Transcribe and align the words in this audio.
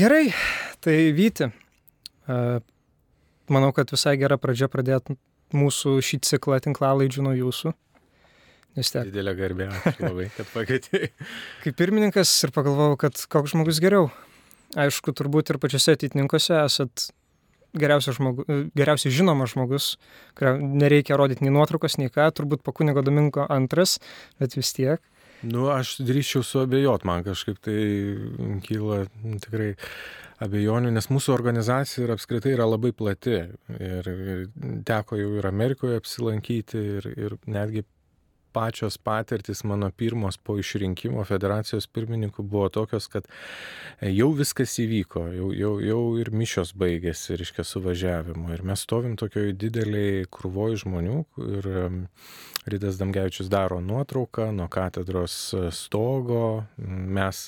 Gerai, 0.00 0.32
tai 0.80 1.12
Vyti. 1.12 1.44
Manau, 3.52 3.68
kad 3.76 3.90
visai 3.92 4.14
gera 4.16 4.38
pradžia 4.40 4.70
pradėti 4.72 5.18
mūsų 5.52 5.98
šį 6.06 6.18
ciklą 6.24 6.56
tinklalaidžių 6.64 7.24
nuo 7.26 7.34
jūsų. 7.36 7.72
Nes 8.78 8.92
tiek. 8.94 9.10
Didelė 9.10 9.34
garbė, 9.36 9.66
labai, 9.98 10.30
kad 10.32 10.48
pakvietėjai. 10.54 11.10
Kaip 11.66 11.76
pirmininkas 11.76 12.32
ir 12.46 12.54
pagalvojau, 12.56 12.96
kad 13.02 13.20
koks 13.34 13.52
žmogus 13.52 13.82
geriau. 13.84 14.08
Aišku, 14.78 15.12
turbūt 15.18 15.52
ir 15.52 15.60
pačiose 15.60 15.98
ateitininkose 15.98 16.56
esat 16.62 17.10
geriausias, 17.76 18.16
žmogu, 18.16 18.46
geriausiai 18.78 19.12
žinomas 19.12 19.52
žmogus, 19.52 19.90
kuriam 20.38 20.62
nereikia 20.80 21.20
rodyti 21.20 21.44
nei 21.44 21.52
nuotraukos, 21.52 22.00
nei 22.00 22.08
ką, 22.14 22.30
turbūt 22.40 22.64
po 22.64 22.72
kunigo 22.72 23.04
Domingo 23.04 23.44
antras, 23.52 23.98
bet 24.40 24.56
vis 24.56 24.72
tiek. 24.78 25.04
Nu, 25.46 25.70
aš 25.72 25.94
drįščiau 26.04 26.44
suabejot, 26.44 27.06
man 27.08 27.24
kažkaip 27.24 27.60
tai 27.64 27.78
kyla 28.66 29.04
tikrai 29.44 29.70
abejonių, 30.44 30.90
nes 30.92 31.08
mūsų 31.12 31.32
organizacija 31.32 32.04
ir 32.04 32.12
apskritai 32.14 32.52
yra 32.56 32.66
labai 32.68 32.92
plati. 32.96 33.38
Ir, 33.76 34.10
ir 34.10 34.44
teko 34.88 35.16
jau 35.20 35.32
ir 35.40 35.48
Amerikoje 35.48 36.00
apsilankyti, 36.00 36.84
ir, 36.98 37.08
ir 37.16 37.38
netgi 37.48 37.86
pačios 38.52 38.98
patirtis 38.98 39.62
mano 39.64 39.90
pirmos 39.90 40.36
po 40.36 40.56
išrinkimo 40.58 41.24
federacijos 41.24 41.86
pirmininku 41.86 42.42
buvo 42.42 42.68
tokios, 42.68 43.06
kad 43.06 43.28
jau 44.02 44.30
viskas 44.34 44.74
įvyko, 44.82 45.24
jau, 45.36 45.50
jau, 45.54 45.72
jau 45.84 46.00
ir 46.20 46.32
mišios 46.34 46.74
baigėsi, 46.74 47.36
reiškia, 47.38 47.64
suvažiavimu. 47.66 48.50
Ir 48.54 48.64
mes 48.66 48.84
stovim 48.86 49.16
tokioj 49.20 49.54
dideliai 49.54 50.26
krūvoj 50.32 50.80
žmonių 50.84 51.22
ir 51.46 51.70
Rydas 52.66 52.98
Damgevičius 52.98 53.48
daro 53.48 53.80
nuotrauką 53.80 54.52
nuo 54.52 54.68
katedros 54.68 55.54
e, 55.54 55.70
stogo. 55.72 56.64
Mes 57.16 57.38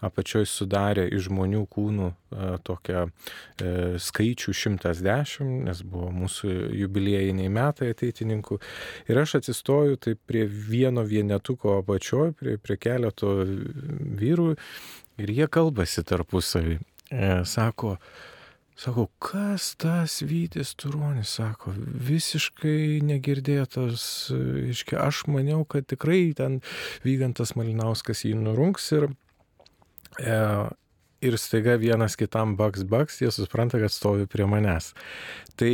apačioj 0.00 0.46
sudarė 0.48 1.04
iš 1.12 1.26
žmonių 1.28 1.66
kūnų 1.68 2.08
e, 2.08 2.48
tokią 2.64 3.02
e, 3.04 3.74
skaičių 4.00 4.54
110, 4.56 5.44
nes 5.68 5.84
buvo 5.84 6.08
mūsų 6.22 6.54
jubiliejiniai 6.80 7.52
metai 7.52 7.92
ateitininkų. 7.92 8.58
Ir 9.12 9.22
aš 9.22 9.36
atsistoju 9.42 10.00
tai 10.00 10.16
prie 10.16 10.46
vieno 10.48 11.04
vienetuko 11.04 11.76
apačioj, 11.82 12.32
prie, 12.40 12.56
prie 12.56 12.80
keleto 12.80 13.36
vyrų 13.44 14.54
ir 15.20 15.36
jie 15.36 15.52
kalbasi 15.52 16.06
tarpusavį. 16.08 16.80
Sako, 17.44 17.98
Sako, 18.76 19.06
kas 19.20 19.74
tas 19.76 20.22
Vytis 20.24 20.72
Turonis, 20.80 21.34
sako, 21.36 21.74
visiškai 21.76 23.02
negirdėtas, 23.04 24.04
iškia, 24.72 25.02
aš 25.04 25.26
maniau, 25.28 25.66
kad 25.68 25.86
tikrai 25.90 26.32
ten 26.36 26.60
Vygantas 27.04 27.52
Malinauskas 27.58 28.24
jį 28.24 28.32
nurunks 28.40 28.88
ir, 28.96 29.10
e, 30.18 30.38
ir 31.22 31.38
staiga 31.40 31.78
vienas 31.80 32.16
kitam 32.18 32.56
baks 32.58 32.86
baks, 32.88 33.20
jie 33.22 33.30
supranta, 33.34 33.80
kad 33.82 33.92
stovi 33.94 34.26
prie 34.30 34.46
manęs. 34.50 34.92
Tai 35.56 35.72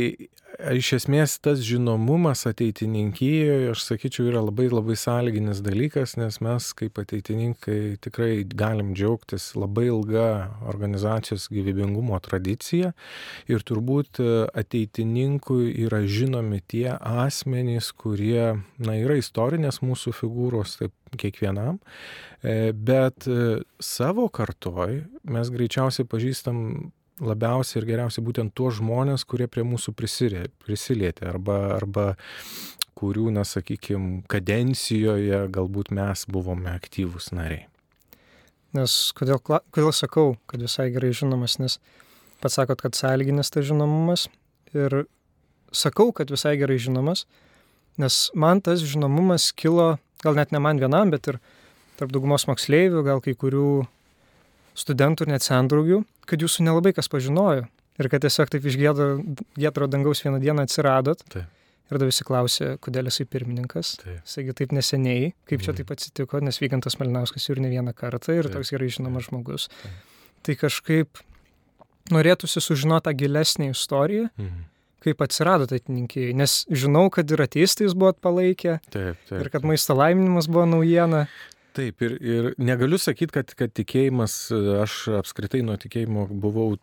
iš 0.59 0.89
esmės 0.97 1.37
tas 1.43 1.61
žinomumas 1.63 2.43
ateitininkijoje, 2.49 3.69
aš 3.71 3.83
sakyčiau, 3.87 4.27
yra 4.31 4.41
labai 4.43 4.67
labai 4.71 4.97
sąlyginis 4.99 5.61
dalykas, 5.63 6.17
nes 6.19 6.39
mes 6.43 6.67
kaip 6.77 6.99
ateitininkai 6.99 7.97
tikrai 8.03 8.43
galim 8.43 8.91
džiaugtis 8.97 9.53
labai 9.55 9.87
ilga 9.87 10.27
organizacijos 10.71 11.47
gyvybingumo 11.53 12.19
tradicija 12.25 12.91
ir 13.47 13.63
turbūt 13.63 14.19
ateitininkui 14.59 15.71
yra 15.85 16.03
žinomi 16.03 16.61
tie 16.67 16.89
asmenys, 16.97 17.93
kurie, 17.95 18.59
na, 18.81 18.97
yra 18.99 19.19
istorinės 19.19 19.81
mūsų 19.85 20.15
figūros, 20.19 20.79
taip 20.81 20.93
kiekvienam, 21.17 21.79
e, 22.43 22.71
bet 22.73 23.25
savo 23.81 24.27
kartoj 24.29 25.01
mes 25.23 25.51
greičiausiai 25.55 26.07
pažįstam 26.09 26.91
labiausiai 27.19 27.81
ir 27.81 27.87
geriausiai 27.89 28.25
būtent 28.25 28.53
tuos 28.55 28.77
žmonės, 28.79 29.25
kurie 29.27 29.47
prie 29.51 29.65
mūsų 29.67 29.93
prisilietė 29.97 31.27
arba, 31.29 31.57
arba 31.75 32.13
kurių, 32.99 33.29
na, 33.35 33.45
sakykime, 33.47 34.23
kadencijoje 34.31 35.45
galbūt 35.55 35.91
mes 35.95 36.25
buvome 36.31 36.71
aktyvūs 36.73 37.31
nariai. 37.35 37.67
Nes 38.75 38.95
kodėl, 39.17 39.39
kodėl 39.41 39.93
sakau, 39.95 40.35
kad 40.49 40.61
visai 40.61 40.89
gerai 40.93 41.09
žinomas, 41.15 41.57
nes 41.61 41.79
pats 42.43 42.59
sakot, 42.59 42.81
kad 42.83 42.97
sąlyginis 42.97 43.49
tas 43.53 43.65
žinomumas 43.65 44.27
ir 44.75 45.03
sakau, 45.73 46.11
kad 46.15 46.29
visai 46.29 46.55
gerai 46.59 46.77
žinomas, 46.81 47.25
nes 47.99 48.19
man 48.37 48.61
tas 48.61 48.83
žinomumas 48.85 49.49
kilo, 49.57 49.97
gal 50.23 50.37
net 50.37 50.53
ne 50.55 50.61
man 50.63 50.79
vienam, 50.81 51.11
bet 51.13 51.27
ir 51.31 51.39
tarp 51.99 52.13
daugumos 52.15 52.47
moksleivių, 52.49 53.03
gal 53.07 53.21
kai 53.23 53.35
kurių 53.37 53.83
studentų 54.79 55.25
ir 55.25 55.33
net 55.33 55.45
sendraugių, 55.45 56.01
kad 56.29 56.41
jūsų 56.43 56.65
nelabai 56.67 56.93
kas 56.95 57.11
pažinojo. 57.11 57.67
Ir 57.99 58.07
kad 58.07 58.23
tiesiog 58.23 58.51
taip 58.51 58.63
iš 58.69 58.77
gėdro 58.79 59.87
dangaus 59.91 60.23
vieną 60.23 60.39
dieną 60.39 60.63
atsiradot. 60.67 61.23
Taip. 61.33 61.49
Ir 61.89 61.97
tada 61.97 62.05
visi 62.05 62.23
klausė, 62.23 62.67
kodėl 62.85 63.09
esi 63.09 63.25
pirmininkas. 63.27 63.95
Taip. 63.99 64.21
Saigi 64.29 64.53
taip 64.55 64.75
neseniai, 64.77 65.33
kaip 65.49 65.63
čia 65.65 65.73
mhm. 65.73 65.79
taip 65.81 65.91
atsitiko, 65.95 66.39
nes 66.45 66.61
Vygantas 66.61 66.99
Malinauskas 67.01 67.49
jau 67.49 67.57
ir 67.57 67.63
ne 67.65 67.71
vieną 67.73 67.95
kartą 67.97 68.37
ir 68.37 68.47
taip. 68.47 68.59
toks 68.59 68.71
gerai 68.75 68.91
žinomas 68.93 69.27
žmogus. 69.27 69.67
Taip. 69.81 70.29
Tai 70.47 70.55
kažkaip 70.61 71.23
norėtųsi 72.13 72.61
sužinoti 72.63 73.09
tą 73.09 73.15
gilesnį 73.19 73.73
istoriją. 73.73 74.29
Mhm 74.37 74.67
kaip 75.03 75.21
atsirado 75.25 75.67
ateitininkijai, 75.67 76.33
nes 76.37 76.63
žinau, 76.71 77.07
kad 77.13 77.29
ir 77.31 77.45
ateistais 77.45 77.95
buvot 77.97 78.19
palaikę 78.23 78.79
taip, 78.89 79.21
taip, 79.29 79.39
ir 79.39 79.49
kad 79.53 79.67
maisto 79.67 79.97
laiminimas 79.97 80.49
buvo 80.51 80.67
naujiena. 80.69 81.25
Taip, 81.77 82.01
ir, 82.01 82.15
ir 82.25 82.47
negaliu 82.57 82.97
sakyti, 82.99 83.31
kad, 83.37 83.51
kad 83.55 83.71
tikėjimas, 83.77 84.33
aš 84.81 84.95
apskritai 85.19 85.61
nuo 85.63 85.75
tikėjimo 85.79 86.25
buvau 86.41 86.73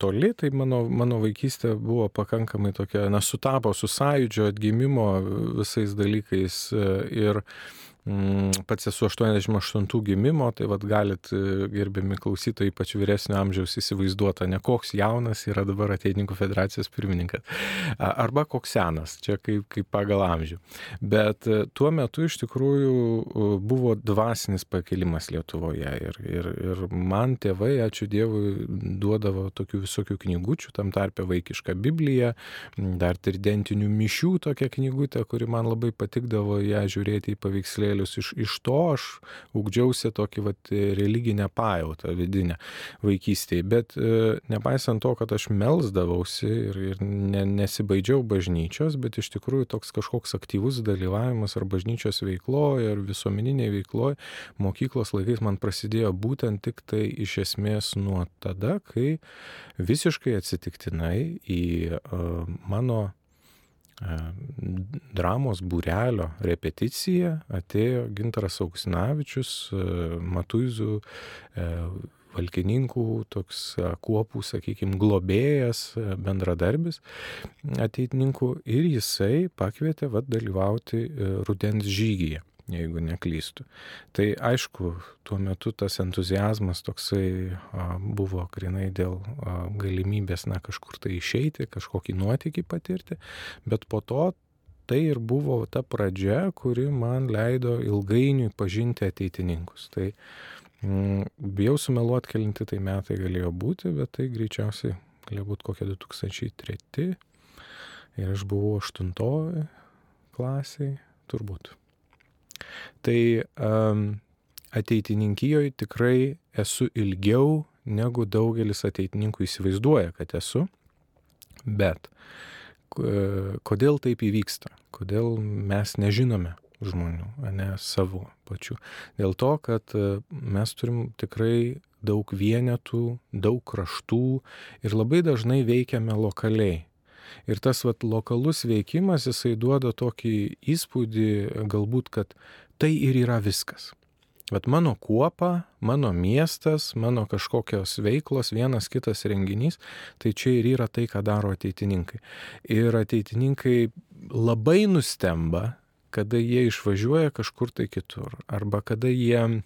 toli, 0.00 0.32
tai 0.34 0.48
mano, 0.56 0.80
mano 0.88 1.20
vaikystė 1.22 1.74
buvo 1.76 2.08
pakankamai 2.08 2.72
tokia, 2.74 3.04
na, 3.12 3.20
sutapo 3.22 3.74
su 3.76 3.90
sąjūdžio 3.92 4.48
atgimimo 4.50 5.06
visais 5.60 5.92
dalykais. 5.98 6.64
Ir, 7.12 7.44
Mm, 7.44 7.89
pats 8.66 8.86
esu 8.86 9.06
88 9.06 10.00
gimimo, 10.04 10.50
tai 10.52 10.66
vad 10.66 10.84
galit, 10.88 11.32
e, 11.32 11.68
gerbiami 11.68 12.16
klausytojai, 12.16 12.72
ypač 12.72 12.94
vyresnio 12.96 13.36
amžiaus 13.40 13.76
įsivaizduota, 13.76 14.48
ne 14.48 14.58
koks 14.58 14.94
jaunas 14.96 15.44
yra 15.50 15.66
dabar 15.68 15.92
ateitininkų 15.94 16.36
federacijos 16.38 16.88
pirmininkas, 16.94 17.44
arba 17.98 18.46
koks 18.48 18.72
senas, 18.78 19.18
čia 19.20 19.36
kaip, 19.36 19.66
kaip 19.68 19.88
pagal 19.92 20.24
amžių. 20.24 20.56
Bet 21.00 21.48
e, 21.50 21.66
tuo 21.76 21.90
metu 21.92 22.24
iš 22.24 22.38
tikrųjų 22.44 23.60
buvo 23.60 23.94
dvasinis 23.94 24.64
pakelimas 24.64 25.28
Lietuvoje 25.30 25.92
ir, 26.08 26.20
ir, 26.24 26.50
ir 26.70 26.82
man 26.90 27.36
tėvai, 27.40 27.76
ačiū 27.84 28.08
Dievui, 28.10 28.66
duodavo 29.00 29.48
tokių 29.54 29.84
visokių 29.84 30.16
knygučių, 30.24 30.72
tam 30.74 30.90
tarpe 30.94 31.26
vaikišką 31.28 31.76
Bibliją, 31.76 32.32
dar 33.00 33.20
tridentinių 33.20 33.92
mišių 33.92 34.34
tokia 34.48 34.70
knygutė, 34.72 35.22
kuri 35.28 35.46
man 35.50 35.68
labai 35.68 35.92
patikdavo 35.92 36.58
ją 36.64 36.86
žiūrėti 36.90 37.36
į 37.36 37.40
paveikslėlį 37.44 37.89
vadovėlius. 37.90 38.18
Iš, 38.18 38.32
iš 38.36 38.60
to 38.62 38.78
aš 38.94 39.06
ugdžiausi 39.54 40.10
tokį 40.14 40.44
vat, 40.44 40.70
religinę 40.70 41.48
pajautą 41.48 42.14
vidinę 42.14 42.58
vaikystėje. 43.02 43.62
Bet 43.64 43.96
e, 43.96 44.40
nepaisant 44.48 45.02
to, 45.02 45.14
kad 45.14 45.32
aš 45.32 45.50
melzdavausi 45.50 46.46
ir, 46.46 46.78
ir 46.94 47.02
ne, 47.02 47.44
nesibaidžiau 47.44 48.22
bažnyčios, 48.22 48.96
bet 48.96 49.18
iš 49.18 49.30
tikrųjų 49.36 49.70
toks 49.74 49.92
kažkoks 49.92 50.34
aktyvus 50.38 50.82
dalyvavimas 50.84 51.56
ar 51.56 51.64
bažnyčios 51.64 52.22
veikloje, 52.22 52.92
ar 52.94 52.98
visuomeniniai 53.04 53.70
veikloje 53.70 54.18
mokyklos 54.58 55.14
laikais 55.14 55.42
man 55.44 55.58
prasidėjo 55.60 56.12
būtent 56.12 56.62
tik 56.64 56.82
tai 56.86 57.06
iš 57.08 57.38
esmės 57.44 57.94
nuo 57.96 58.26
tada, 58.40 58.80
kai 58.84 59.18
visiškai 59.80 60.36
atsitiktinai 60.38 61.40
į 61.48 61.62
uh, 61.96 62.44
mano 62.68 63.10
dramos 65.16 65.60
būrelio 65.60 66.30
repeticiją 66.44 67.34
atėjo 67.60 68.06
Gintaras 68.16 68.60
Auksinavičius, 68.64 69.52
Matuizų 70.20 71.00
valkininkų, 72.30 73.06
toks 73.34 73.62
kuopų, 74.06 74.44
sakykime, 74.46 74.98
globėjas, 75.00 75.82
bendradarbis 75.98 77.00
ateitininkų 77.82 78.52
ir 78.70 78.86
jisai 78.92 79.48
pakvietė 79.50 80.12
vad 80.14 80.30
dalyvauti 80.30 81.08
rudens 81.48 81.90
žygyje 81.90 82.44
jeigu 82.70 83.02
neklystu. 83.04 83.64
Tai 84.16 84.26
aišku, 84.50 84.92
tuo 85.26 85.38
metu 85.42 85.72
tas 85.72 85.98
entuzijazmas 86.02 86.84
toksai 86.86 87.26
a, 87.54 87.86
buvo 87.98 88.46
grinai 88.54 88.90
dėl 88.94 89.18
a, 89.20 89.56
galimybės, 89.80 90.46
na, 90.50 90.60
kažkur 90.64 91.00
tai 91.02 91.16
išeiti, 91.18 91.68
kažkokį 91.70 92.16
nuotykį 92.20 92.64
patirti, 92.68 93.18
bet 93.68 93.86
po 93.90 94.00
to 94.00 94.30
tai 94.90 95.04
ir 95.06 95.20
buvo 95.22 95.62
ta 95.70 95.84
pradžia, 95.86 96.48
kuri 96.56 96.88
man 96.90 97.28
leido 97.30 97.76
ilgainiui 97.78 98.50
pažinti 98.58 99.06
ateitininkus. 99.06 99.86
Tai 99.94 100.08
mm, 100.82 101.28
bijau 101.58 101.76
sumeluoti, 101.78 102.32
kelinti 102.32 102.66
tai 102.66 102.80
metai 102.82 103.20
galėjo 103.20 103.52
būti, 103.54 103.94
bet 103.94 104.16
tai 104.18 104.26
greičiausiai 104.34 104.96
galėjo 105.28 105.46
būti 105.52 105.68
kokie 105.68 105.90
2003 105.92 107.10
ir 108.20 108.32
aš 108.34 108.42
buvau 108.50 108.80
aštuntoji 108.80 109.68
klasiai, 110.34 110.96
turbūt. 111.30 111.74
Tai 113.06 113.20
um, 113.56 114.04
ateitininkijoje 114.76 115.74
tikrai 115.82 116.36
esu 116.58 116.88
ilgiau 116.94 117.64
negu 117.84 118.26
daugelis 118.28 118.84
ateitininkų 118.86 119.46
įsivaizduoja, 119.46 120.14
kad 120.18 120.34
esu. 120.38 120.66
Bet 121.64 122.10
kodėl 122.90 124.00
taip 124.02 124.24
įvyksta? 124.26 124.72
Kodėl 124.94 125.38
mes 125.38 125.94
nežinome 126.00 126.56
žmonių, 126.82 127.28
ne 127.54 127.70
savo 127.78 128.26
pačių? 128.48 128.76
Dėl 129.20 129.36
to, 129.38 129.54
kad 129.62 129.94
mes 130.30 130.74
turim 130.74 131.10
tikrai 131.20 131.80
daug 132.02 132.32
vienetų, 132.32 133.18
daug 133.32 133.60
kraštų 133.64 134.40
ir 134.86 134.96
labai 134.96 135.22
dažnai 135.26 135.62
veikiame 135.68 136.16
lokaliai. 136.16 136.84
Ir 137.50 137.62
tas 137.62 137.84
vat, 137.86 138.04
lokalus 138.06 138.64
veikimas, 138.68 139.28
jisai 139.30 139.56
duoda 139.60 139.92
tokį 139.92 140.34
įspūdį, 140.74 141.30
galbūt, 141.70 142.12
kad 142.14 142.36
tai 142.80 142.92
ir 142.96 143.18
yra 143.24 143.40
viskas. 143.44 143.92
Bet 144.50 144.66
mano 144.66 144.96
kuopa, 144.98 145.62
mano 145.80 146.10
miestas, 146.12 146.94
mano 146.98 147.22
kažkokios 147.30 148.00
veiklos, 148.02 148.50
vienas 148.50 148.88
kitas 148.90 149.22
renginys, 149.30 149.78
tai 150.18 150.32
čia 150.34 150.56
ir 150.58 150.72
yra 150.72 150.88
tai, 150.90 151.06
ką 151.06 151.22
daro 151.22 151.52
ateitininkai. 151.54 152.18
Ir 152.66 152.96
ateitininkai 152.98 153.92
labai 154.34 154.88
nustemba, 154.90 155.76
kada 156.10 156.40
jie 156.42 156.66
išvažiuoja 156.66 157.30
kažkur 157.30 157.70
tai 157.70 157.86
kitur, 157.86 158.40
arba 158.50 158.82
kada 158.82 159.08
jie 159.08 159.62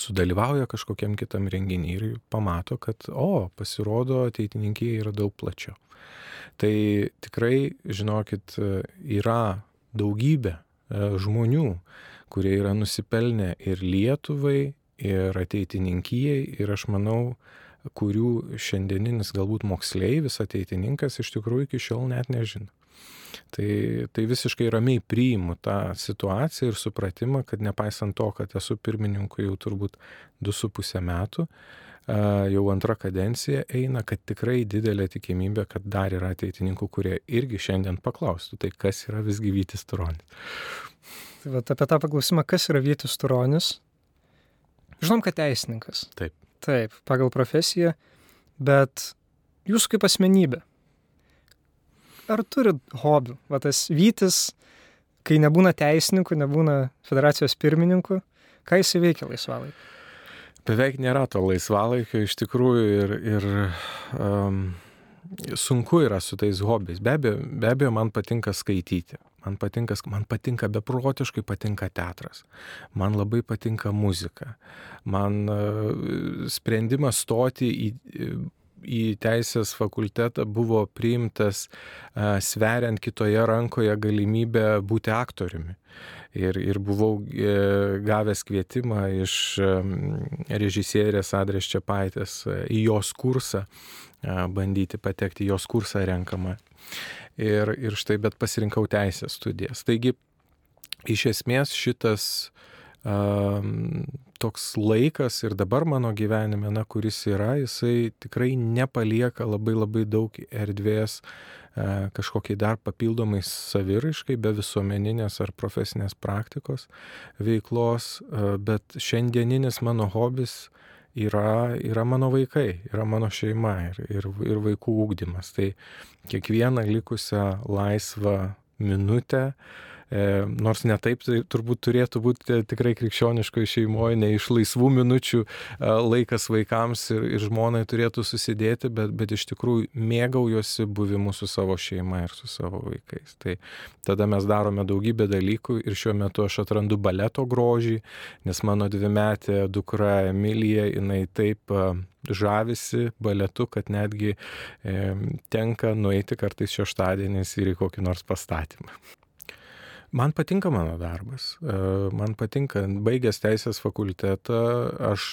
sudalyvauja 0.00 0.66
kažkokiam 0.70 1.12
kitam 1.20 1.50
renginį 1.52 1.94
ir 1.94 2.04
pamato, 2.32 2.78
kad, 2.80 3.04
o, 3.12 3.50
pasirodo, 3.56 4.24
ateitininkija 4.30 5.04
yra 5.04 5.12
daug 5.12 5.34
plačiau. 5.36 5.76
Tai 6.60 6.74
tikrai, 7.24 7.74
žinokit, 7.84 8.56
yra 9.02 9.64
daugybė 9.94 10.54
e, 10.54 10.60
žmonių, 11.20 11.66
kurie 12.30 12.54
yra 12.60 12.74
nusipelnę 12.78 13.54
ir 13.58 13.82
Lietuvai, 13.82 14.74
ir 15.02 15.36
ateitininkijai, 15.38 16.40
ir 16.60 16.70
aš 16.70 16.86
manau, 16.94 17.34
kurių 17.98 18.56
šiandieninis 18.56 19.34
galbūt 19.36 19.66
moksleivis, 19.68 20.40
ateitininkas 20.40 21.20
iš 21.20 21.34
tikrųjų 21.36 21.68
iki 21.68 21.82
šiol 21.82 22.08
net 22.14 22.30
nežino. 22.32 22.70
Tai, 23.54 23.68
tai 24.14 24.24
visiškai 24.30 24.68
ramiai 24.70 25.02
priimu 25.02 25.56
tą 25.62 25.78
situaciją 25.98 26.70
ir 26.70 26.78
supratimą, 26.78 27.42
kad 27.46 27.62
nepaisant 27.62 28.14
to, 28.16 28.28
kad 28.36 28.54
esu 28.56 28.76
pirmininku 28.78 29.42
jau 29.42 29.56
turbūt 29.58 29.98
2,5 30.42 31.02
metų, 31.02 31.48
jau 32.06 32.64
antra 32.68 32.94
kadencija 33.00 33.62
eina, 33.72 34.02
kad 34.04 34.20
tikrai 34.28 34.64
didelė 34.68 35.06
tikimybė, 35.14 35.64
kad 35.70 35.86
dar 35.88 36.12
yra 36.12 36.34
ateitininkų, 36.34 36.88
kurie 36.92 37.18
irgi 37.26 37.60
šiandien 37.68 37.96
paklaustų, 38.04 38.58
tai 38.60 38.70
kas 38.76 39.06
yra 39.08 39.22
visgi 39.24 39.52
Vytis 39.54 39.86
Turonis. 39.88 40.20
Tai 41.44 41.54
vat, 41.56 41.72
apie 41.72 41.88
tą 41.88 41.98
paklausimą, 42.00 42.44
kas 42.48 42.68
yra 42.72 42.82
Vytis 42.84 43.16
Turonis. 43.20 43.70
Žinom, 45.00 45.24
kad 45.24 45.36
teisininkas. 45.40 46.06
Taip. 46.16 46.36
Taip, 46.64 46.92
pagal 47.04 47.28
profesiją, 47.32 47.90
bet 48.56 49.10
jūs 49.68 49.88
kaip 49.92 50.04
asmenybė. 50.08 50.62
Ar 52.32 52.40
turit 52.48 52.80
hobių? 53.02 53.36
Va 53.52 53.60
tas 53.60 53.82
Vytis, 53.92 54.54
kai 55.24 55.36
nebūna 55.40 55.74
teisininkų, 55.76 56.38
nebūna 56.40 56.78
federacijos 57.04 57.56
pirmininkų, 57.60 58.20
ką 58.64 58.80
jis 58.80 58.94
įveikia 58.96 59.28
laisvalaikiu? 59.28 59.93
Beveik 60.64 60.96
nėra 61.02 61.26
to 61.28 61.42
laisvalaikio 61.44 62.22
iš 62.24 62.38
tikrųjų 62.40 62.84
ir, 63.02 63.10
ir 63.34 63.46
um, 64.16 64.62
sunku 65.60 66.00
yra 66.06 66.22
su 66.24 66.38
tais 66.40 66.62
hobiais. 66.64 67.02
Be 67.04 67.18
abejo, 67.18 67.42
be 67.44 67.68
abejo, 67.68 67.90
man 67.92 68.12
patinka 68.14 68.54
skaityti. 68.56 69.20
Man 69.44 69.58
patinka, 69.60 69.96
man 70.08 70.24
patinka 70.24 70.70
beprotiškai 70.72 71.44
patinka 71.44 71.90
teatras. 71.92 72.46
Man 72.96 73.16
labai 73.20 73.42
patinka 73.44 73.92
muzika. 73.92 74.54
Man 75.04 75.44
uh, 75.52 76.48
sprendimas 76.48 77.20
stoti 77.26 77.68
į, 77.68 77.90
į 78.88 79.04
teisės 79.20 79.74
fakultetą 79.76 80.48
buvo 80.48 80.86
priimtas 80.88 81.66
uh, 81.68 82.40
sveriant 82.40 83.04
kitoje 83.04 83.44
rankoje 83.52 84.00
galimybę 84.00 84.80
būti 84.80 85.12
aktoriumi. 85.12 85.76
Ir, 86.34 86.58
ir 86.58 86.80
buvau 86.82 87.20
e, 87.30 87.52
gavęs 88.02 88.42
kvietimą 88.46 89.04
iš 89.22 89.34
režisierės 90.50 91.30
Adrės 91.38 91.68
Čiapaitės 91.70 92.40
į 92.74 92.80
jos 92.88 93.12
kursą 93.14 93.64
bandyti 94.50 94.98
patekti 94.98 95.46
jos 95.46 95.66
kursą 95.70 96.02
renkamą. 96.08 96.56
Ir, 97.38 97.70
ir 97.78 97.94
štai, 97.98 98.16
bet 98.22 98.38
pasirinkau 98.40 98.86
teisės 98.90 99.38
studijas. 99.38 99.84
Taigi, 99.86 100.14
iš 101.10 101.26
esmės 101.32 101.74
šitas 101.76 102.26
toks 104.40 104.68
laikas 104.80 105.42
ir 105.44 105.56
dabar 105.58 105.84
mano 105.88 106.12
gyvenime, 106.16 106.70
na, 106.72 106.84
kuris 106.88 107.18
yra, 107.28 107.54
jisai 107.60 108.14
tikrai 108.22 108.54
nepalieka 108.56 109.46
labai 109.48 109.74
labai 109.76 110.04
daug 110.08 110.38
erdvės 110.50 111.20
uh, 111.20 111.63
kažkokiai 111.74 112.58
dar 112.58 112.76
papildomai 112.78 113.40
saviraiškai, 113.42 114.36
be 114.38 114.52
visuomeninės 114.54 115.40
ar 115.42 115.50
profesinės 115.58 116.14
praktikos 116.14 116.86
veiklos, 117.42 118.20
uh, 118.28 118.54
bet 118.62 118.94
šiandieninis 119.02 119.80
mano 119.82 120.06
hobis 120.12 120.68
uh, 120.68 120.80
yra, 121.14 121.76
yra 121.78 122.04
mano 122.04 122.30
vaikai, 122.30 122.80
yra 122.92 123.04
mano 123.04 123.30
šeima 123.30 123.74
ir, 123.90 124.02
ir, 124.10 124.28
ir 124.46 124.60
vaikų 124.64 124.94
ūkdymas. 125.06 125.52
Tai 125.56 125.70
kiekvieną 126.30 126.84
likusią 126.90 127.46
laisvą 127.70 128.38
minutę 128.82 129.44
E, 129.52 129.93
nors 130.14 130.84
ne 130.86 130.94
taip 131.02 131.24
tai 131.26 131.40
turbūt 131.50 131.80
turėtų 131.88 132.20
būti 132.22 132.60
tikrai 132.70 132.92
krikščioniškoje 132.98 133.70
šeimoje, 133.72 134.18
ne 134.20 134.30
iš 134.36 134.46
laisvų 134.52 134.90
minučių 135.00 135.40
e, 135.42 135.48
laikas 136.06 136.46
vaikams 136.52 137.02
ir, 137.16 137.26
ir 137.34 137.42
žmonai 137.42 137.82
turėtų 137.90 138.22
susidėti, 138.26 138.90
bet, 138.94 139.10
bet 139.16 139.34
iš 139.34 139.46
tikrųjų 139.50 139.88
mėgaujosi 139.98 140.86
buvimu 140.86 141.34
su 141.34 141.48
savo 141.50 141.74
šeima 141.80 142.24
ir 142.28 142.36
su 142.36 142.50
savo 142.50 142.84
vaikais. 142.86 143.34
Tai 143.42 143.56
tada 144.06 144.28
mes 144.30 144.46
darome 144.46 144.86
daugybę 144.86 145.26
dalykų 145.30 145.80
ir 145.82 145.98
šiuo 145.98 146.14
metu 146.20 146.46
aš 146.46 146.60
atrandu 146.62 147.00
baleto 147.00 147.46
grožį, 147.50 147.98
nes 148.46 148.62
mano 148.62 148.88
dvimetė 148.92 149.64
dukra 149.72 150.28
Emilija, 150.30 150.86
jinai 150.92 151.24
taip 151.26 151.74
e, 151.74 151.90
žavisi 152.30 153.10
baletu, 153.18 153.66
kad 153.66 153.90
netgi 153.90 154.34
e, 154.36 154.94
tenka 155.50 155.96
nueiti 155.98 156.38
kartais 156.38 156.78
šeštadieniais 156.78 157.58
ir 157.58 157.74
į 157.74 157.78
kokį 157.82 158.06
nors 158.06 158.22
pastatymą. 158.22 158.94
Man 160.14 160.30
patinka 160.32 160.70
mano 160.70 160.94
darbas. 160.98 161.56
E, 161.58 161.76
man 162.14 162.36
patinka, 162.38 162.84
baigęs 163.06 163.40
teisės 163.42 163.80
fakultetą, 163.82 164.58
aš 165.10 165.24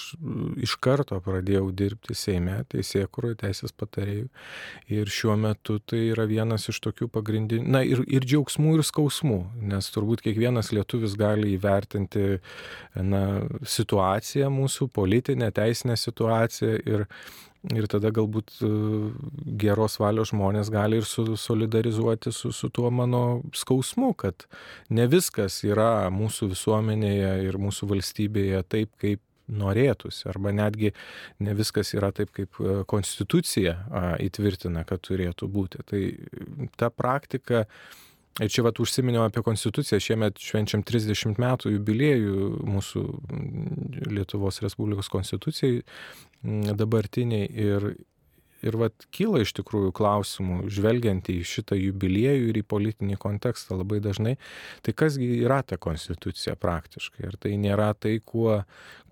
iš 0.58 0.74
karto 0.82 1.20
pradėjau 1.22 1.68
dirbti 1.78 2.16
Seime, 2.18 2.56
teisėkuroje, 2.72 3.36
teisės 3.44 3.70
patarėjų. 3.78 4.26
Ir 4.96 5.12
šiuo 5.18 5.36
metu 5.38 5.78
tai 5.86 6.08
yra 6.08 6.26
vienas 6.26 6.66
iš 6.72 6.82
tokių 6.82 7.06
pagrindinių, 7.14 7.70
na 7.76 7.84
ir, 7.86 8.02
ir 8.10 8.26
džiaugsmų, 8.26 8.74
ir 8.80 8.82
skausmų, 8.88 9.38
nes 9.70 9.92
turbūt 9.94 10.24
kiekvienas 10.26 10.72
lietuvis 10.74 11.14
gali 11.20 11.54
įvertinti 11.54 12.40
na, 13.06 13.22
situaciją 13.62 14.50
mūsų, 14.50 14.90
politinę, 14.98 15.52
teisinę 15.54 15.94
situaciją 16.08 16.82
ir 16.82 17.06
Ir 17.70 17.86
tada 17.86 18.10
galbūt 18.10 18.56
e, 18.66 18.68
geros 19.62 20.00
valios 20.02 20.32
žmonės 20.32 20.70
gali 20.74 20.98
ir 20.98 21.06
solidarizuoti 21.06 22.32
su, 22.34 22.50
su 22.50 22.70
tuo 22.74 22.90
mano 22.90 23.42
skausmu, 23.54 24.10
kad 24.18 24.48
ne 24.90 25.06
viskas 25.06 25.60
yra 25.62 26.08
mūsų 26.10 26.50
visuomenėje 26.56 27.36
ir 27.46 27.60
mūsų 27.62 27.86
valstybėje 27.92 28.64
taip, 28.66 28.90
kaip 28.98 29.22
norėtųsi, 29.52 30.26
arba 30.30 30.50
netgi 30.54 30.90
ne 31.42 31.54
viskas 31.54 31.94
yra 31.94 32.10
taip, 32.14 32.32
kaip 32.34 32.58
e, 32.58 32.80
konstitucija 32.90 33.76
įtvirtina, 34.26 34.82
kad 34.88 35.02
turėtų 35.06 35.46
būti. 35.54 35.86
Tai 35.86 36.02
ta 36.78 36.90
praktika 36.90 37.68
Ir 38.40 38.48
čia 38.48 38.62
vat 38.64 38.78
užsiminiau 38.80 39.26
apie 39.26 39.42
konstituciją, 39.44 39.98
šiemet 40.00 40.40
švenčiam 40.40 40.80
30 40.88 41.36
metų 41.42 41.74
jubiliejų 41.74 42.46
mūsų 42.64 43.02
Lietuvos 44.08 44.62
Respublikos 44.64 45.10
konstitucijai 45.12 45.82
dabartiniai. 46.80 47.50
Ir, 47.52 47.90
ir 48.64 48.78
vat 48.80 49.04
kyla 49.12 49.42
iš 49.44 49.52
tikrųjų 49.58 49.92
klausimų, 49.98 50.62
žvelgiant 50.72 51.28
į 51.28 51.42
šitą 51.44 51.76
jubiliejų 51.76 52.48
ir 52.54 52.62
į 52.62 52.64
politinį 52.72 53.18
kontekstą 53.20 53.76
labai 53.76 54.00
dažnai, 54.00 54.38
tai 54.80 54.96
kasgi 54.96 55.28
yra 55.42 55.60
ta 55.66 55.76
konstitucija 55.76 56.56
praktiškai, 56.56 57.26
ir 57.28 57.36
tai 57.42 57.58
nėra 57.60 57.90
tai, 57.92 58.16
kuo, 58.24 58.62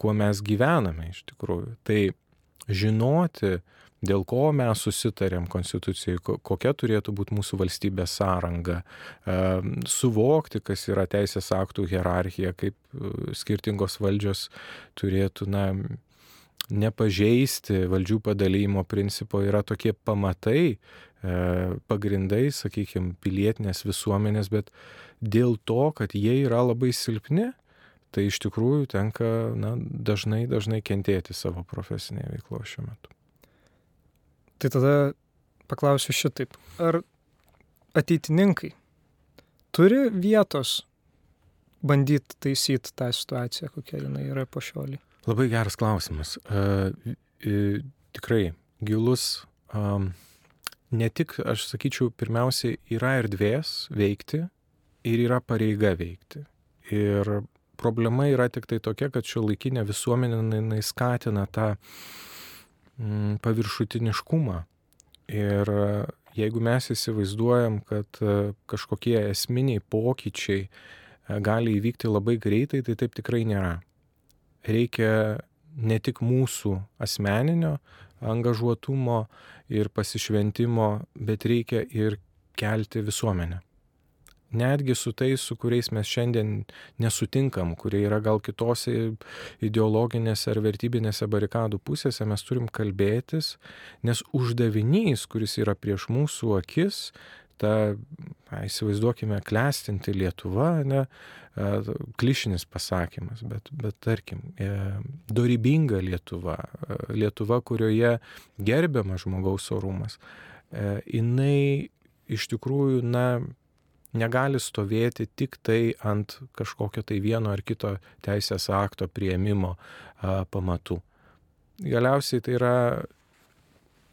kuo 0.00 0.16
mes 0.16 0.40
gyvename 0.46 1.10
iš 1.12 1.26
tikrųjų. 1.34 1.74
Tai 1.84 2.00
žinoti, 2.70 3.58
dėl 4.04 4.24
ko 4.28 4.50
mes 4.56 4.84
susitarėm 4.86 5.46
konstitucijai, 5.50 6.20
kokia 6.20 6.72
turėtų 6.72 7.14
būti 7.16 7.36
mūsų 7.36 7.58
valstybės 7.60 8.16
sąranga, 8.20 8.80
suvokti, 9.88 10.62
kas 10.64 10.86
yra 10.88 11.06
teisės 11.10 11.50
aktų 11.56 11.86
hierarchija, 11.90 12.54
kaip 12.56 12.74
e, 12.74 13.34
skirtingos 13.36 13.98
valdžios 14.00 14.48
turėtų, 15.00 15.50
na, 15.52 15.66
nepažeisti 16.70 17.84
valdžių 17.90 18.20
padalymo 18.30 18.84
principo 18.88 19.42
yra 19.44 19.62
tokie 19.66 19.92
pamatai, 19.92 20.64
e, 20.76 21.36
pagrindai, 21.90 22.48
sakykime, 22.54 23.16
pilietinės 23.20 23.84
visuomenės, 23.84 24.50
bet 24.52 24.72
dėl 25.20 25.58
to, 25.68 25.90
kad 25.96 26.16
jie 26.16 26.40
yra 26.46 26.62
labai 26.70 26.94
silpni, 26.96 27.50
tai 28.14 28.26
iš 28.26 28.40
tikrųjų 28.42 28.90
tenka 28.96 29.30
na, 29.54 29.76
dažnai, 29.78 30.46
dažnai 30.50 30.80
kentėti 30.82 31.36
savo 31.36 31.66
profesinėje 31.68 32.38
veikloje 32.38 32.74
šiuo 32.74 32.88
metu. 32.88 33.19
Tai 34.60 34.68
tada 34.68 34.94
paklausiu 35.70 36.12
šitaip. 36.12 36.56
Ar 36.82 37.00
ateitininkai 37.96 38.74
turi 39.72 40.08
vietos 40.12 40.80
bandyti 41.86 42.36
taisyti 42.44 42.92
tą 42.96 43.08
situaciją, 43.14 43.70
kokia 43.74 44.02
jinai 44.02 44.26
yra 44.28 44.44
po 44.44 44.60
šiolį? 44.64 44.98
Labai 45.28 45.48
geras 45.52 45.78
klausimas. 45.80 46.36
Uh, 46.44 46.92
uh, 47.46 47.80
tikrai 48.16 48.50
gilus. 48.84 49.46
Um, 49.72 50.10
ne 50.90 51.08
tik, 51.08 51.38
aš 51.40 51.68
sakyčiau, 51.70 52.10
pirmiausiai 52.20 52.76
yra 52.92 53.16
erdvės 53.22 53.86
veikti 53.94 54.42
ir 55.08 55.24
yra 55.24 55.40
pareiga 55.40 55.94
veikti. 55.96 56.44
Ir 56.92 57.36
problema 57.80 58.26
yra 58.28 58.50
tik 58.52 58.66
tai 58.68 58.80
tokia, 58.82 59.08
kad 59.14 59.24
šio 59.24 59.46
laikinė 59.46 59.86
visuomenė 59.88 60.82
skatina 60.84 61.46
tą 61.48 61.76
mm, 61.76 62.39
paviršutiniškumą. 63.42 64.56
Ir 65.30 65.70
jeigu 66.36 66.62
mes 66.64 66.90
įsivaizduojam, 66.94 67.80
kad 67.86 68.20
kažkokie 68.70 69.16
esminiai 69.30 69.80
pokyčiai 69.80 70.66
gali 71.44 71.76
įvykti 71.78 72.10
labai 72.10 72.36
greitai, 72.42 72.82
tai 72.82 72.96
taip 72.98 73.14
tikrai 73.14 73.44
nėra. 73.46 73.78
Reikia 74.66 75.40
ne 75.78 75.98
tik 76.02 76.20
mūsų 76.24 76.74
asmeninio 77.00 77.78
angažuotumo 78.20 79.22
ir 79.72 79.88
pasišventimo, 79.94 80.90
bet 81.14 81.46
reikia 81.48 81.86
ir 81.86 82.18
kelti 82.58 83.00
visuomenę 83.06 83.62
netgi 84.52 84.94
su 84.94 85.12
tais, 85.12 85.40
su 85.40 85.56
kuriais 85.56 85.90
mes 85.94 86.08
šiandien 86.08 86.52
nesutinkam, 87.02 87.74
kurie 87.78 88.02
yra 88.06 88.20
gal 88.24 88.40
kitose 88.44 88.94
ideologinėse 89.64 90.50
ar 90.52 90.62
vertybinėse 90.64 91.28
barikadų 91.30 91.80
pusėse, 91.84 92.26
mes 92.28 92.44
turim 92.46 92.68
kalbėtis, 92.68 93.56
nes 94.06 94.24
uždavinys, 94.36 95.26
kuris 95.30 95.58
yra 95.62 95.76
prieš 95.78 96.08
mūsų 96.12 96.56
akis, 96.60 97.10
ta, 97.60 97.74
na, 98.48 98.64
įsivaizduokime, 98.64 99.40
klestinti 99.46 100.14
Lietuva, 100.16 100.72
ne, 100.86 101.04
klišinis 102.20 102.64
pasakymas, 102.70 103.42
bet, 103.44 103.68
bet 103.74 103.96
tarkim, 104.00 104.42
e, 104.56 104.70
dorybinga 105.28 106.00
Lietuva, 106.04 106.56
Lietuva, 107.12 107.60
kurioje 107.66 108.16
gerbiamas 108.56 109.26
žmogaus 109.26 109.66
orumas, 109.74 110.16
e, 110.70 111.00
jinai 111.10 111.90
iš 112.30 112.46
tikrųjų, 112.52 113.02
na, 113.02 113.26
negali 114.12 114.60
stovėti 114.60 115.28
tik 115.36 115.58
tai 115.62 115.94
ant 116.06 116.38
kažkokio 116.58 117.04
tai 117.06 117.20
vieno 117.22 117.52
ar 117.52 117.62
kito 117.62 117.96
teisės 118.24 118.68
akto 118.74 119.08
prieimimo 119.08 119.76
a, 119.76 120.44
pamatų. 120.50 121.00
Galiausiai 121.80 122.42
tai 122.44 122.56
yra, 122.58 122.74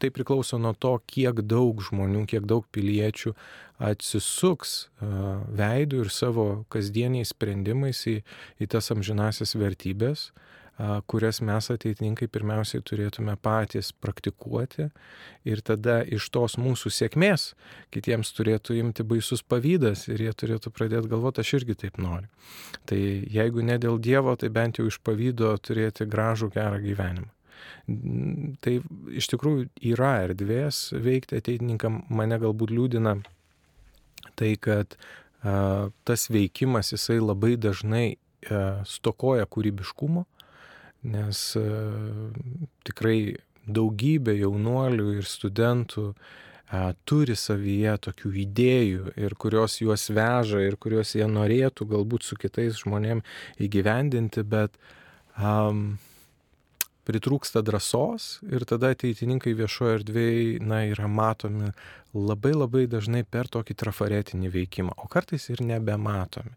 tai 0.00 0.10
priklauso 0.14 0.58
nuo 0.60 0.72
to, 0.72 0.94
kiek 1.10 1.42
daug 1.44 1.82
žmonių, 1.84 2.24
kiek 2.30 2.46
daug 2.48 2.66
piliečių 2.72 3.34
atsisuks 3.90 4.76
a, 4.86 5.40
veidų 5.58 6.04
ir 6.06 6.12
savo 6.14 6.48
kasdieniais 6.72 7.34
sprendimais 7.34 8.04
į, 8.08 8.20
į 8.62 8.70
tas 8.70 8.92
amžinasias 8.94 9.56
vertybės, 9.58 10.30
kurias 11.10 11.40
mes 11.42 11.70
ateitininkai 11.74 12.28
pirmiausiai 12.30 12.82
turėtume 12.86 13.34
patys 13.42 13.90
praktikuoti 13.98 14.88
ir 15.48 15.62
tada 15.66 16.00
iš 16.06 16.28
tos 16.34 16.54
mūsų 16.60 16.92
sėkmės 16.94 17.48
kitiems 17.94 18.30
turėtų 18.36 18.76
imti 18.78 19.06
baisus 19.06 19.42
pavydas 19.42 20.06
ir 20.06 20.22
jie 20.22 20.34
turėtų 20.38 20.70
pradėti 20.74 21.10
galvoti, 21.10 21.42
aš 21.42 21.56
irgi 21.60 21.78
taip 21.82 21.98
noriu. 21.98 22.30
Tai 22.86 22.98
jeigu 22.98 23.64
ne 23.66 23.78
dėl 23.82 23.98
Dievo, 23.98 24.36
tai 24.38 24.52
bent 24.54 24.78
jau 24.78 24.86
iš 24.86 25.00
pavydo 25.02 25.50
turėti 25.58 26.06
gražų 26.06 26.52
gerą 26.54 26.78
gyvenimą. 26.84 27.32
Tai 28.62 28.74
iš 29.18 29.26
tikrųjų 29.32 29.66
yra 29.90 30.12
erdvės 30.28 30.92
veikti 30.94 31.40
ateitininkam, 31.40 32.04
mane 32.06 32.38
galbūt 32.38 32.70
liūdina 32.70 33.16
tai, 34.38 34.54
kad 34.62 34.94
a, 34.94 35.88
tas 36.06 36.28
veikimas 36.30 36.92
jisai 36.94 37.18
labai 37.18 37.56
dažnai 37.58 38.06
a, 38.14 38.84
stokoja 38.86 39.48
kūrybiškumo, 39.50 40.28
nes 41.06 41.40
e, 41.56 41.64
tikrai 42.88 43.20
daugybė 43.68 44.34
jaunuolių 44.38 45.12
ir 45.18 45.28
studentų 45.28 46.08
a, 46.12 46.92
turi 47.08 47.36
savyje 47.38 47.94
tokių 48.08 48.32
idėjų 48.44 49.14
ir 49.20 49.36
kurios 49.40 49.78
juos 49.82 50.08
veža 50.10 50.64
ir 50.64 50.78
kuriuos 50.80 51.14
jie 51.16 51.28
norėtų 51.28 51.86
galbūt 51.92 52.26
su 52.26 52.38
kitais 52.40 52.80
žmonėm 52.82 53.22
įgyvendinti, 53.62 54.44
bet 54.44 54.76
um, 55.36 55.98
pritrūksta 57.08 57.62
drąsos 57.64 58.28
ir 58.52 58.66
tada 58.68 58.92
ateitininkai 58.92 59.54
viešoje 59.56 59.98
erdvėje 60.02 60.60
na, 60.60 60.82
yra 60.90 61.08
matomi 61.08 61.72
labai 62.12 62.52
labai 62.52 62.84
dažnai 62.90 63.24
per 63.24 63.48
tokį 63.52 63.76
trafaretinį 63.82 64.52
veikimą, 64.52 64.96
o 65.00 65.08
kartais 65.10 65.48
ir 65.52 65.64
nebematomi. 65.64 66.52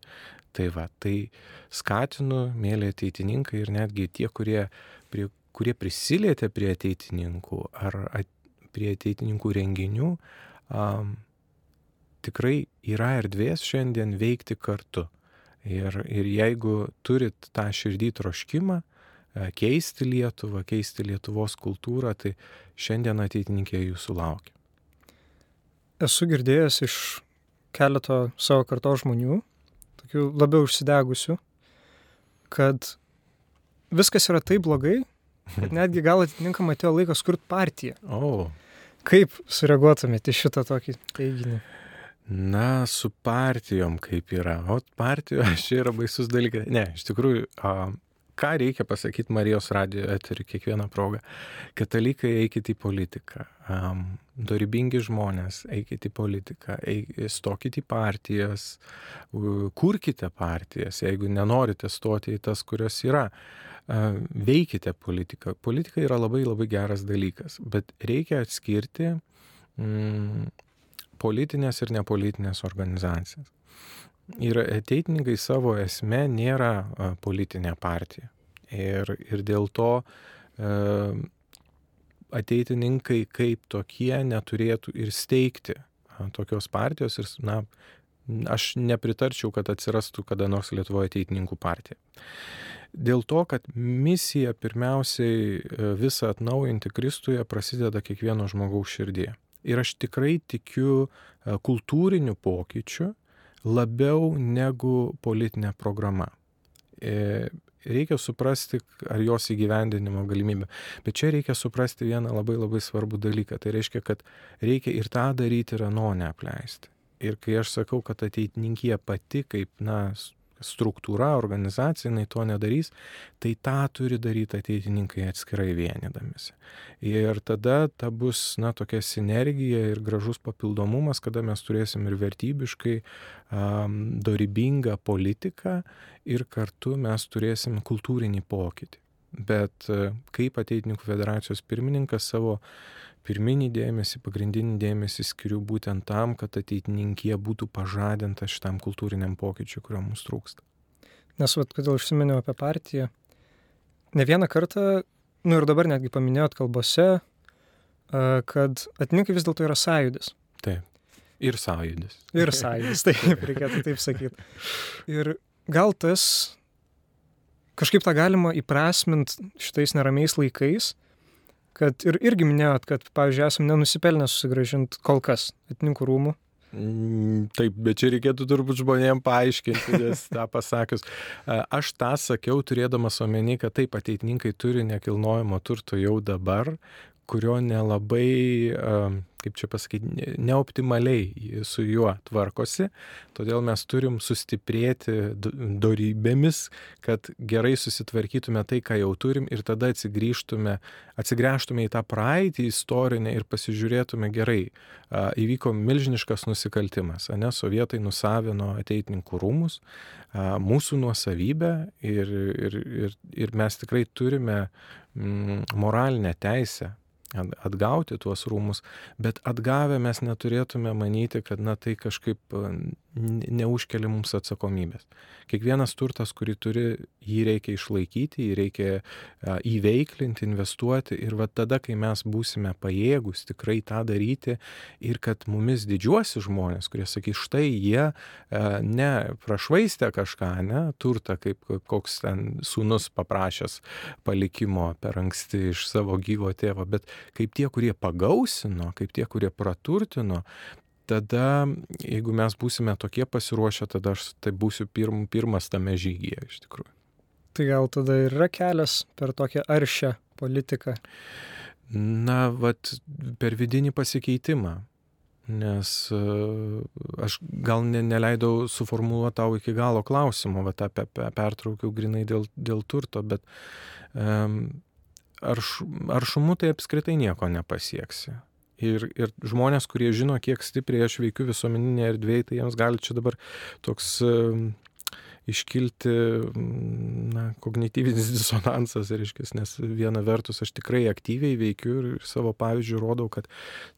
Tai 0.51 0.67
va, 0.75 0.89
tai 0.99 1.29
skatinu, 1.71 2.49
mėly 2.59 2.91
ateitininkai 2.91 3.61
ir 3.61 3.71
netgi 3.71 4.09
tie, 4.19 4.27
kurie, 4.27 4.65
prie, 5.13 5.29
kurie 5.55 5.73
prisilietė 5.77 6.51
prie 6.51 6.73
ateitininkų 6.75 7.61
ar 7.87 7.99
at, 8.11 8.27
prie 8.75 8.91
ateitininkų 8.95 9.53
renginių, 9.55 10.11
um, 10.75 11.15
tikrai 12.25 12.65
yra 12.83 13.15
erdvės 13.21 13.63
šiandien 13.67 14.17
veikti 14.19 14.59
kartu. 14.59 15.07
Ir, 15.61 16.01
ir 16.09 16.25
jeigu 16.25 16.89
turit 17.05 17.51
tą 17.53 17.67
širdį 17.75 18.11
troškimą, 18.17 18.81
keisti 19.55 20.07
Lietuvą, 20.07 20.63
keisti 20.67 21.05
Lietuvos 21.07 21.55
kultūrą, 21.59 22.13
tai 22.17 22.33
šiandien 22.79 23.21
ateitininkė 23.23 23.79
jūsų 23.85 24.15
laukia. 24.17 24.55
Esu 26.01 26.25
girdėjęs 26.27 26.81
iš 26.87 26.95
keleto 27.75 28.31
savo 28.41 28.65
karto 28.67 28.93
žmonių, 28.99 29.39
tokių 30.01 30.25
labiau 30.41 30.65
užsidegusių, 30.65 31.37
kad 32.51 32.95
viskas 33.93 34.27
yra 34.31 34.41
taip 34.43 34.65
blogai, 34.67 35.01
kad 35.55 35.75
netgi 35.79 36.03
gal 36.05 36.25
atitinkamai 36.25 36.75
atėjo 36.77 36.95
laikas 36.97 37.23
kurti 37.25 37.47
partiją. 37.51 37.99
O. 38.03 38.49
Kaip 39.07 39.33
sureaguotumėte 39.49 40.33
šitą 40.35 40.65
tokį 40.67 40.97
teiginį? 41.15 41.61
Na, 42.31 42.85
su 42.87 43.09
partijom 43.25 43.97
kaip 44.01 44.31
yra. 44.35 44.59
O 44.69 44.79
partijos 44.99 45.61
čia 45.65 45.81
yra 45.81 45.93
baisus 45.95 46.29
dalykas. 46.31 46.67
Ne, 46.71 46.89
iš 46.95 47.07
tikrųjų, 47.09 47.47
ką 48.41 48.51
reikia 48.61 48.85
pasakyti 48.89 49.33
Marijos 49.33 49.71
radijo 49.75 50.09
eteriu 50.13 50.47
kiekvieną 50.49 50.89
progą. 50.91 51.21
Katalikai 51.77 52.33
eikite 52.43 52.73
į 52.73 52.79
politiką. 52.81 53.45
Um, 53.71 54.05
dorybingi 54.35 54.99
žmonės, 55.05 55.63
eikite 55.71 56.09
į 56.09 56.15
politiką, 56.17 56.77
eik, 56.89 57.13
stokite 57.31 57.83
į 57.83 57.87
partijas, 57.87 58.71
kurkite 59.77 60.31
partijas, 60.33 61.03
jeigu 61.05 61.29
nenorite 61.29 61.89
stoti 61.89 62.33
į 62.35 62.41
tas, 62.49 62.65
kurios 62.67 62.97
yra. 63.05 63.27
Uh, 63.29 63.67
veikite 63.87 64.93
politiką. 64.93 65.55
Politika 65.61 66.01
yra 66.01 66.17
labai 66.19 66.43
labai 66.45 66.67
geras 66.67 67.03
dalykas, 67.07 67.59
bet 67.59 67.91
reikia 68.07 68.41
atskirti 68.41 69.15
mm, 69.77 70.51
politinės 71.21 71.81
ir 71.81 71.93
nepolitinės 71.97 72.63
organizacijas. 72.67 73.49
Ir 74.41 74.57
ateitininkai 74.61 75.35
savo 75.39 75.75
esme 75.81 76.23
nėra 76.31 77.15
politinė 77.23 77.73
partija. 77.79 78.29
Ir, 78.71 79.09
ir 79.27 79.43
dėl 79.43 79.67
to 79.75 79.91
ateitininkai 82.31 83.25
kaip 83.27 83.65
tokie 83.71 84.13
neturėtų 84.23 84.93
ir 84.95 85.11
steigti 85.15 85.75
tokios 86.37 86.69
partijos. 86.71 87.17
Ir, 87.19 87.27
na, 87.43 87.61
aš 88.51 88.73
nepritarčiau, 88.79 89.51
kad 89.51 89.69
atsirastų 89.73 90.23
kada 90.31 90.47
nors 90.51 90.71
Lietuvoje 90.71 91.11
ateitininkų 91.11 91.57
partija. 91.59 91.99
Dėl 92.91 93.23
to, 93.23 93.43
kad 93.47 93.67
misija 93.75 94.51
pirmiausiai 94.53 95.61
visą 95.99 96.31
atnaujinti 96.33 96.91
Kristuje 96.91 97.43
prasideda 97.47 98.01
kiekvieno 98.03 98.49
žmogaus 98.51 98.91
širdėje. 98.91 99.35
Ir 99.63 99.79
aš 99.79 99.93
tikrai 100.01 100.39
tikiu 100.49 101.05
kultūriniu 101.63 102.35
pokyčiu, 102.35 103.13
labiau 103.65 104.33
negu 104.37 105.11
politinė 105.21 105.73
programa. 105.77 106.27
E, 107.01 107.49
reikia 107.85 108.17
suprasti, 108.21 108.79
ar 109.09 109.21
jos 109.25 109.49
įgyvendinimo 109.53 110.25
galimybė. 110.29 110.67
Bet 111.05 111.17
čia 111.17 111.31
reikia 111.33 111.55
suprasti 111.57 112.07
vieną 112.09 112.33
labai 112.35 112.57
labai 112.59 112.81
svarbų 112.83 113.19
dalyką. 113.21 113.59
Tai 113.61 113.73
reiškia, 113.77 114.03
kad 114.05 114.23
reikia 114.61 114.93
ir 114.93 115.09
tą 115.13 115.31
daryti, 115.37 115.77
ir 115.77 115.87
ano 115.89 116.11
neapleisti. 116.17 116.91
Ir 117.21 117.37
kai 117.41 117.59
aš 117.61 117.75
sakau, 117.77 118.01
kad 118.05 118.23
ateitininkija 118.25 118.97
pati 118.97 119.43
kaip, 119.45 119.69
na, 119.79 120.13
struktūra, 120.65 121.33
organizacija, 121.39 122.09
jinai 122.09 122.27
to 122.29 122.45
nedarys, 122.47 122.91
tai 123.41 123.53
tą 123.63 123.77
turi 123.93 124.19
daryti 124.21 124.59
ateitininkai 124.61 125.27
atskirai 125.31 125.71
vienydamėsi. 125.77 126.53
Ir 127.11 127.41
tada 127.45 127.89
ta 127.89 128.11
bus, 128.13 128.41
na, 128.61 128.73
tokia 128.77 129.01
sinergija 129.05 129.83
ir 129.91 130.01
gražus 130.05 130.41
papildomumas, 130.41 131.21
kada 131.23 131.43
mes 131.45 131.65
turėsim 131.65 132.07
ir 132.09 132.17
vertybiškai 132.21 132.97
um, 133.01 133.99
dorybingą 134.23 134.97
politiką 135.03 135.81
ir 136.29 136.45
kartu 136.49 136.97
mes 137.01 137.27
turėsim 137.31 137.81
kultūrinį 137.85 138.45
pokytį. 138.49 139.01
Bet 139.31 139.87
kaip 140.35 140.57
ateitininkų 140.59 141.07
federacijos 141.07 141.61
pirmininkas 141.63 142.25
savo 142.33 142.57
pirminį 143.27 143.69
dėmesį, 143.75 144.21
pagrindinį 144.25 144.77
dėmesį 144.81 145.25
skiriu 145.31 145.61
būtent 145.61 146.05
tam, 146.09 146.35
kad 146.39 146.57
ateitininkė 146.57 147.37
būtų 147.37 147.67
pažadinta 147.73 148.49
šitam 148.49 148.79
kultūriniam 148.81 149.35
pokyčiui, 149.39 149.83
kurio 149.85 150.03
mums 150.03 150.25
trūksta. 150.27 150.63
Nes, 151.41 151.55
vad, 151.57 151.73
kodėl 151.73 151.97
užsiminiau 151.97 152.41
apie 152.41 152.55
partiją, 152.57 153.09
ne 154.17 154.27
vieną 154.27 154.49
kartą, 154.51 155.01
nu 155.47 155.57
ir 155.57 155.67
dabar 155.69 155.89
netgi 155.89 156.11
paminėjot 156.13 156.57
kalbose, 156.57 157.09
kad 158.11 158.85
atininkai 159.01 159.35
vis 159.37 159.45
dėlto 159.47 159.65
yra 159.65 159.77
sąjudis. 159.79 160.33
Taip. 160.65 160.87
Ir 161.41 161.57
sąjudis. 161.57 162.17
Ir 162.37 162.51
sąjudis, 162.53 163.05
taip, 163.07 163.45
reikėtų 163.49 163.85
taip 163.87 164.01
sakyti. 164.01 164.49
Ir 165.09 165.35
gal 165.71 165.95
tas 165.97 166.23
kažkaip 167.79 168.03
tą 168.05 168.13
galima 168.13 168.51
įprasminti 168.57 169.49
šitais 169.61 169.95
neramiais 169.97 170.37
laikais, 170.37 170.91
kad 171.77 172.05
ir 172.07 172.19
irgi 172.21 172.47
minėjot, 172.47 172.87
kad, 172.89 173.05
pavyzdžiui, 173.17 173.47
esame 173.47 173.71
nenusipelnę 173.71 174.27
susigražinti 174.29 175.01
kol 175.05 175.21
kas 175.23 175.51
atininkų 175.71 176.07
rūmų. 176.09 176.35
Mm, 176.71 177.49
taip, 177.57 177.75
bet 177.83 177.99
čia 177.99 178.13
reikėtų 178.13 178.45
turbūt 178.47 178.79
žmonėm 178.79 179.19
paaiškinti, 179.25 179.97
nes 179.99 180.23
tą 180.35 180.47
pasakius. 180.51 181.03
Aš 181.45 181.91
tą 181.99 182.13
sakiau 182.19 182.61
turėdamas 182.63 183.19
omeny, 183.23 183.57
kad 183.59 183.75
taip 183.75 183.97
ateitininkai 183.99 184.53
turi 184.55 184.85
nekilnojamo 184.87 185.59
turto 185.67 185.99
jau 185.99 186.19
dabar, 186.23 186.77
kurio 187.31 187.59
nelabai, 187.63 188.71
kaip 189.41 189.57
čia 189.59 189.67
pasakyti, 189.71 190.35
neoptimaliai 190.41 191.61
su 191.67 191.83
juo 191.85 192.13
tvarkosi. 192.29 192.89
Todėl 193.37 193.63
mes 193.65 193.83
turim 193.89 194.19
sustiprėti 194.23 195.33
dorybėmis, 195.81 196.63
kad 197.05 197.31
gerai 197.37 197.73
susitvarkytume 197.79 198.63
tai, 198.67 198.81
ką 198.85 198.99
jau 199.01 199.11
turim 199.19 199.47
ir 199.51 199.63
tada 199.67 199.91
atsigrįžtume, 199.93 200.77
atsigręžtume 201.21 201.87
į 201.87 201.93
tą 201.95 202.03
praeitį 202.07 202.67
istorinę 202.69 203.33
ir 203.35 203.47
pasižiūrėtume 203.49 204.31
gerai. 204.33 204.63
Įvyko 205.11 205.73
milžiniškas 205.75 206.47
nusikaltimas, 206.47 207.27
ne, 207.35 207.51
sovietai 207.51 207.99
nusavino 207.99 208.75
ateitininkų 208.79 209.41
rūmus, 209.41 209.81
mūsų 210.63 211.01
nuosavybę 211.01 211.73
ir, 212.07 212.31
ir, 212.31 212.79
ir, 213.03 213.19
ir 213.35 213.53
mes 213.59 213.81
tikrai 213.81 214.05
turime 214.15 214.63
moralinę 215.75 216.31
teisę 216.39 216.93
atgauti 217.33 218.17
tuos 218.19 218.45
rūmus, 218.49 218.81
bet 219.21 219.39
atgavę 219.47 219.99
mes 220.03 220.19
neturėtume 220.23 220.93
manyti, 220.97 221.41
kad 221.45 221.61
na 221.63 221.77
tai 221.79 221.95
kažkaip 221.99 222.55
neužkelia 223.11 224.07
mums 224.07 224.31
atsakomybės. 224.37 225.03
Kiekvienas 225.51 225.93
turtas, 225.99 226.31
kurį 226.35 226.53
turi, 226.63 226.83
jį 227.27 227.41
reikia 227.49 227.75
išlaikyti, 227.75 228.45
jį 228.45 228.53
reikia 228.55 228.91
įveiklinti, 229.67 230.45
investuoti 230.47 231.17
ir 231.19 231.35
va 231.39 231.49
tada, 231.51 231.81
kai 231.83 231.97
mes 231.99 232.23
būsime 232.23 232.71
pajėgus 232.79 233.43
tikrai 233.49 233.81
tą 233.83 234.05
daryti 234.07 234.55
ir 235.03 235.19
kad 235.23 235.43
mumis 235.51 235.83
didžiuosi 235.89 236.43
žmonės, 236.45 236.87
kurie 236.91 237.07
sakys, 237.09 237.41
štai 237.41 237.65
jie 237.67 238.07
ne 238.51 239.11
prašvaistė 239.43 240.11
kažką, 240.15 240.53
ne, 240.67 240.85
turtą, 241.01 241.35
kaip 241.41 241.67
koks 241.91 242.21
ten 242.23 242.45
sūnus 242.63 243.09
paprašęs 243.11 243.81
palikimo 244.27 244.93
per 245.03 245.19
anksti 245.19 245.71
iš 245.73 245.83
savo 245.89 246.15
gyvo 246.21 246.53
tėvo, 246.55 246.87
bet 246.87 247.11
kaip 247.37 247.53
tie, 247.57 247.67
kurie 247.73 247.93
pagausino, 247.93 248.91
kaip 248.97 249.13
tie, 249.15 249.25
kurie 249.29 249.51
praturtino, 249.53 250.41
tada, 251.11 251.67
jeigu 251.99 252.33
mes 252.35 252.55
būsime 252.59 252.95
tokie 252.99 253.25
pasiruošę, 253.27 253.89
tada 253.95 254.15
aš 254.15 254.31
tai 254.43 254.53
būsiu 254.55 254.87
pirm, 254.87 255.25
pirmas 255.31 255.69
tame 255.71 255.97
žygyje 255.99 256.47
iš 256.47 256.61
tikrųjų. 256.65 256.91
Tai 257.51 257.65
gal 257.67 257.89
tada 257.91 258.15
ir 258.23 258.31
yra 258.31 258.47
kelias 258.47 259.01
per 259.19 259.33
tokią 259.35 259.65
aršią 259.67 260.13
politiką? 260.39 260.95
Na, 261.91 262.45
vat 262.55 262.93
per 263.41 263.57
vidinį 263.59 263.91
pasikeitimą. 263.95 264.77
Nes 265.51 265.89
uh, 266.15 266.79
aš 267.25 267.39
gal 267.65 267.83
ne, 267.83 267.99
neleidau 268.05 268.69
suformuoluoti 268.71 269.35
tau 269.41 269.57
iki 269.57 269.73
galo 269.75 270.03
klausimo, 270.07 270.63
bet 270.63 270.83
apie, 270.85 271.03
apie 271.09 271.27
pertraukiau 271.35 271.91
grinai 271.91 272.21
dėl, 272.29 272.45
dėl 272.55 272.85
turto, 272.87 273.23
bet 273.25 273.43
um, 274.13 274.61
arš, 275.41 275.81
aršumu 276.09 276.55
tai 276.59 276.71
apskritai 276.75 277.17
nieko 277.19 277.49
nepasieksi. 277.51 278.37
Ir, 278.81 279.05
ir 279.13 279.33
žmonės, 279.45 279.85
kurie 279.89 280.09
žino, 280.15 280.37
kiek 280.41 280.63
stipriai 280.65 281.05
aš 281.05 281.19
veikiu 281.21 281.45
visuomeninėje 281.51 282.13
erdvėje, 282.15 282.47
tai 282.49 282.61
jiems 282.61 282.77
gali 282.79 283.01
čia 283.03 283.13
dabar 283.13 283.37
toks 283.85 284.15
uh, 284.25 284.55
iškilti 285.47 286.09
na, 287.33 287.45
kognityvinis 287.59 288.29
disonansas, 288.35 289.11
reiškia, 289.11 289.47
nes 289.57 289.73
viena 289.79 290.21
vertus 290.25 290.61
aš 290.63 290.73
tikrai 290.77 291.05
aktyviai 291.11 291.57
veikiu 291.59 291.97
ir 291.99 292.09
savo 292.27 292.53
pavyzdžių 292.57 293.01
rodau, 293.01 293.27
kad 293.33 293.49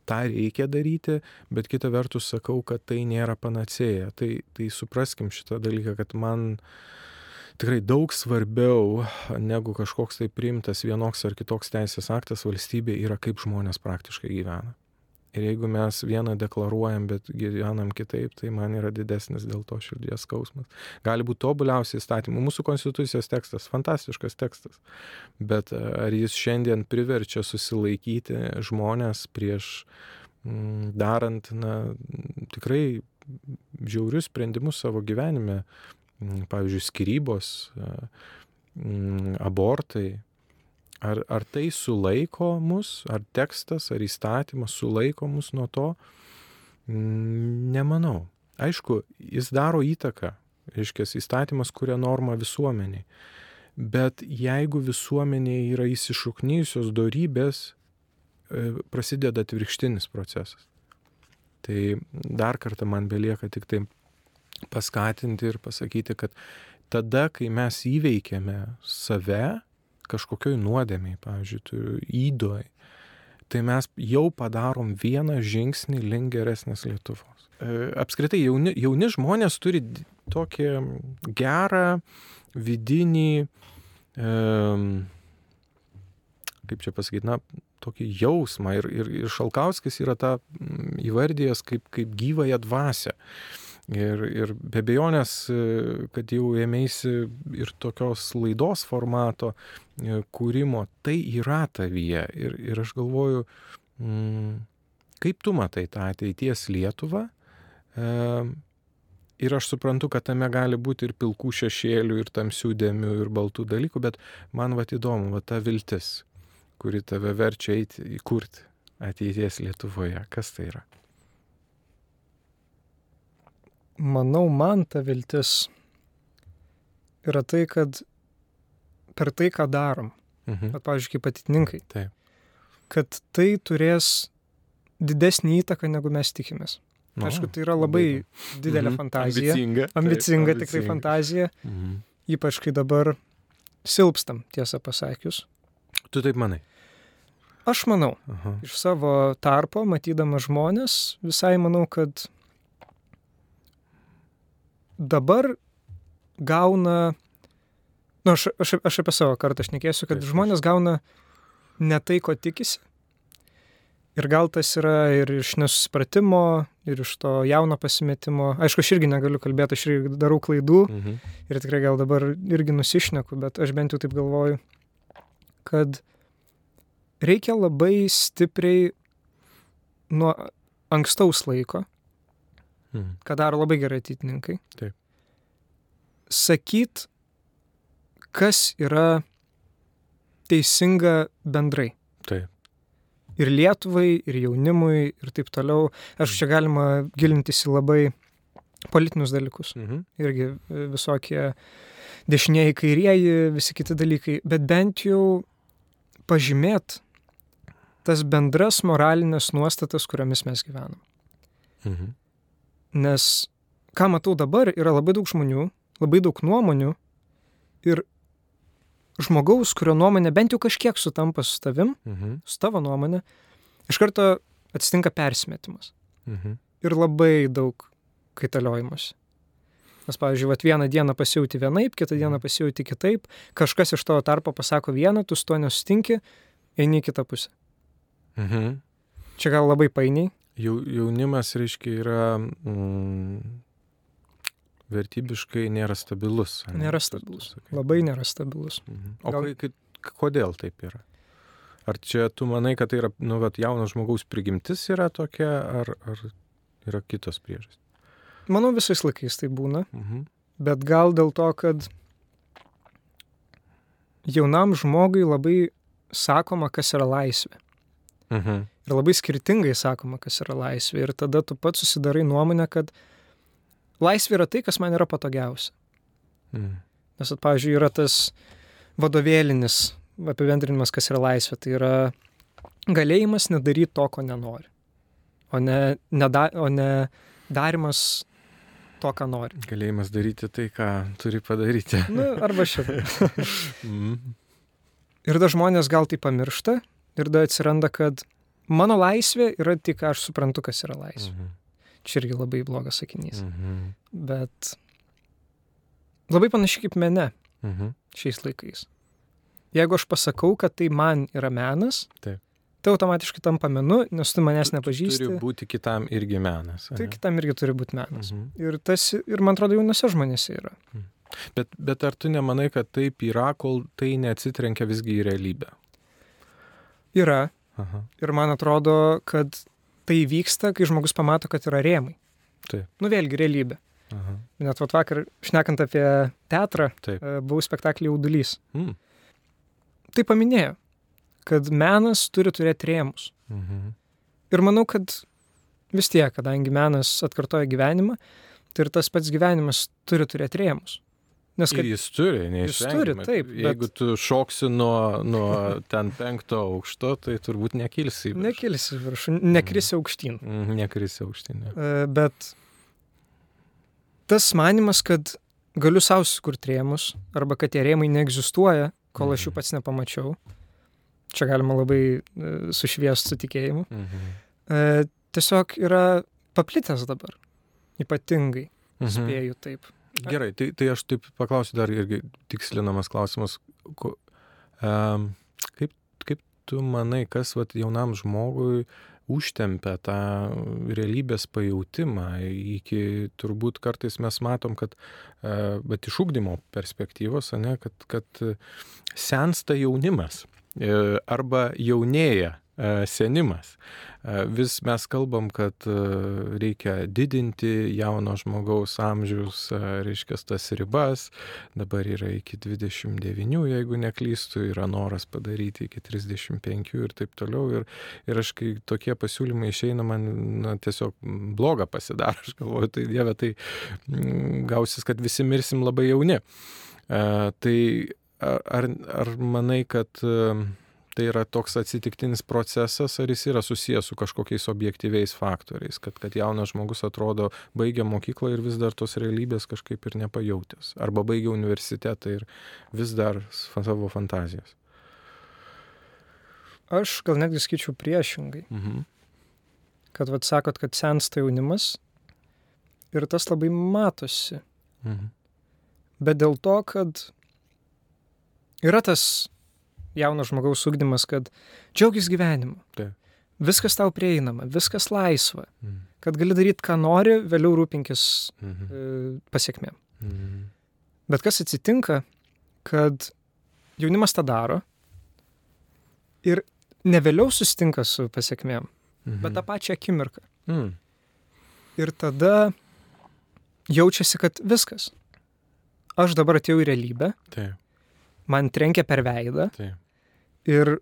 tą 0.10 0.24
reikia 0.32 0.70
daryti, 0.72 1.20
bet 1.54 1.70
kita 1.72 1.92
vertus 1.94 2.32
sakau, 2.34 2.62
kad 2.66 2.86
tai 2.88 3.04
nėra 3.10 3.36
panacėja. 3.40 4.12
Tai, 4.20 4.32
tai 4.56 4.70
supraskim 4.74 5.32
šitą 5.34 5.60
dalyką, 5.64 5.98
kad 6.00 6.16
man 6.18 6.54
tikrai 7.58 7.80
daug 7.82 8.14
svarbiau 8.14 9.04
negu 9.40 9.76
kažkoks 9.78 10.22
tai 10.22 10.30
priimtas 10.30 10.84
vienoks 10.86 11.26
ar 11.28 11.36
kitoks 11.40 11.74
teisės 11.74 12.10
aktas 12.14 12.46
valstybė 12.48 12.96
yra 13.06 13.20
kaip 13.22 13.42
žmonės 13.44 13.82
praktiškai 13.84 14.32
gyvena. 14.32 14.74
Ir 15.34 15.48
jeigu 15.48 15.66
mes 15.66 16.04
vieną 16.06 16.36
deklaruojam, 16.38 17.08
bet 17.10 17.30
gyvenam 17.34 17.90
kitaip, 17.98 18.36
tai 18.38 18.52
man 18.54 18.76
yra 18.78 18.92
didesnis 18.94 19.48
dėl 19.50 19.64
to 19.66 19.80
širdies 19.82 20.28
skausmas. 20.28 20.68
Gali 21.06 21.26
būti 21.26 21.42
tobuliausiai 21.42 21.98
įstatymų. 21.98 22.44
Mūsų 22.50 22.66
konstitucijos 22.68 23.32
tekstas, 23.32 23.66
fantastiškas 23.72 24.38
tekstas. 24.38 24.78
Bet 25.42 25.74
ar 25.74 26.14
jis 26.14 26.38
šiandien 26.38 26.86
priverčia 26.86 27.42
susilaikyti 27.42 28.38
žmonės 28.70 29.26
prieš 29.34 29.72
mm, 30.46 30.94
darant, 31.02 31.50
na, 31.58 31.74
tikrai 32.54 33.02
žiaurius 33.82 34.30
sprendimus 34.30 34.84
savo 34.86 35.02
gyvenime, 35.02 35.64
pavyzdžiui, 36.52 36.84
skirybos, 36.90 37.48
mm, 38.76 39.36
abortai, 39.44 40.20
Ar, 41.04 41.20
ar 41.28 41.44
tai 41.44 41.68
sulaiko 41.68 42.60
mus, 42.64 43.02
ar 43.12 43.26
tekstas, 43.36 43.90
ar 43.92 44.00
įstatymas 44.00 44.72
sulaiko 44.80 45.28
mus 45.28 45.50
nuo 45.52 45.66
to? 45.68 45.90
Mm, 46.88 47.74
nemanau. 47.76 48.22
Aišku, 48.56 49.02
jis 49.20 49.52
daro 49.52 49.82
įtaką. 49.84 50.32
Reiškia, 50.78 51.04
įstatymas 51.20 51.74
kuria 51.76 51.98
normą 52.00 52.38
visuomeniai. 52.40 53.04
Bet 53.76 54.24
jeigu 54.24 54.80
visuomenėje 54.86 55.74
yra 55.74 55.90
įsišuknyjusios 55.92 56.94
darybės, 56.96 57.74
e, 58.48 58.72
prasideda 58.94 59.44
atvirkštinis 59.44 60.08
procesas. 60.08 60.70
Tai 61.68 61.98
dar 62.14 62.62
kartą 62.64 62.88
man 62.88 63.10
belieka 63.12 63.50
tik 63.52 63.68
tai 63.68 63.82
paskatinti 64.72 65.50
ir 65.52 65.60
pasakyti, 65.64 66.16
kad 66.20 66.34
tada, 66.94 67.28
kai 67.34 67.50
mes 67.54 67.80
įveikėme 67.90 68.58
save, 68.86 69.60
kažkokioj 70.12 70.58
nuodėmiai, 70.60 71.18
pavyzdžiui, 71.24 72.04
įdoj, 72.28 72.66
tai 73.54 73.62
mes 73.66 73.88
jau 74.00 74.28
padarom 74.34 74.94
vieną 75.00 75.40
žingsnį 75.46 76.02
link 76.04 76.34
geresnės 76.36 76.86
Lietuvos. 76.88 77.50
E, 77.62 77.90
apskritai, 78.02 78.42
jauni, 78.44 78.74
jauni 78.80 79.10
žmonės 79.14 79.60
turi 79.64 79.84
tokį 80.34 80.70
gerą 81.38 82.00
vidinį, 82.54 83.46
e, 84.18 84.34
kaip 86.72 86.84
čia 86.84 86.96
pasakyti, 86.96 87.28
na, 87.30 87.40
tokį 87.84 88.08
jausmą 88.22 88.78
ir, 88.80 88.88
ir, 89.02 89.12
ir 89.24 89.32
Šalkauskis 89.32 90.00
yra 90.04 90.16
tą 90.20 90.38
įvardėjęs 91.04 91.64
kaip, 91.68 91.86
kaip 91.94 92.14
gyvąją 92.20 92.60
dvasę. 92.64 93.16
Ir, 93.92 94.22
ir 94.32 94.54
be 94.56 94.80
bejonės, 94.86 95.32
kad 96.16 96.32
jau 96.32 96.54
ėmėsi 96.56 97.10
ir 97.60 97.72
tokios 97.84 98.30
laidos 98.38 98.86
formato 98.88 99.52
e, 99.52 100.22
kūrimo, 100.32 100.86
tai 101.04 101.18
yra 101.36 101.66
tavyje. 101.68 102.24
Ir, 102.40 102.56
ir 102.64 102.80
aš 102.80 102.94
galvoju, 102.96 103.44
mm, 104.00 104.54
kaip 105.20 105.44
tu 105.44 105.52
matai 105.58 105.90
tą 105.92 106.08
ateities 106.14 106.70
Lietuvą. 106.72 107.26
E, 107.28 108.08
ir 109.44 109.58
aš 109.60 109.74
suprantu, 109.74 110.08
kad 110.16 110.30
tame 110.32 110.48
gali 110.48 110.80
būti 110.80 111.10
ir 111.10 111.18
pilkų 111.20 111.52
šešėlių, 111.60 112.24
ir 112.24 112.32
tamsių 112.32 112.72
dėmių, 112.86 113.14
ir 113.26 113.36
baltų 113.36 113.68
dalykų, 113.68 114.00
bet 114.08 114.20
man 114.56 114.80
va 114.80 114.88
įdomu, 114.88 115.34
va 115.36 115.44
ta 115.44 115.60
viltis, 115.60 116.22
kuri 116.80 117.04
tave 117.04 117.36
verčia 117.36 117.76
eiti 117.76 118.08
įkurti 118.16 118.64
ateities 119.04 119.60
Lietuvoje. 119.60 120.24
Kas 120.32 120.56
tai 120.56 120.72
yra? 120.72 120.88
Manau, 123.98 124.48
man 124.50 124.86
ta 124.86 125.02
viltis 125.02 125.68
yra 127.28 127.44
tai, 127.44 127.66
kad 127.70 128.02
per 129.16 129.32
tai, 129.32 129.50
ką 129.50 129.68
darom, 129.70 130.12
Mhm. 130.48 130.72
bet, 130.74 130.84
pavyzdžiui, 130.84 131.12
kaip 131.12 131.28
atitinkai, 131.30 131.82
Taip. 131.88 132.12
kad 132.90 133.20
tai 133.32 133.58
turės 133.58 134.30
didesnį 135.02 135.64
įtaką, 135.64 135.90
negu 135.90 136.10
mes 136.12 136.32
tikimės. 136.34 136.80
Nu, 137.16 137.26
Aišku, 137.28 137.52
tai 137.52 137.62
yra 137.64 137.76
labai 137.78 138.24
įdomu. 138.24 138.62
didelė 138.62 138.90
Mhm. 138.92 138.98
fantazija. 138.98 139.54
Ambicinga. 139.54 139.88
Taip, 139.88 139.98
Ambicinga 140.04 140.54
tikrai 140.54 140.82
ambicinga. 140.82 140.88
fantazija, 140.88 141.50
Mhm. 141.64 141.96
ypač 142.30 142.60
kai 142.62 142.72
dabar 142.72 143.16
silpstam, 143.86 144.44
tiesą 144.54 144.80
pasakius. 144.80 145.46
Tu 146.12 146.22
taip 146.22 146.36
manai. 146.36 146.62
Aš 147.66 147.86
manau, 147.86 148.18
Aha. 148.30 148.60
iš 148.64 148.74
savo 148.76 149.36
tarpo, 149.40 149.86
matydamas 149.86 150.48
žmonės, 150.48 151.18
visai 151.24 151.56
manau, 151.58 151.88
kad 151.88 152.28
dabar 154.98 155.54
gauna, 156.40 157.14
na, 158.26 158.32
aš, 158.34 158.48
aš, 158.60 158.76
aš 158.84 159.00
apie 159.04 159.14
savo 159.16 159.36
kartą 159.40 159.66
šnekėsiu, 159.68 160.08
kad 160.10 160.20
Taip, 160.22 160.30
žmonės 160.32 160.62
gauna 160.64 161.00
ne 161.80 162.00
tai, 162.00 162.20
ko 162.24 162.36
tikisi. 162.36 162.80
Ir 164.14 164.28
gal 164.30 164.46
tas 164.54 164.70
yra 164.78 165.10
ir 165.18 165.32
iš 165.40 165.56
nesusipratimo, 165.58 166.68
ir 166.86 167.00
iš 167.02 167.16
to 167.18 167.32
jauno 167.50 167.80
pasimetimo. 167.82 168.52
Aišku, 168.62 168.84
aš 168.86 168.92
irgi 168.94 169.08
negaliu 169.10 169.40
kalbėti, 169.42 169.74
aš 169.74 169.86
irgi 169.90 170.12
darau 170.22 170.38
klaidų 170.44 170.84
Mhm. 170.90 171.16
ir 171.50 171.60
tikrai 171.64 171.82
gal 171.82 171.98
dabar 171.98 172.22
irgi 172.38 172.76
nusišneku, 172.78 173.40
bet 173.42 173.58
aš 173.58 173.74
bent 173.74 173.92
jau 173.92 173.98
taip 174.00 174.14
galvoju, 174.14 174.60
kad 175.66 176.02
reikia 177.22 177.56
labai 177.58 178.06
stipriai 178.06 178.92
nuo 180.12 180.36
ankstaus 180.94 181.48
laiko, 181.50 181.86
Mhm. 182.94 183.18
ką 183.26 183.36
daro 183.36 183.60
labai 183.60 183.80
gerai 183.82 184.00
ateitininkai, 184.02 184.60
Taip. 184.78 184.94
sakyt, 186.30 187.08
kas 188.32 188.74
yra 188.80 189.24
teisinga 190.50 191.28
bendrai. 191.46 191.94
Taip. 192.28 192.50
Ir 193.42 193.50
Lietuvai, 193.50 194.22
ir 194.30 194.36
jaunimui, 194.44 195.14
ir 195.24 195.32
taip 195.34 195.50
toliau. 195.50 195.90
Aš 196.22 196.36
čia 196.38 196.46
galima 196.52 197.10
gilintis 197.18 197.64
į 197.66 197.74
labai 197.74 198.02
politinius 198.94 199.34
dalykus. 199.34 199.74
Mhm. 199.76 200.04
irgi 200.20 200.46
e, 200.54 200.88
visokie 200.94 201.54
dešinieji, 202.30 202.76
kairieji, 202.78 203.54
visi 203.56 203.74
kiti 203.74 203.96
dalykai, 203.96 204.40
bet 204.46 204.68
bent 204.68 205.06
jau 205.08 205.44
pažymėt 206.28 207.00
tas 208.04 208.24
bendras 208.24 208.82
moralinės 208.84 209.54
nuostatas, 209.56 210.06
kuriomis 210.06 210.46
mes 210.46 210.64
gyvenam. 210.64 211.00
Mhm. 211.86 212.14
Nes 212.94 213.48
ką 213.98 214.10
matau 214.14 214.36
dabar, 214.38 214.70
yra 214.78 214.94
labai 214.94 215.14
daug 215.18 215.28
žmonių, 215.30 215.70
labai 216.02 216.20
daug 216.22 216.40
nuomonių 216.46 216.94
ir 217.90 218.04
žmogaus, 219.22 219.74
kurio 219.78 219.94
nuomonė 219.98 220.32
bent 220.34 220.54
jau 220.54 220.60
kažkiek 220.62 220.98
sutampa 220.98 221.44
su 221.46 221.60
tavim, 221.62 221.96
Mhm. 222.06 222.42
su 222.46 222.58
tavo 222.60 222.80
nuomonė, 222.82 223.22
iš 223.90 223.98
karto 224.02 224.40
atsitinka 224.74 225.12
persimetimas. 225.12 225.92
Mhm. 226.28 226.58
ir 226.84 226.92
labai 226.92 227.48
daug 227.48 227.76
kaitaliojimus. 228.36 229.14
Nes, 230.08 230.18
pavyzdžiui, 230.18 230.48
vat, 230.50 230.64
vieną 230.64 230.90
dieną 230.92 231.14
pasijauti 231.16 231.58
vienaip, 231.60 231.96
kitą 231.96 232.18
dieną 232.20 232.42
pasijauti 232.44 232.84
kitaip, 232.84 233.24
kažkas 233.56 233.94
iš 233.94 234.04
tavo 234.04 234.22
tarpo 234.22 234.52
pasako 234.52 234.92
vieną, 234.92 235.24
tu 235.26 235.36
su 235.36 235.46
tuo 235.46 235.56
nesutinki, 235.58 236.20
eini 236.78 237.00
į 237.00 237.06
kitą 237.08 237.24
pusę. 237.24 237.48
Mhm. 238.36 238.82
Čia 239.38 239.50
gal 239.50 239.68
labai 239.68 239.88
painiai. 239.90 240.32
Jau, 240.58 240.76
jaunimas, 240.86 241.56
reiškia, 241.58 241.94
yra 242.04 242.18
mm, 242.38 243.40
vertybiškai 244.94 245.64
nėra 245.74 245.96
stabilus. 245.98 246.60
ane? 246.70 246.84
Nėra 246.86 247.00
stabilus. 247.02 247.54
sakai. 247.56 247.74
Labai 247.78 248.02
nėra 248.06 248.26
stabilus. 248.28 248.82
Mhm. 248.88 249.16
O 249.24 249.32
Gal- 249.34 249.56
kai, 249.58 249.72
kodėl 250.20 250.54
taip 250.60 250.78
yra? 250.86 251.02
Ar 251.88 251.98
čia 252.00 252.30
tu 252.30 252.46
manai, 252.48 252.76
kad 252.80 252.90
tai 252.94 253.00
yra, 253.02 253.10
nu, 253.20 253.40
vat, 253.42 253.58
jauno 253.60 253.88
žmogaus 253.92 254.24
prigimtis 254.24 254.86
yra 254.94 255.10
tokia, 255.10 255.50
ar, 255.82 255.96
ar 256.08 256.22
yra 256.88 257.02
kitos 257.02 257.40
priežastys? 257.44 257.80
Manau, 258.48 258.72
visais 258.76 259.02
laikais 259.04 259.36
tai 259.40 259.50
būna, 259.50 259.86
Mhm. 259.92 260.26
bet 260.60 260.80
gal 260.86 261.12
dėl 261.14 261.34
to, 261.34 261.50
kad 261.54 261.88
jaunam 264.28 264.74
žmogui 264.76 265.26
labai 265.28 265.70
sakoma, 266.14 266.70
kas 266.72 266.94
yra 266.94 267.06
laisvė. 267.10 267.58
Mhm. 268.32 268.68
Ir 268.84 268.96
labai 268.98 269.14
skirtingai 269.16 269.74
sakoma, 269.78 270.20
kas 270.20 270.42
yra 270.44 270.58
laisvė. 270.60 271.06
Ir 271.06 271.14
tada 271.16 271.44
tu 271.46 271.56
pats 271.56 271.84
susidarai 271.84 272.26
nuomonę, 272.28 272.68
kad 272.72 272.92
laisvė 274.04 274.42
yra 274.42 274.48
tai, 274.50 274.64
kas 274.66 274.80
man 274.84 274.96
yra 274.98 275.08
patogiausia. 275.08 275.72
Mhm. 276.56 276.76
Nes, 277.22 277.32
at, 277.32 277.40
pavyzdžiui, 277.46 277.78
yra 277.78 277.90
tas 277.94 278.34
vadovėlinis 279.00 279.94
apibendrinimas, 280.34 280.92
kas 280.94 281.10
yra 281.14 281.22
laisvė. 281.30 281.58
Tai 281.62 281.74
yra 281.78 281.94
galėjimas 282.90 283.50
nedaryti 283.54 283.94
to, 283.96 284.08
ko 284.12 284.26
nenori. 284.26 284.68
O 285.54 285.62
ne, 285.62 285.96
neda, 286.12 286.48
o 286.58 286.68
ne 286.74 287.08
darimas 287.54 288.24
to, 289.04 289.12
ką 289.16 289.28
nori. 289.30 289.60
Galėjimas 289.70 290.12
daryti 290.14 290.50
tai, 290.52 290.70
ką 290.74 290.90
turi 291.22 291.42
padaryti. 291.44 292.04
Nu, 292.14 292.34
arba 292.44 292.68
šitą. 292.68 293.02
Mhm. 293.88 294.40
Ir 295.24 295.38
tada 295.40 295.48
žmonės 295.48 295.88
gal 295.88 296.04
tai 296.12 296.18
pamiršta 296.20 296.82
ir 297.16 297.30
tada 297.30 297.46
atsiranda, 297.48 297.88
kad 297.88 298.26
mano 298.68 298.96
laisvė 298.98 299.54
yra 299.60 299.76
tik, 299.78 300.04
aš 300.04 300.28
suprantu, 300.30 300.62
kas 300.62 300.84
yra 300.88 300.96
laisvė. 300.96 301.34
Mhm. 301.34 301.52
Čia 302.04 302.20
irgi 302.22 302.36
labai 302.40 302.64
blogas 302.68 303.00
sakinys. 303.02 303.42
Mhm. 303.44 303.94
Bet 304.28 304.74
labai 306.32 306.50
panašiai 306.50 306.84
kaip 306.88 306.96
mene 307.00 307.32
Mhm. 307.64 307.94
šiais 308.16 308.42
laikais. 308.44 308.86
Jeigu 309.74 309.96
aš 309.96 310.06
pasakau, 310.06 310.56
kad 310.58 310.76
tai 310.76 310.90
man 310.90 311.28
yra 311.34 311.50
menas, 311.50 312.08
Taip. 312.22 312.40
tai 312.84 312.92
automatiškai 312.94 313.42
tampa 313.42 313.70
menu, 313.70 314.06
nes 314.12 314.34
tu 314.34 314.42
manęs 314.42 314.70
Turi 314.70 314.80
nepažįsti. 314.82 315.40
būti 315.40 315.66
kitam 315.68 316.08
irgi 316.12 316.40
menas. 316.40 316.90
Tai 316.96 317.08
kitam 317.08 317.38
irgi 317.40 317.56
turi 317.56 317.74
būti 317.74 317.94
menas. 317.96 318.32
Mhm. 318.32 318.52
Ir, 318.60 318.78
tas, 318.80 319.14
ir 319.14 319.42
man 319.42 319.56
atrodo, 319.56 319.74
jaunose 319.74 320.10
žmonėse 320.14 320.58
yra. 320.60 320.72
Bet, 321.56 321.68
bet 321.80 322.04
ar 322.04 322.12
tu 322.12 322.30
nemanai, 322.30 322.70
kad 322.72 322.92
taip 322.92 323.18
yra, 323.24 323.56
kol 323.58 323.86
tai 323.98 324.18
neatsitrenkia 324.18 324.86
visgi 324.86 325.24
į 325.24 325.26
realybę? 325.32 325.70
Yra. 327.16 327.50
Aha. 327.82 328.04
Ir 328.22 328.34
man 328.36 328.54
atrodo, 328.54 329.22
kad 329.30 329.56
tai 330.08 330.20
vyksta, 330.30 330.74
kai 330.76 330.88
žmogus 330.90 331.16
pamato, 331.16 331.50
kad 331.52 331.66
yra 331.70 331.82
rėmai. 331.86 332.16
Taip. 332.70 332.88
Nu 333.02 333.10
vėlgi 333.12 333.40
realybė. 333.40 333.80
Aha. 334.14 334.36
Net 334.64 334.80
vat 334.84 334.94
vakar, 334.94 335.24
šnekant 335.44 335.82
apie 335.84 336.06
teatrą, 336.52 336.92
Taip. 337.02 337.20
e, 337.24 337.40
buvau 337.42 337.64
spektaklį 337.66 338.12
Jaudulys. 338.12 338.58
Mm. 338.78 338.94
Tai 340.14 340.26
paminėjo, 340.30 340.76
kad 341.50 341.70
menas 341.74 342.28
turi 342.34 342.54
turėti 342.54 342.92
rėmus. 342.92 343.32
Mhm. 343.52 343.94
Ir 344.54 344.62
manau, 344.62 344.86
kad 344.86 345.10
vis 345.94 346.10
tiek, 346.14 346.30
kadangi 346.36 346.74
menas 346.74 347.10
atkartoja 347.26 347.66
gyvenimą, 347.70 348.20
tai 348.74 348.86
ir 348.86 348.92
tas 348.94 349.10
pats 349.10 349.32
gyvenimas 349.34 349.88
turi 350.10 350.28
turėti 350.30 350.62
rėmus. 350.62 351.00
Nes 351.56 351.70
Ir 351.72 351.78
kad 351.78 351.86
jis 351.86 352.04
turi, 352.10 352.38
turi, 352.40 352.50
neišvengiamai. 352.50 353.26
taip, 353.28 353.48
Jeigu 353.54 353.86
bet- 353.86 353.94
tu 353.94 354.06
šoksi 354.18 354.70
nuo, 354.74 355.22
nuo 355.24 355.82
ten 355.88 356.10
penkto 356.12 356.58
aukšto, 356.58 357.12
tai 357.22 357.36
turbūt 357.38 357.76
nekilsi. 357.78 358.32
į 358.32 358.34
viršų. 358.34 358.42
nekilsi 358.48 358.98
viršų, 359.04 359.36
nekrisi 359.44 359.94
aukštyn. 359.96 360.40
Mhm, 360.42 360.74
Nekrisi 360.82 361.22
aukštinė. 361.24 361.76
E, 361.78 362.08
Bet 362.08 362.56
tas 364.28 364.54
manimas, 364.54 365.02
kad 365.06 365.36
galiu 365.78 366.02
savo 366.02 366.24
sukurti 366.26 366.74
rėmus, 366.74 367.12
arba 367.36 367.56
kad 367.60 367.72
tie 367.74 367.84
rėmai 367.86 368.10
neegzistuoja, 368.10 368.92
kol 369.14 369.34
aš 369.34 369.46
jų 369.48 369.52
Mhm. 369.52 369.56
pats 369.56 369.72
nepamačiau, 369.74 370.36
čia 371.34 371.46
galima 371.50 371.74
labai 371.78 372.22
sušviesti 372.74 373.28
su 373.30 373.36
tikėjimu, 373.38 373.86
Mhm. 373.90 374.34
e, 374.70 375.04
tiesiog 375.34 375.78
yra 375.78 376.24
paplitęs 376.56 377.06
dabar. 377.06 377.30
Ypatingai, 378.00 378.70
spėju 379.02 379.54
taip. 379.62 379.82
Gerai, 380.22 380.52
tai, 380.54 380.70
tai 380.78 380.92
aš 380.94 381.06
taip 381.10 381.26
paklausiu 381.40 381.80
dar 381.80 381.90
irgi 381.90 382.22
tikslinamas 382.54 383.10
klausimas. 383.10 383.58
Ko, 383.98 384.14
um, 384.86 385.32
kaip, 385.80 385.96
kaip 386.28 386.44
tu 386.70 386.84
manai, 386.86 387.24
kas 387.30 387.56
vat, 387.58 387.74
jaunam 387.78 388.14
žmogui 388.18 388.86
užtempia 389.32 389.96
tą 390.04 390.18
realybės 390.92 391.46
pajūtimą 391.56 392.28
iki 392.78 393.32
turbūt 393.40 393.80
kartais 393.84 394.20
mes 394.20 394.40
matom, 394.44 394.76
kad, 394.76 394.98
bet 395.42 396.10
iš 396.10 396.20
ūkdymo 396.26 396.58
perspektyvos, 396.76 397.54
ne, 397.56 397.78
kad, 397.82 397.96
kad 398.12 398.44
sensta 399.16 399.78
jaunimas 399.80 400.44
e, 400.76 400.92
arba 401.24 401.70
jaunėja 401.80 402.58
senimas. 403.08 403.78
E, 404.24 404.46
Vis 404.46 404.82
mes 404.82 405.06
kalbam, 405.08 405.50
kad 405.50 405.74
e, 405.86 405.94
reikia 406.60 406.94
didinti 407.08 407.92
jauno 407.98 408.36
žmogaus 408.40 408.96
amžiaus, 409.04 409.66
e, 409.76 409.80
reiškia, 410.08 410.38
tas 410.48 410.70
ribas. 410.80 411.26
Dabar 411.76 412.08
yra 412.08 412.30
iki 412.32 412.58
29, 412.58 413.66
jeigu 413.68 414.00
neklystu, 414.00 414.64
yra 414.72 414.88
noras 414.88 415.26
padaryti 415.28 415.90
iki 415.90 416.00
35 416.00 416.96
ir 417.04 417.16
taip 417.20 417.36
toliau. 417.40 417.82
Ir, 417.82 417.88
ir 418.32 418.40
aš, 418.40 418.54
kai 418.56 418.78
tokie 418.88 419.16
pasiūlymai 419.20 419.74
išeina, 419.74 420.06
man 420.08 420.30
na, 420.64 420.78
tiesiog 420.80 421.18
bloga 421.60 421.90
pasidaro. 421.90 422.40
Aš 422.44 422.56
galvoju, 422.62 422.94
tai 422.96 423.08
Dieve, 423.12 423.36
tai 423.40 423.52
mm, 424.08 424.64
gausis, 424.72 425.04
kad 425.08 425.20
visi 425.22 425.44
mirsim 425.44 425.84
labai 425.84 426.08
jauni. 426.14 426.40
E, 426.40 427.20
tai 427.60 427.78
ar, 428.40 428.88
ar 429.20 429.36
manai, 429.36 429.84
kad 429.84 430.24
e, 430.24 430.56
tai 431.14 431.28
yra 431.30 431.44
toks 431.46 431.78
atsitiktinis 431.78 432.42
procesas, 432.46 433.20
ar 433.22 433.30
jis 433.30 433.46
yra 433.52 433.62
susijęs 433.66 434.10
su 434.10 434.18
kažkokiais 434.18 434.68
objektyviais 434.72 435.36
faktoriais, 435.38 436.00
kad, 436.02 436.18
kad 436.20 436.36
jaunas 436.36 436.74
žmogus 436.74 437.04
atrodo 437.06 437.52
baigia 437.78 438.06
mokyklą 438.08 438.54
ir 438.54 438.64
vis 438.66 438.80
dar 438.82 438.96
tos 438.98 439.18
realybės 439.22 439.70
kažkaip 439.70 440.06
ir 440.10 440.18
nepajautęs, 440.24 440.96
arba 440.98 441.26
baigia 441.28 441.54
universitetą 441.54 442.38
ir 442.40 442.48
vis 442.94 443.14
dar 443.18 443.44
savo 443.54 444.10
fantazijas. 444.10 444.76
Aš 446.94 447.22
gal 447.26 447.40
netgi 447.42 447.62
skaičiau 447.62 447.96
priešingai. 447.98 448.66
Mhm. 448.70 449.06
Kad 450.14 450.30
vad 450.30 450.46
sakot, 450.46 450.78
kad 450.78 450.94
sensta 450.94 451.42
jaunimas 451.42 451.96
ir 453.14 453.26
tas 453.26 453.50
labai 453.50 453.70
matosi. 453.70 454.60
Mhm. 455.06 455.32
Bet 456.24 456.38
dėl 456.38 456.58
to, 456.62 456.76
kad 456.86 457.24
yra 458.86 459.02
tas 459.02 459.50
jauno 460.16 460.44
žmogaus 460.48 460.86
ūkdymas, 460.90 461.26
kad 461.30 461.50
džiaugis 461.96 462.30
gyvenimu. 462.30 462.78
Taip. 462.96 463.14
Viskas 463.64 463.96
tau 463.96 464.12
prieinama, 464.12 464.66
viskas 464.68 465.10
laisva. 465.14 465.66
Mhm. 465.84 466.00
Kad 466.24 466.38
gali 466.40 466.56
daryti, 466.56 466.82
ką 466.84 466.96
nori, 467.00 467.38
vėliau 467.52 467.76
rūpinkis 467.78 468.52
Mhm. 468.62 468.88
e, 468.92 469.40
pasiekmėm. 469.52 469.96
Mhm. 470.22 470.64
Bet 471.30 471.42
kas 471.42 471.62
atsitinka, 471.62 472.24
kad 472.84 473.30
jaunimas 474.00 474.34
tą 474.34 474.44
daro 474.46 474.82
ir 476.44 476.64
ne 477.06 477.20
vėliau 477.24 477.52
susitinka 477.52 478.04
su 478.06 478.28
pasiekmėm, 478.30 478.88
Mhm. 479.26 479.42
bet 479.42 479.54
tą 479.54 479.62
pačią 479.64 479.94
akimirką. 479.98 480.40
Mhm. 480.68 480.94
Ir 481.98 482.12
tada 482.12 482.74
jaučiasi, 483.90 484.38
kad 484.40 484.54
viskas. 484.64 485.12
Aš 486.18 486.36
dabar 486.36 486.56
atėjau 486.60 486.82
į 486.84 486.86
realybę, 486.88 487.34
Taip, 487.50 487.74
man 488.48 488.70
trenkia 488.70 489.04
per 489.06 489.24
veidą 489.24 489.72
taip. 489.76 489.94
Ir 490.66 490.98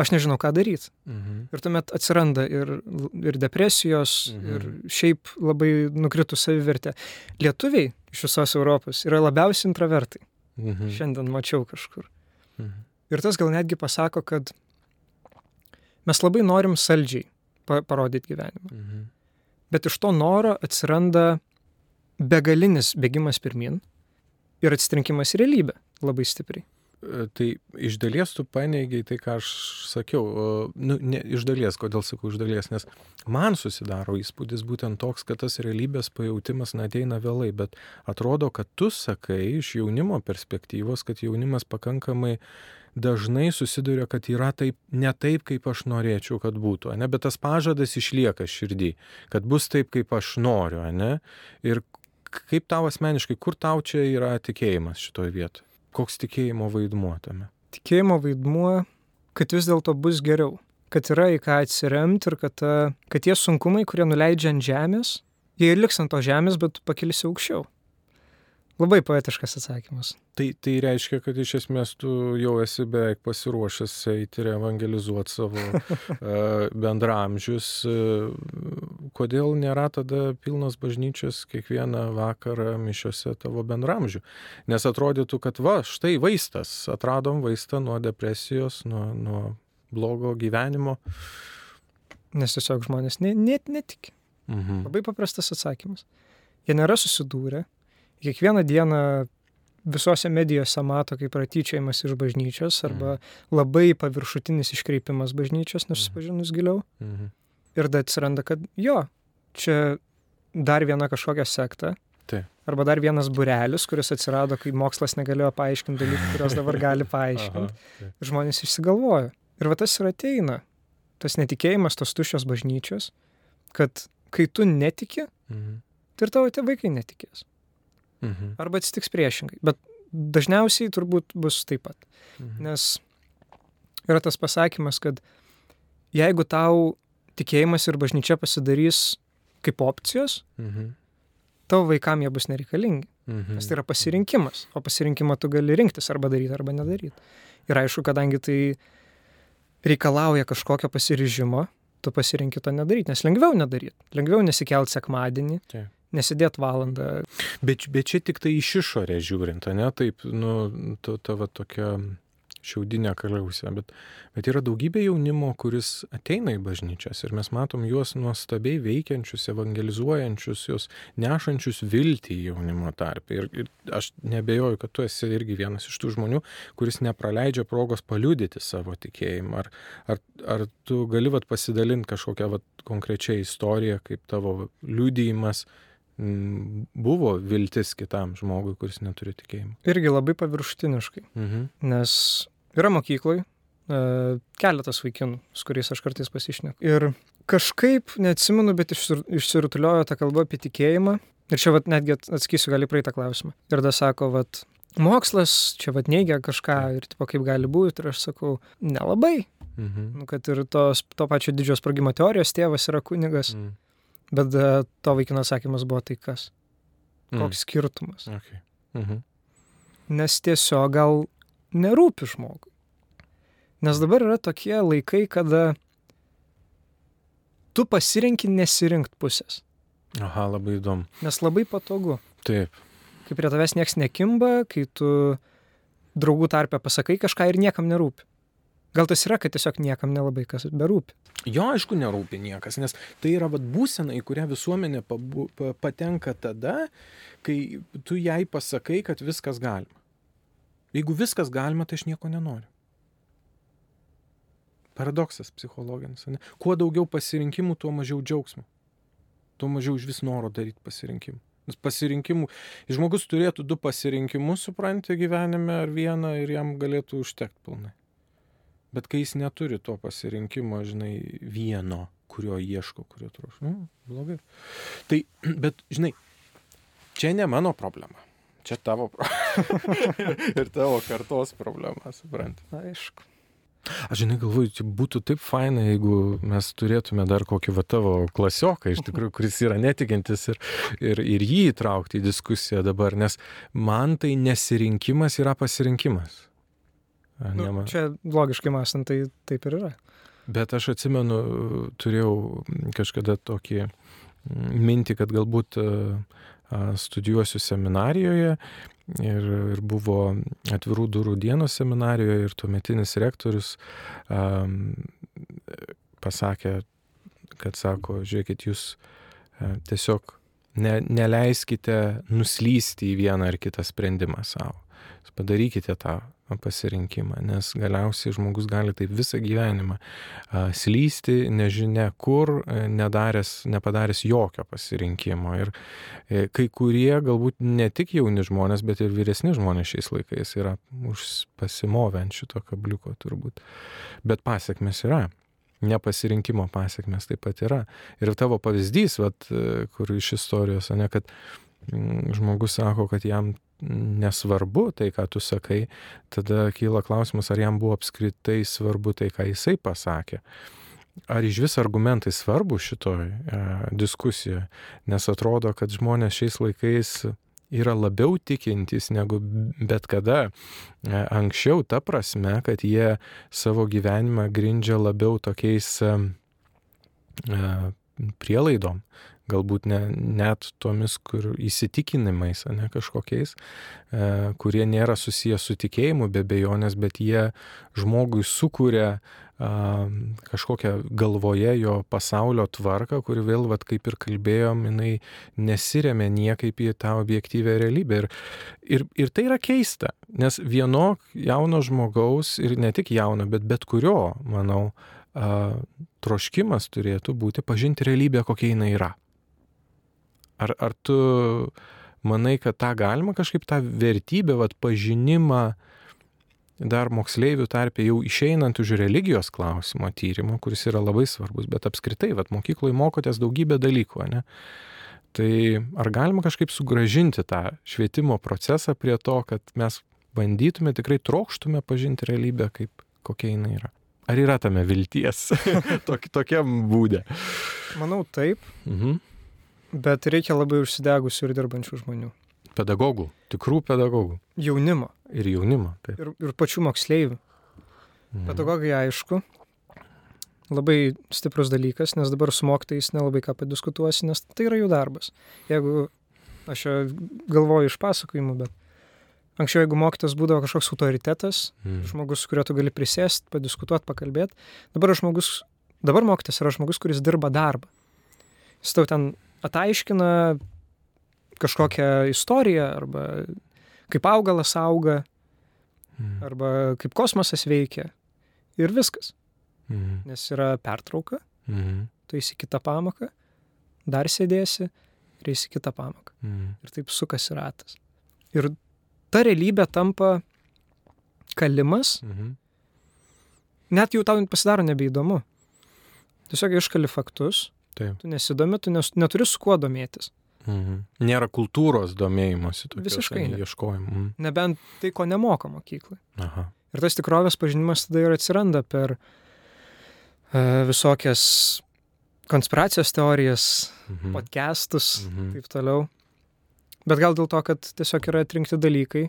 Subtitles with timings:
[0.00, 0.88] aš nežinau, ką daryti.
[1.06, 1.48] Mhm.
[1.52, 2.80] Ir tuomet atsiranda ir,
[3.22, 4.54] ir depresijos, Mhm.
[4.54, 6.94] ir šiaip labai nukritų savivertė.
[7.40, 10.22] Lietuviai iš visos Europos yra labiausiai intravertai.
[10.58, 10.88] Mhm.
[10.88, 12.04] Šiandien mačiau kažkur.
[12.58, 12.84] Mhm.
[13.10, 14.52] Ir tas gal netgi pasako, kad
[16.06, 17.26] mes labai norim saldžiai
[17.66, 18.70] pa parodyti gyvenimą.
[18.72, 19.04] Mhm.
[19.70, 21.40] Bet iš to noro atsiranda
[22.18, 23.80] begalinis bėgimas pirmin
[24.62, 26.64] ir atsitrinkimas į realybę labai stipriai.
[27.00, 27.46] Tai
[27.80, 29.50] iš dalies tu paneigiai tai, ką aš
[29.88, 30.24] sakiau.
[30.76, 32.84] Nu, ne, iš dalies, kodėl sakau iš dalies, nes
[33.24, 38.90] man susidaro įspūdis būtent toks, kad tas realybės pajūtimas neteina vėlai, bet atrodo, kad tu
[38.92, 42.36] sakai iš jaunimo perspektyvos, kad jaunimas pakankamai
[43.00, 47.08] dažnai susiduria, kad yra taip, ne taip, kaip aš norėčiau, kad būtų, ne?
[47.08, 48.92] bet tas pažadas išlieka širdį,
[49.32, 51.16] kad bus taip, kaip aš noriu, ne?
[51.64, 51.80] Ir
[52.28, 55.69] kaip tau asmeniškai, kur tau čia yra tikėjimas šitoje vietoje?
[55.96, 57.48] Koks tikėjimo vaidmuo tame?
[57.74, 58.74] Tikėjimo vaidmuo,
[59.38, 60.58] kad vis dėlto bus geriau,
[60.90, 62.72] kad yra į ką atsiremti ir kad, ta,
[63.10, 65.18] kad tie sunkumai, kurie nuleidžia ant žemės,
[65.60, 67.66] jie ir liks ant to žemės, bet pakilsi aukščiau.
[68.80, 70.14] Labai poetiškas atsakymas.
[70.38, 75.60] Tai, tai reiškia, kad iš esmės tu jau esi beveik pasiruošęs eiti ir evangelizuoti savo
[75.74, 77.68] uh, bendramžius.
[79.20, 84.22] Kodėl nėra tada pilnos bažnyčios kiekvieną vakarą mišiuose tavo bendramžių?
[84.72, 89.42] Nes atrodytų, kad va, štai vaistas, atradom vaistą nuo depresijos, nuo, nuo
[89.92, 90.96] blogo gyvenimo.
[92.32, 94.14] Nes tiesiog žmonės ne, net netiki.
[94.48, 94.86] Mhm.
[94.88, 96.06] Labai paprastas atsakymas.
[96.64, 97.66] Jie nėra susidūrę.
[98.24, 99.02] Kiekvieną dieną
[99.84, 103.18] visose medijose mato, kaip yra tyčiajimas iš bažnyčios arba
[103.52, 106.80] labai paviršutinis iškreipimas bažnyčios, nesusipažinus giliau.
[107.04, 107.30] Mhm.
[107.80, 109.00] Ir tada atsiranda, kad jo,
[109.56, 109.96] čia
[110.54, 111.94] dar viena kažkokia sekta.
[112.30, 112.44] Taip.
[112.68, 117.72] Arba dar vienas burelis, kuris atsirado, kai mokslas negalėjo paaiškinti dalykų, kuriuos dabar gali paaiškinti.
[117.98, 118.10] taip.
[118.20, 119.30] Ir žmonės išsigalvojo.
[119.60, 120.60] Ir va tas ir ateina.
[121.20, 123.10] Tas netikėjimas tos tuščios bažnyčios,
[123.76, 125.80] kad kai tu netiki, Mhm.
[126.16, 127.42] tai ir tavo tie vaikai netikės.
[128.22, 128.54] Mhm.
[128.62, 129.58] Arba atsitiks priešingai.
[129.66, 129.76] Bet
[130.14, 131.96] dažniausiai turbūt bus taip pat.
[132.38, 132.60] Mhm.
[132.68, 132.98] Nes
[134.08, 135.20] yra tas pasakymas, kad
[136.14, 136.96] jeigu tau
[137.40, 139.16] tikėjimas ir bažnyčia pasidarys
[139.64, 140.92] kaip opcijos, Mhm.
[141.68, 143.06] tavo vaikam jie bus nereikalingi.
[143.30, 143.54] Mhm.
[143.56, 144.66] Nes tai yra pasirinkimas.
[144.74, 147.12] O pasirinkimą tu gali rinktis arba daryti, arba nedaryti.
[147.68, 148.74] Ir aišku, kadangi tai
[149.84, 151.66] reikalauja kažkokio pasiryžimo,
[152.02, 153.08] tu pasirinki to nedaryti.
[153.12, 153.94] Nes lengviau nedaryti.
[154.16, 155.86] Lengviau nesikelt sekmadienį, Taip.
[156.16, 157.24] nesidėt valandą.
[157.62, 161.92] Bet, bet čia tik tai iš išorės žiūrint, ne taip, nu, ta, ta va tokia
[162.66, 163.92] šiaudinė kaliausė, bet,
[164.36, 170.66] bet yra daugybė jaunimo, kuris ateina į bažnyčias ir mes matom juos nuostabiai veikiančius, evangelizuojančius,
[170.70, 170.88] juos
[171.20, 173.40] nešančius viltį į jaunimo tarpę.
[173.40, 176.42] Ir, ir aš nebejoju, kad tu esi irgi vienas iš tų žmonių,
[176.80, 179.64] kuris nepraleidžia progos paliudyti savo tikėjimą.
[179.64, 179.70] Ar,
[180.10, 180.24] ar,
[180.56, 185.66] ar tu gali vat, pasidalinti kažkokią vat, konkrečią istoriją, kaip tavo liudijimas
[186.94, 189.76] buvo viltis kitam žmogui, kuris neturi tikėjimo.
[189.88, 191.24] Irgi labai paviršutiniškai.
[191.32, 191.66] Mhm.
[191.92, 192.12] Nes
[192.78, 193.98] yra mokykloj e,
[194.60, 196.76] keletas vaikinų, su kuriais aš kartais pasišneku.
[196.84, 197.10] Ir
[197.50, 201.18] kažkaip, neatsimenu, bet išsir- išsirutuliojo ta kalba apie tikėjimą.
[201.50, 203.50] Ir čia vat, netgi at- atsakysiu gali praeitą klausimą.
[203.72, 204.62] Ir tada sako, vat,
[204.98, 208.04] mokslas čia vat neigia kažką ir tipo kaip gali būti.
[208.04, 209.46] Ir aš sakau, nelabai.
[209.76, 210.18] Mhm.
[210.20, 213.54] Nu, kad ir tos, to pačio didžio sprogimo teorijos tėvas yra kunigas.
[213.56, 213.74] Mhm.
[214.32, 216.50] Bet e, to vaikino atsakymas buvo tai kas.
[217.34, 218.26] Koks skirtumas.
[218.26, 218.36] Mm.
[218.38, 218.60] Okay.
[218.94, 219.18] Mhm.
[220.08, 221.24] Nes tiesiog gal
[221.74, 222.72] nerūpi žmogui.
[223.80, 225.74] Nes dabar yra tokie laikai, kada
[227.72, 229.62] tu pasirenki nesirinkti pusės.
[230.20, 231.06] Aha, labai įdomu.
[231.24, 232.18] Nes labai patogu.
[232.44, 232.74] Taip.
[233.28, 235.38] kai prie tavęs nieks nekimba, kai tu
[236.18, 238.26] draugų tarpę pasakai kažką ir niekam nerūpi.
[238.96, 241.14] Gal tas yra, kad tiesiog niekam nelabai kas berūpi.
[241.46, 246.34] Jo, aišku, nerūpi niekas, nes tai yra vat, būsena, į kurią visuomenė pabu, pa, patenka
[246.34, 246.88] tada,
[247.46, 249.99] kai tu jai pasakai, kad viskas galima.
[250.96, 252.66] Jeigu viskas galima, tai aš nieko nenoriu.
[254.98, 256.26] Paradoksas psichologinis.
[256.28, 256.40] Ne?
[256.60, 258.66] Kuo daugiau pasirinkimų, tuo mažiau džiaugsmo.
[259.60, 261.38] Tuo mažiau iš vis noro daryti pasirinkimų.
[261.70, 262.48] Nes pasirinkimų,
[262.90, 267.92] žmogus turėtų du pasirinkimus, supranti, gyvenime ar vieną ir jam galėtų užtekti pilnai.
[268.96, 274.40] Bet kai jis neturi to pasirinkimo, žinai, vieno, kurio ieško, kurio troško, nu, blogai.
[275.10, 275.20] Tai,
[275.66, 276.10] bet, žinai,
[277.14, 278.18] čia ne mano problema.
[278.66, 280.36] Čia tavo problema.
[280.60, 282.64] ir tavo kartos problema, supranti.
[282.76, 283.26] Aišku.
[284.12, 288.92] Aš žinai, galvoju, čia būtų taip faina, jeigu mes turėtume dar kokį va tavo klasioką,
[288.92, 290.60] iš tikrųjų, kuris yra netikintis ir,
[291.00, 293.38] ir, ir jį įtraukti į diskusiją dabar, nes
[293.72, 296.42] man tai nesirinkimas yra pasirinkimas.
[297.56, 299.94] Nu, čia logiškai mąstant, tai taip ir yra.
[300.50, 301.40] Bet aš atsimenu,
[302.00, 302.34] turėjau
[302.96, 303.86] kažkada tokį
[304.50, 305.80] mintį, kad galbūt
[307.00, 308.56] studijuosiu seminarijoje
[309.20, 310.20] ir, ir buvo
[310.70, 313.74] atvirų durų dienos seminarijoje ir tuometinis rektorius
[314.28, 314.92] um,
[316.22, 316.80] pasakė,
[317.60, 318.84] kad sako, žiūrėkit, jūs
[319.88, 320.36] tiesiog
[320.80, 321.96] ne, neleiskite
[322.30, 324.78] nuslysti į vieną ar kitą sprendimą savo.
[325.36, 326.18] Padarykite tą
[326.58, 329.98] pasirinkimą, nes galiausiai žmogus gali taip visą gyvenimą
[330.76, 332.60] slysti, nežinia kur,
[332.90, 335.54] nedaręs, nepadaręs jokio pasirinkimo.
[335.60, 340.56] Ir e, kai kurie galbūt ne tik jauni žmonės, bet ir vyresni žmonės šiais laikais
[340.58, 340.76] yra
[341.60, 343.62] pasimovę ant šito kabliuko turbūt.
[344.26, 345.26] Bet pasiekmes yra
[345.80, 347.84] nepasirinkimo pasiekmes taip pat yra.
[348.20, 349.48] Ir tavo pavyzdys, vat,
[349.96, 351.28] kur iš istorijos, ne, kad
[352.36, 355.86] žmogus sako, kad jam nesvarbu tai, ką tu sakai,
[356.32, 360.40] tada kyla klausimas, ar jam buvo apskritai svarbu tai, ką jisai pasakė.
[361.28, 363.60] Ar iš vis argumentai svarbu šitoj e,
[363.92, 364.66] diskusijoje,
[365.10, 367.14] nes atrodo, kad žmonės šiais laikais
[367.70, 370.50] yra labiau tikintys negu bet kada e,
[371.10, 373.16] anksčiau, ta prasme, kad jie
[373.50, 376.14] savo gyvenimą grindžia labiau tokiais e,
[378.42, 379.02] prielaidom,
[379.50, 384.32] galbūt ne, net tomis, kur įsitikinimais, ne kažkokiais, e,
[384.62, 387.50] kurie nėra susijęs su tikėjimu be bejonės, bet jie
[387.98, 389.18] žmogui sukuria
[390.50, 395.12] kažkokią galvoje jo pasaulio tvarką, kuri vėl, vat, kaip ir kalbėjom, jinai
[395.60, 398.22] nesiremia niekaip į tą objektyvę realybę.
[398.22, 398.28] Ir,
[398.82, 403.84] ir, ir tai yra keista, nes vieno jauno žmogaus, ir ne tik jauno, bet bet
[403.84, 404.92] kurio, manau,
[406.24, 409.12] troškimas turėtų būti pažinti realybę, kokia jinai yra.
[410.60, 411.16] Ar, ar tu
[412.26, 415.62] manai, kad tą galima kažkaip tą vertybę, vat, pažinimą
[416.80, 422.32] dar moksleivių tarpė jau išeinant už religijos klausimo tyrimo, kuris yra labai svarbus, bet apskritai,
[422.36, 424.44] vat, mokykloje mokotės daugybę dalykų, ne?
[425.36, 425.50] Tai
[426.00, 430.00] ar galima kažkaip sugražinti tą švietimo procesą prie to, kad mes
[430.34, 433.92] bandytume tikrai trokštume pažinti realybę, kaip kokia jinai yra?
[434.30, 435.50] Ar yra tame vilties
[436.08, 437.22] Tok, tokiam būdė?
[438.00, 438.62] Manau taip.
[438.86, 439.18] Mhm.
[439.92, 442.30] Bet reikia labai užsidegusių ir dirbančių žmonių.
[442.78, 444.38] Pedagogų, tikrų pedagogų.
[444.60, 445.10] Jaunimo.
[445.34, 446.20] Ir jaunimo, taip.
[446.22, 447.38] Ir, ir pačių moksleivių.
[448.30, 448.46] Mhm.
[448.46, 449.40] Pedagogai, aišku,
[450.70, 455.32] labai stiprus dalykas, nes dabar su mokytais nelabai ką padiskutuosi, nes tai yra jų darbas.
[455.70, 456.06] Jeigu
[456.70, 456.86] aš
[457.50, 458.76] galvoju iš pasakojimų, bet
[459.60, 462.04] anksčiau, jeigu mokytas būdavo kažkoks autoritetas, mm.
[462.12, 464.54] žmogus, su kuriuo tu gali prisėsti, padiskutuoti, pakalbėti,
[464.96, 465.60] dabar žmogus,
[466.06, 467.90] dabar mokytas yra žmogus, kuris dirba darbą.
[468.80, 469.32] Jis tau ten
[469.66, 470.30] ataiškina
[471.60, 473.24] kažkokią istoriją arba
[474.10, 475.20] kaip augalas auga,
[476.18, 476.38] mm.
[476.46, 476.70] arba
[477.00, 478.08] kaip kosmosas veikia.
[478.80, 479.34] Ir viskas.
[479.90, 480.22] Mm.
[480.30, 482.06] Nes yra pertrauka, mm.
[482.26, 483.28] tu eisi kitą pamoką,
[484.10, 486.34] dar sėdėsi ir eisi kitą pamoką.
[486.42, 486.72] Mm.
[486.82, 487.98] Ir taip sukasi ratas.
[488.56, 488.72] Ir
[489.30, 490.38] ta realybė tampa
[491.58, 492.56] kalimas, mm
[493.90, 495.40] net jau tau pasidaro nebeįdomu.
[496.50, 497.68] Tiesiog iškali faktus,
[498.00, 498.20] Taip.
[498.22, 500.30] Tu nesidomi, tu nes, neturi su kuo domėtis.
[500.66, 501.00] Mhm.
[501.24, 502.90] Nėra kultūros domėjimosi.
[502.96, 503.46] Visiškai.
[503.52, 503.60] Ne.
[503.64, 504.10] Ieškojimų.
[504.10, 504.26] Mhm.
[504.44, 506.18] Nebent tai, ko nemoko mokyklai.
[506.44, 506.68] Aha.
[506.90, 511.42] Ir tas tikrovės pažinimas tada ir atsiranda per uh, visokias
[512.50, 513.64] konspiracijos teorijas,
[514.08, 514.32] mhm.
[514.34, 515.52] podcastus mhm.
[515.54, 516.08] taip toliau.
[517.08, 519.28] Bet gal dėl to, kad tiesiog yra atrinkti dalykai,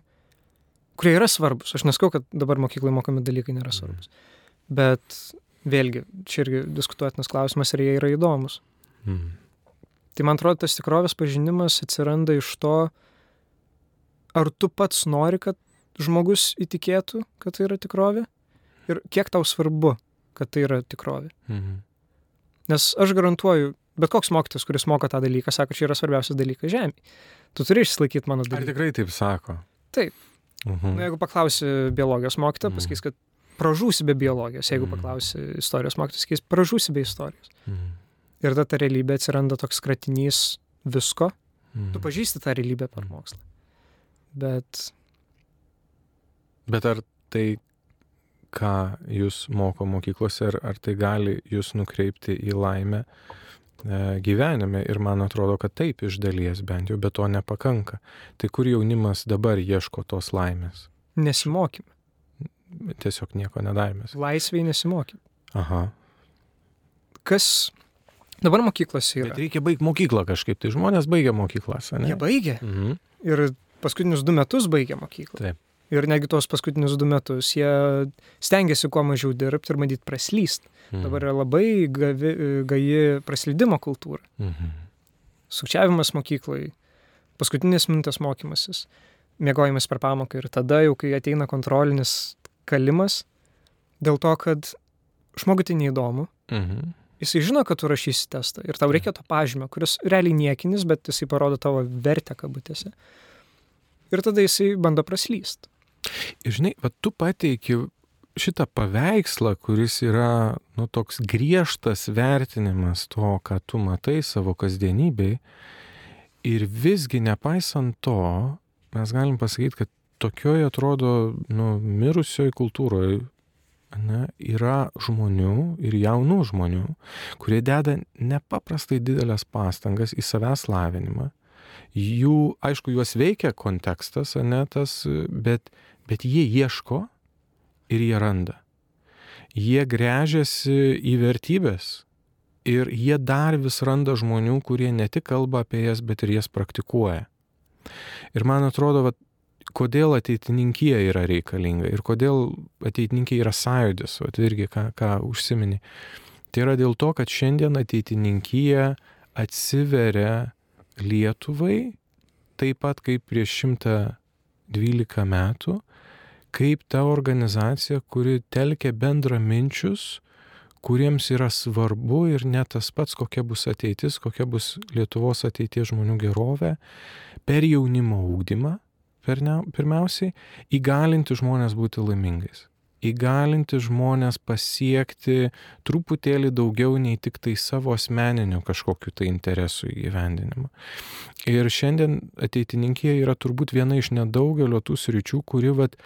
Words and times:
kurie 0.99 1.13
yra 1.15 1.29
svarbus. 1.31 1.71
Aš 1.77 1.85
neskau, 1.87 2.09
kad 2.13 2.25
dabar 2.33 2.59
mokyklai 2.61 2.91
mokami 2.93 3.23
dalykai 3.25 3.55
nėra 3.55 3.71
svarbus. 3.75 4.09
Mhm. 4.09 4.27
Bet 4.81 5.21
vėlgi, 5.65 6.03
čia 6.25 6.43
irgi 6.45 6.63
diskutuotinas 6.73 7.27
klausimas, 7.31 7.73
ar 7.75 7.79
jie 7.83 7.95
yra 7.99 8.09
įdomus. 8.15 8.59
Mm. 9.05 9.31
Tai 10.15 10.25
man 10.27 10.35
atrodo, 10.39 10.59
tas 10.65 10.75
tikrovės 10.75 11.13
pažinimas 11.15 11.79
atsiranda 11.85 12.33
iš 12.37 12.55
to, 12.61 12.89
ar 14.35 14.49
tu 14.57 14.69
pats 14.69 15.05
nori, 15.09 15.39
kad 15.41 15.57
žmogus 16.01 16.51
įtikėtų, 16.61 17.23
kad 17.43 17.55
tai 17.57 17.67
yra 17.67 17.77
tikrovė? 17.81 18.25
Ir 18.91 19.01
kiek 19.13 19.29
tau 19.31 19.43
svarbu, 19.47 19.95
kad 20.37 20.49
tai 20.51 20.65
yra 20.67 20.81
tikrovė? 20.83 21.29
Mhm. 21.51 21.77
Nes 22.71 22.89
aš 23.01 23.11
garantuoju, 23.17 23.73
bet 23.99 24.11
koks 24.13 24.31
mokytas, 24.31 24.63
kuris 24.67 24.85
moko 24.87 25.07
tą 25.11 25.19
dalyką, 25.23 25.51
sako, 25.51 25.75
čia 25.75 25.87
yra 25.89 25.95
svarbiausias 25.97 26.37
dalykas 26.39 26.71
žemė. 26.71 26.93
Tu 27.53 27.65
turi 27.67 27.83
išsilaikyti 27.83 28.29
mano 28.31 28.45
Ar 28.45 28.51
dalyką. 28.53 28.69
tikrai 28.71 28.91
taip 28.95 29.09
sako? 29.11 29.57
Taip. 29.91 30.13
Mhm. 30.65 30.95
Na, 30.95 31.07
jeigu 31.07 31.17
paklausi 31.19 31.65
biologijos 31.91 32.37
mokytojo, 32.39 32.71
Mhm. 32.71 32.77
pasakys, 32.79 33.01
kad 33.01 33.13
pražūsi 33.61 34.05
be 34.09 34.15
biologijos. 34.17 34.71
Jeigu 34.73 34.87
Mhm. 34.87 34.95
paklausi 34.95 35.43
istorijos 35.61 35.97
mokytojo, 36.01 36.25
sakys, 36.25 36.41
pražūsi 36.41 36.93
be 36.97 37.01
istorijos. 37.05 37.49
Mhm. 37.67 37.91
Ir 38.41 38.55
tada 38.55 38.65
ta 38.65 38.77
realybė 38.81 39.19
atsiranda 39.19 39.57
toks 39.61 39.79
kratinys 39.85 40.57
visko. 40.85 41.29
Mhm. 41.75 41.91
Tu 41.93 41.99
pažįsti 41.99 42.41
tą 42.41 42.55
realybę 42.57 42.87
per 42.89 43.05
mokslą. 43.05 43.37
Bet 44.33 44.91
Bet 46.71 46.85
ar 46.85 47.01
tai, 47.29 47.57
ką 48.53 48.97
jūs 49.09 49.49
moko 49.49 49.85
mokyklose, 49.85 50.47
ar, 50.51 50.59
ar 50.63 50.77
tai 50.79 50.93
gali 50.95 51.41
jūs 51.51 51.73
nukreipti 51.75 52.35
į 52.37 52.53
laimę 52.55 53.01
e, 53.83 54.19
gyvenime? 54.21 54.83
Ir 54.89 54.99
man 54.99 55.21
atrodo, 55.25 55.57
kad 55.59 55.73
taip 55.75 56.03
iš 56.05 56.19
dalies 56.21 56.61
bent 56.61 56.89
jau, 56.91 56.97
bet 57.01 57.13
to 57.17 57.27
nepakanka. 57.27 57.97
Tai 58.37 58.49
kur 58.49 58.65
jaunimas 58.69 59.25
dabar 59.27 59.57
ieško 59.57 60.03
tos 60.07 60.31
laimės? 60.31 60.87
nesimokym. 61.15 61.83
Tiesiog 63.01 63.35
nieko 63.37 63.63
nedarėmės. 63.65 64.15
Laisviai 64.19 64.63
nesimokym. 64.67 65.19
Aha. 65.57 65.87
Kas 67.27 67.71
dabar 68.41 68.63
mokyklose 68.65 69.19
yra? 69.21 69.33
Bet 69.33 69.41
reikia 69.43 69.61
baigti 69.63 69.85
mokyklą 69.85 70.23
kažkaip, 70.29 70.59
tai 70.61 70.71
žmonės 70.73 71.09
baigia 71.11 71.33
mokyklas, 71.35 71.91
ne? 71.97 72.07
Jie 72.09 72.17
baigė. 72.19 72.57
Mhm. 72.61 72.95
Ir 73.27 73.43
paskutinius 73.83 74.23
du 74.25 74.33
metus 74.35 74.69
baigė 74.71 74.97
mokyklą. 74.99 75.41
Taip. 75.41 75.59
Ir 75.91 76.07
negi 76.07 76.29
tuos 76.31 76.47
paskutinius 76.47 76.95
du 76.95 77.05
metus 77.09 77.49
jie 77.57 77.71
stengiasi 78.39 78.87
kuo 78.89 79.03
mažiau 79.03 79.33
dirbti 79.35 79.73
ir 79.73 79.79
matyt 79.81 80.05
praslyst. 80.07 80.63
Mhm. 80.91 81.03
Dabar 81.05 81.27
yra 81.27 81.35
labai 81.41 81.87
gavi, 81.91 82.35
gaji 82.67 83.01
praslydimo 83.27 83.79
kultūra. 83.83 84.23
Mhm. 84.39 84.77
Sukčiavimas 85.51 86.13
mokyklai, 86.15 86.69
paskutinės 87.41 87.89
minutės 87.91 88.21
mokymasis, 88.23 88.85
mėgojimas 89.43 89.89
per 89.91 89.99
pamoką 89.99 90.39
ir 90.39 90.47
tada 90.53 90.79
jau, 90.85 90.95
kai 90.95 91.11
ateina 91.17 91.47
kontrolinis 91.49 92.37
kalimas, 92.65 93.23
dėl 94.03 94.19
to, 94.21 94.33
kad 94.37 94.73
žmogui 95.39 95.63
tai 95.67 95.75
neįdomu, 95.79 96.27
Mhm. 96.51 96.93
jisai 97.21 97.41
žino, 97.41 97.63
kad 97.65 97.77
tu 97.77 97.87
rašysi 97.87 98.27
testą 98.29 98.63
ir 98.67 98.77
tau 98.77 98.91
reikia 98.91 99.13
to 99.13 99.21
pažymio, 99.29 99.69
kuris 99.69 99.97
realiai 100.03 100.33
niekinis, 100.33 100.83
bet 100.85 101.03
jisai 101.07 101.27
parodo 101.29 101.57
tavo 101.57 101.83
vertę 101.83 102.35
kabutėse. 102.35 102.91
Ir 104.11 104.21
tada 104.21 104.41
jisai 104.41 104.75
bando 104.75 105.03
praslyst. 105.03 105.69
Ir 106.43 106.51
žinai, 106.51 106.73
va 106.81 106.89
tu 107.01 107.11
pateiki 107.11 107.77
šitą 108.35 108.65
paveikslą, 108.65 109.55
kuris 109.59 110.01
yra, 110.01 110.57
nu, 110.77 110.87
toks 110.87 111.19
griežtas 111.19 112.07
vertinimas 112.09 113.07
to, 113.07 113.39
ką 113.43 113.59
tu 113.67 113.77
matai 113.77 114.21
savo 114.23 114.55
kasdienybei. 114.55 115.39
Ir 116.43 116.65
visgi, 116.65 117.21
nepaisant 117.21 117.95
to, 118.01 118.57
mes 118.95 119.11
galim 119.13 119.37
pasakyti, 119.37 119.75
kad 119.83 119.89
tokioje 120.21 120.67
atrodo, 120.69 121.11
nu, 121.49 121.75
mirusioje 121.81 122.53
kultūroje 122.55 123.21
ne, 123.99 124.25
yra 124.39 124.91
žmonių 125.01 125.81
ir 125.83 125.95
jaunų 125.99 126.39
žmonių, 126.51 126.85
kurie 127.41 127.61
deda 127.65 127.97
nepaprastai 128.19 129.01
didelės 129.01 129.45
pastangas 129.45 130.15
į 130.15 130.23
savęs 130.25 130.67
lavinimą. 130.71 131.31
Jų, 131.97 132.55
aišku, 132.63 132.93
juos 132.95 133.15
veikia 133.19 133.51
kontekstas, 133.51 134.37
ne 134.39 134.63
tas, 134.71 135.01
bet, 135.27 135.71
bet 136.07 136.23
jie 136.23 136.45
ieško 136.47 137.03
ir 137.91 138.05
jie 138.05 138.21
randa. 138.21 138.61
Jie 139.51 139.83
grežiasi 139.83 140.95
į 140.95 141.17
vertybės 141.25 142.05
ir 142.63 142.87
jie 142.93 143.17
dar 143.19 143.57
vis 143.59 143.81
randa 143.83 144.15
žmonių, 144.15 144.61
kurie 144.63 144.91
ne 144.95 145.09
tik 145.11 145.27
kalba 145.27 145.65
apie 145.65 145.83
jas, 145.83 145.99
bet 145.99 146.23
ir 146.23 146.37
jas 146.37 146.47
praktikuoja. 146.47 147.25
Ir 148.37 148.45
man 148.47 148.63
atrodo, 148.63 149.01
vat, 149.09 149.17
kodėl 149.77 150.15
ateitininkija 150.17 150.99
yra 151.09 151.25
reikalinga 151.29 151.89
ir 151.91 152.03
kodėl 152.05 152.51
ateitininkija 152.85 153.45
yra 153.45 153.53
sąjūdis, 153.55 154.19
o 154.25 154.29
tai 154.33 154.47
irgi 154.49 154.67
ką, 154.71 154.89
ką 154.97 155.13
užsimini. 155.27 155.81
Tai 156.51 156.65
yra 156.65 156.75
dėl 156.79 156.97
to, 156.99 157.13
kad 157.15 157.31
šiandien 157.31 157.79
ateitininkija 157.79 158.93
atsiveria 159.39 160.51
Lietuvai 161.01 161.93
taip 162.61 162.81
pat 162.83 162.99
kaip 163.01 163.23
prieš 163.25 163.55
112 163.63 165.23
metų, 165.25 165.79
kaip 166.53 166.83
ta 166.91 167.05
organizacija, 167.07 168.03
kuri 168.11 168.41
telkia 168.53 168.91
bendra 168.93 169.39
minčius, 169.41 170.19
kuriems 170.85 171.29
yra 171.33 171.49
svarbu 171.53 172.25
ir 172.35 172.45
ne 172.45 172.61
tas 172.69 172.91
pats, 172.93 173.15
kokia 173.17 173.43
bus 173.47 173.67
ateitis, 173.71 174.19
kokia 174.21 174.45
bus 174.49 174.75
Lietuvos 174.95 175.45
ateities 175.47 175.89
žmonių 175.91 176.17
gerovė, 176.21 176.75
per 177.45 177.65
jaunimo 177.65 178.21
ūkdymą, 178.35 178.75
pirmiausiai, 179.25 180.33
įgalinti 180.73 181.37
žmonės 181.37 181.77
būti 181.77 182.03
laimingais. 182.03 182.67
Įgalinti 183.01 183.79
žmonės 183.81 184.37
pasiekti 184.45 185.49
truputėlį 185.89 186.51
daugiau 186.53 186.99
nei 187.01 187.17
tik 187.17 187.39
tai 187.41 187.55
savo 187.57 187.95
asmeninių 187.95 188.61
kažkokiu 188.65 189.13
tai 189.17 189.25
interesų 189.31 189.89
įgyvendinimą. 189.89 190.69
Ir 191.49 191.69
šiandien 191.73 192.19
ateitininkė 192.37 193.15
yra 193.23 193.33
turbūt 193.33 193.73
viena 193.73 193.97
iš 193.97 194.11
nedaugelio 194.13 194.83
tų 194.85 194.99
sričių, 195.01 195.41
kuri 195.49 195.73
vat, 195.79 195.97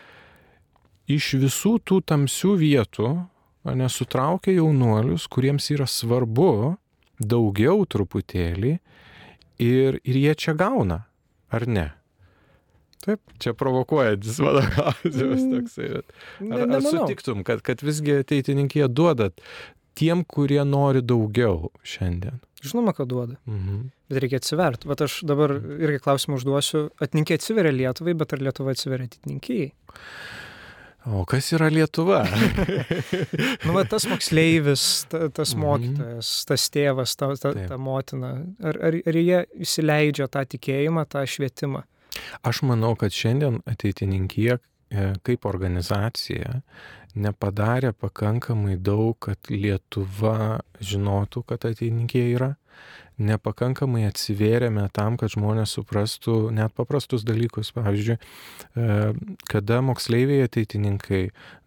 iš 1.12 1.34
visų 1.42 1.76
tų 1.84 2.00
tamsių 2.08 2.56
vietų 2.64 3.12
nesutraukia 3.76 4.56
jaunuolius, 4.56 5.28
kuriems 5.28 5.68
yra 5.76 5.88
svarbu 5.90 6.78
daugiau 7.20 7.84
truputėlį 7.84 8.78
ir, 9.60 10.00
ir 10.00 10.16
jie 10.16 10.34
čia 10.36 10.56
gauna, 10.56 11.04
ar 11.52 11.68
ne? 11.68 11.90
Taip. 13.06 13.22
Čia 13.44 13.54
provokuojantis 13.54 14.40
mano 14.42 14.64
klausimas 14.74 15.44
toksai. 15.52 15.90
Bet 16.42 16.62
ar, 16.66 16.76
ar 16.80 16.86
sutiktum, 16.86 17.44
kad, 17.46 17.62
kad 17.66 17.84
visgi 17.86 18.20
ateitininkė 18.24 18.88
duodat 18.90 19.38
tiem, 19.96 20.24
kurie 20.28 20.64
nori 20.68 21.04
daugiau 21.06 21.70
šiandien? 21.86 22.42
Žinoma, 22.66 22.96
kad 22.98 23.08
duoda. 23.12 23.38
Mhm. 23.46 23.84
Bet 24.10 24.24
reikia 24.24 24.40
atsiverti. 24.42 24.90
Bet 24.90 25.02
aš 25.06 25.20
dabar 25.30 25.54
irgi 25.58 26.00
klausimą 26.02 26.40
užduosiu. 26.40 26.88
Atninkė 27.02 27.38
atsiveria 27.38 27.72
Lietuvai, 27.74 28.14
bet 28.18 28.34
ar 28.34 28.42
Lietuva 28.42 28.74
atsiveria 28.74 29.06
atitinkėjai? 29.10 29.70
O 31.06 31.22
kas 31.30 31.52
yra 31.54 31.68
Lietuva? 31.70 32.24
Nu, 33.66 33.74
va, 33.76 33.84
tas 33.90 34.06
moksleivis, 34.10 35.06
ta, 35.12 35.28
tas 35.34 35.54
Mhm. 35.54 35.62
mokytojas, 35.62 36.30
tas 36.50 36.66
tėvas, 36.74 37.14
ta, 37.18 37.30
ta, 37.38 37.52
Taip. 37.54 37.68
ta 37.70 37.78
motina. 37.78 38.32
Ar, 38.66 38.80
ar, 38.90 38.98
ar 39.06 39.18
jie 39.20 39.44
įsileidžia 39.62 40.28
tą 40.34 40.42
tikėjimą, 40.56 41.06
tą 41.10 41.22
švietimą? 41.30 41.84
Aš 42.44 42.64
manau, 42.68 42.94
kad 43.00 43.14
šiandien 43.16 43.62
ateitininkė 43.70 44.58
kaip 45.26 45.46
organizacija 45.50 46.60
nepadarė 47.16 47.94
pakankamai 47.96 48.76
daug, 48.78 49.16
kad 49.20 49.50
Lietuva 49.50 50.62
žinotų, 50.84 51.46
kad 51.50 51.66
ateitininkė 51.72 52.24
yra. 52.36 52.56
Nepakankamai 53.16 54.04
atsivėrėme 54.10 54.88
tam, 54.96 55.16
kad 55.20 55.32
žmonės 55.32 55.78
suprastų 55.78 56.50
net 56.56 56.74
paprastus 56.76 57.24
dalykus. 57.28 57.72
Pavyzdžiui, 57.76 58.18
e, 58.18 58.98
kada 59.52 59.80
moksleiviai 59.86 60.48
ateitininkai 60.50 61.22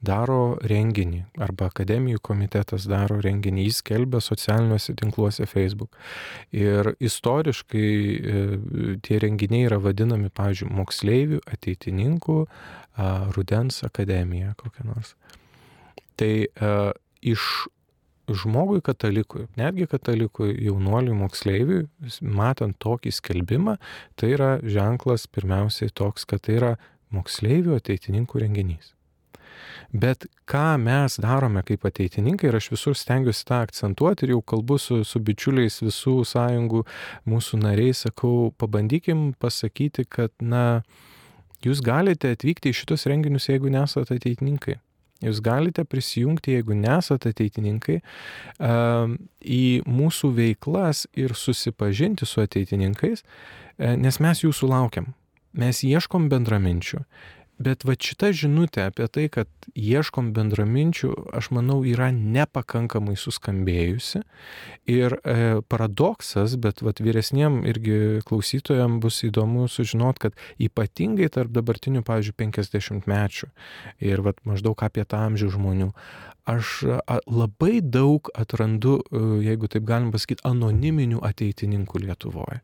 daro 0.05 0.59
renginį 0.61 1.24
arba 1.40 1.70
akademijų 1.72 2.20
komitetas 2.22 2.84
daro 2.90 3.20
renginį, 3.24 3.64
jis 3.68 3.80
skelbia 3.82 4.20
socialiniuose 4.24 4.96
tinkluose 5.01 5.49
Facebook. 5.49 5.96
Ir 6.53 6.92
istoriškai 7.01 7.88
e, 7.88 8.44
tie 9.07 9.22
renginiai 9.24 9.70
yra 9.70 9.80
vadinami, 9.82 10.28
pavyzdžiui, 10.28 10.70
moksleivių, 10.82 11.40
ateitininkų, 11.49 12.38
rudens 13.36 13.82
akademija 13.86 14.55
kokia 14.59 14.86
nors. 14.88 15.14
Tai 16.18 16.32
a, 16.59 16.92
iš 17.22 17.68
žmogui 18.29 18.83
katalikui, 18.85 19.47
netgi 19.59 19.89
katalikui, 19.91 20.53
jaunuoliui, 20.66 21.16
moksleiviui, 21.16 21.87
matant 22.20 22.76
tokį 22.83 23.12
skelbimą, 23.14 23.79
tai 24.18 24.35
yra 24.37 24.53
ženklas 24.64 25.26
pirmiausiai 25.33 25.93
toks, 25.95 26.29
kad 26.29 26.45
tai 26.47 26.59
yra 26.61 26.76
moksleivių 27.14 27.79
ateitininkų 27.79 28.45
renginys. 28.45 28.95
Bet 29.89 30.26
ką 30.45 30.76
mes 30.83 31.16
darome 31.22 31.62
kaip 31.64 31.87
ateitininkai, 31.89 32.51
ir 32.51 32.59
aš 32.59 32.68
visur 32.74 32.97
stengiuosi 32.99 33.47
tą 33.49 33.62
akcentuoti 33.64 34.26
ir 34.26 34.35
jau 34.35 34.43
kalbu 34.53 34.76
su, 34.83 34.99
su 35.09 35.20
bičiuliais 35.24 35.81
visų 35.81 36.18
sąjungų, 36.29 36.83
mūsų 37.29 37.61
nariais, 37.62 38.05
sakau, 38.05 38.51
pabandykim 38.61 39.33
pasakyti, 39.41 40.05
kad, 40.05 40.35
na, 40.45 40.83
jūs 41.64 41.81
galite 41.85 42.35
atvykti 42.37 42.74
į 42.74 42.76
šitus 42.83 43.09
renginius, 43.09 43.49
jeigu 43.49 43.72
nesate 43.72 44.20
ateitininkai. 44.20 44.76
Jūs 45.24 45.40
galite 45.42 45.82
prisijungti, 45.82 46.54
jeigu 46.54 46.76
nesate 46.78 47.32
ateitininkai, 47.34 47.96
į 49.42 49.62
mūsų 49.82 50.30
veiklas 50.36 51.06
ir 51.18 51.34
susipažinti 51.34 52.26
su 52.28 52.44
ateitininkais, 52.44 53.24
nes 53.78 54.20
mes 54.22 54.44
jūsų 54.44 54.70
laukiam. 54.70 55.14
mes 55.58 55.82
ieškom 55.82 56.28
bendraminčių. 56.28 57.02
Bet 57.59 57.82
va 57.82 57.96
šita 57.98 58.30
žinutė 58.30 58.84
apie 58.86 59.09
tai, 59.11 59.24
kad 59.34 59.48
ieškom 59.74 60.30
bendraminčių, 60.36 61.11
aš 61.34 61.50
manau, 61.56 61.80
yra 61.82 62.12
nepakankamai 62.14 63.16
suskambėjusi. 63.18 64.22
Ir 64.86 65.16
e, 65.18 65.59
paradoksas, 65.66 66.54
bet 66.62 66.84
va 66.86 66.94
vyresniem 66.94 67.64
irgi 67.66 68.22
klausytojams 68.28 69.02
bus 69.02 69.20
įdomu 69.26 69.66
sužinot, 69.66 70.22
kad 70.22 70.38
ypatingai 70.62 71.26
tarp 71.34 71.50
dabartinių, 71.54 72.04
pavyzdžiui, 72.06 72.38
50 72.38 73.11
mečių 73.11 73.50
ir 74.06 74.22
va 74.22 74.36
maždaug 74.46 74.78
apie 74.86 75.02
tą 75.02 75.26
amžių 75.26 75.50
žmonių, 75.59 75.92
aš 76.48 76.80
labai 77.26 77.82
daug 77.82 78.30
atrandu, 78.38 79.00
e, 79.02 79.26
jeigu 79.50 79.66
taip 79.66 79.86
galim 79.88 80.14
pasakyti, 80.14 80.46
anoniminių 80.46 81.26
ateitininkų 81.26 82.06
Lietuvoje, 82.06 82.62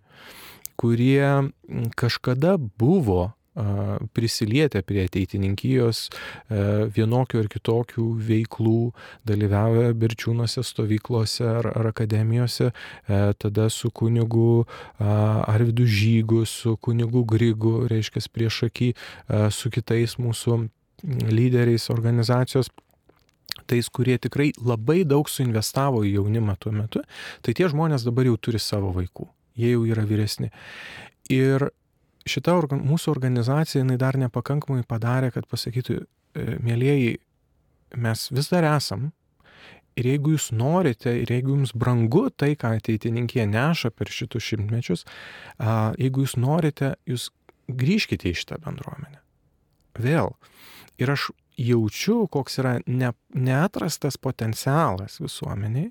kurie 0.78 1.51
kažkada 1.99 2.61
buvo 2.62 3.34
prisilietę 4.14 4.82
prie 4.82 5.05
ateitininkijos 5.07 6.09
vienokių 6.94 7.42
ar 7.44 7.48
kitokių 7.52 8.07
veiklų, 8.28 8.92
dalyvavę 9.28 9.92
Birčiūnuose 9.98 10.64
stovyklose 10.66 11.46
ar, 11.61 11.68
ar 11.70 11.90
akademijose, 11.92 12.72
tada 13.38 13.68
su 13.70 13.90
kunigu 13.94 14.64
Arvidu 14.98 15.86
Žygu, 15.86 16.44
su 16.50 16.76
kunigu 16.76 17.24
Grigu, 17.30 17.84
reiškia 17.90 18.24
prieš 18.34 18.64
akį, 18.68 18.90
su 19.55 19.70
kitais 19.70 20.18
mūsų 20.18 20.64
lyderiais 21.05 21.90
organizacijos 21.92 22.72
tais, 23.70 23.88
kurie 23.88 24.18
tikrai 24.18 24.50
labai 24.59 25.05
daug 25.09 25.28
suinvestavo 25.30 26.02
į 26.05 26.16
jaunimą 26.18 26.57
tuo 26.61 26.72
metu, 26.74 27.05
tai 27.44 27.55
tie 27.57 27.68
žmonės 27.70 28.05
dabar 28.07 28.26
jau 28.28 28.36
turi 28.40 28.61
savo 28.61 28.90
vaikų, 28.96 29.28
jie 29.61 29.74
jau 29.74 29.84
yra 29.88 30.05
vyresni. 30.09 30.50
Ir 31.32 31.70
šita 32.29 32.55
organ, 32.57 32.83
mūsų 32.89 33.12
organizacija, 33.12 33.83
jinai 33.83 33.99
dar 34.01 34.18
nepakankamai 34.20 34.85
padarė, 34.89 35.31
kad 35.35 35.49
pasakytų, 35.51 36.01
e, 36.01 36.57
mėlyjeji, 36.64 37.18
mes 38.01 38.27
vis 38.35 38.51
dar 38.53 38.66
esam. 38.75 39.12
Ir 39.95 40.09
jeigu 40.11 40.33
jūs 40.35 40.49
norite, 40.51 41.12
ir 41.22 41.31
jeigu 41.31 41.55
jums 41.55 41.70
brangu 41.79 42.27
tai, 42.35 42.57
ką 42.59 42.72
ateitininkė 42.81 43.45
neša 43.47 43.93
per 43.95 44.11
šitus 44.11 44.43
šimtmečius, 44.43 45.05
jeigu 46.03 46.25
jūs 46.25 46.35
norite, 46.35 46.97
jūs 47.07 47.29
grįžkite 47.70 48.27
į 48.27 48.35
šitą 48.41 48.59
bendruomenę. 48.64 49.20
Vėl. 49.95 50.35
Ir 50.99 51.14
aš 51.14 51.29
jaučiu, 51.57 52.26
koks 52.32 52.59
yra 52.62 52.72
ne, 52.86 53.11
neatrastas 53.34 54.16
potencialas 54.20 55.20
visuomeniai, 55.22 55.90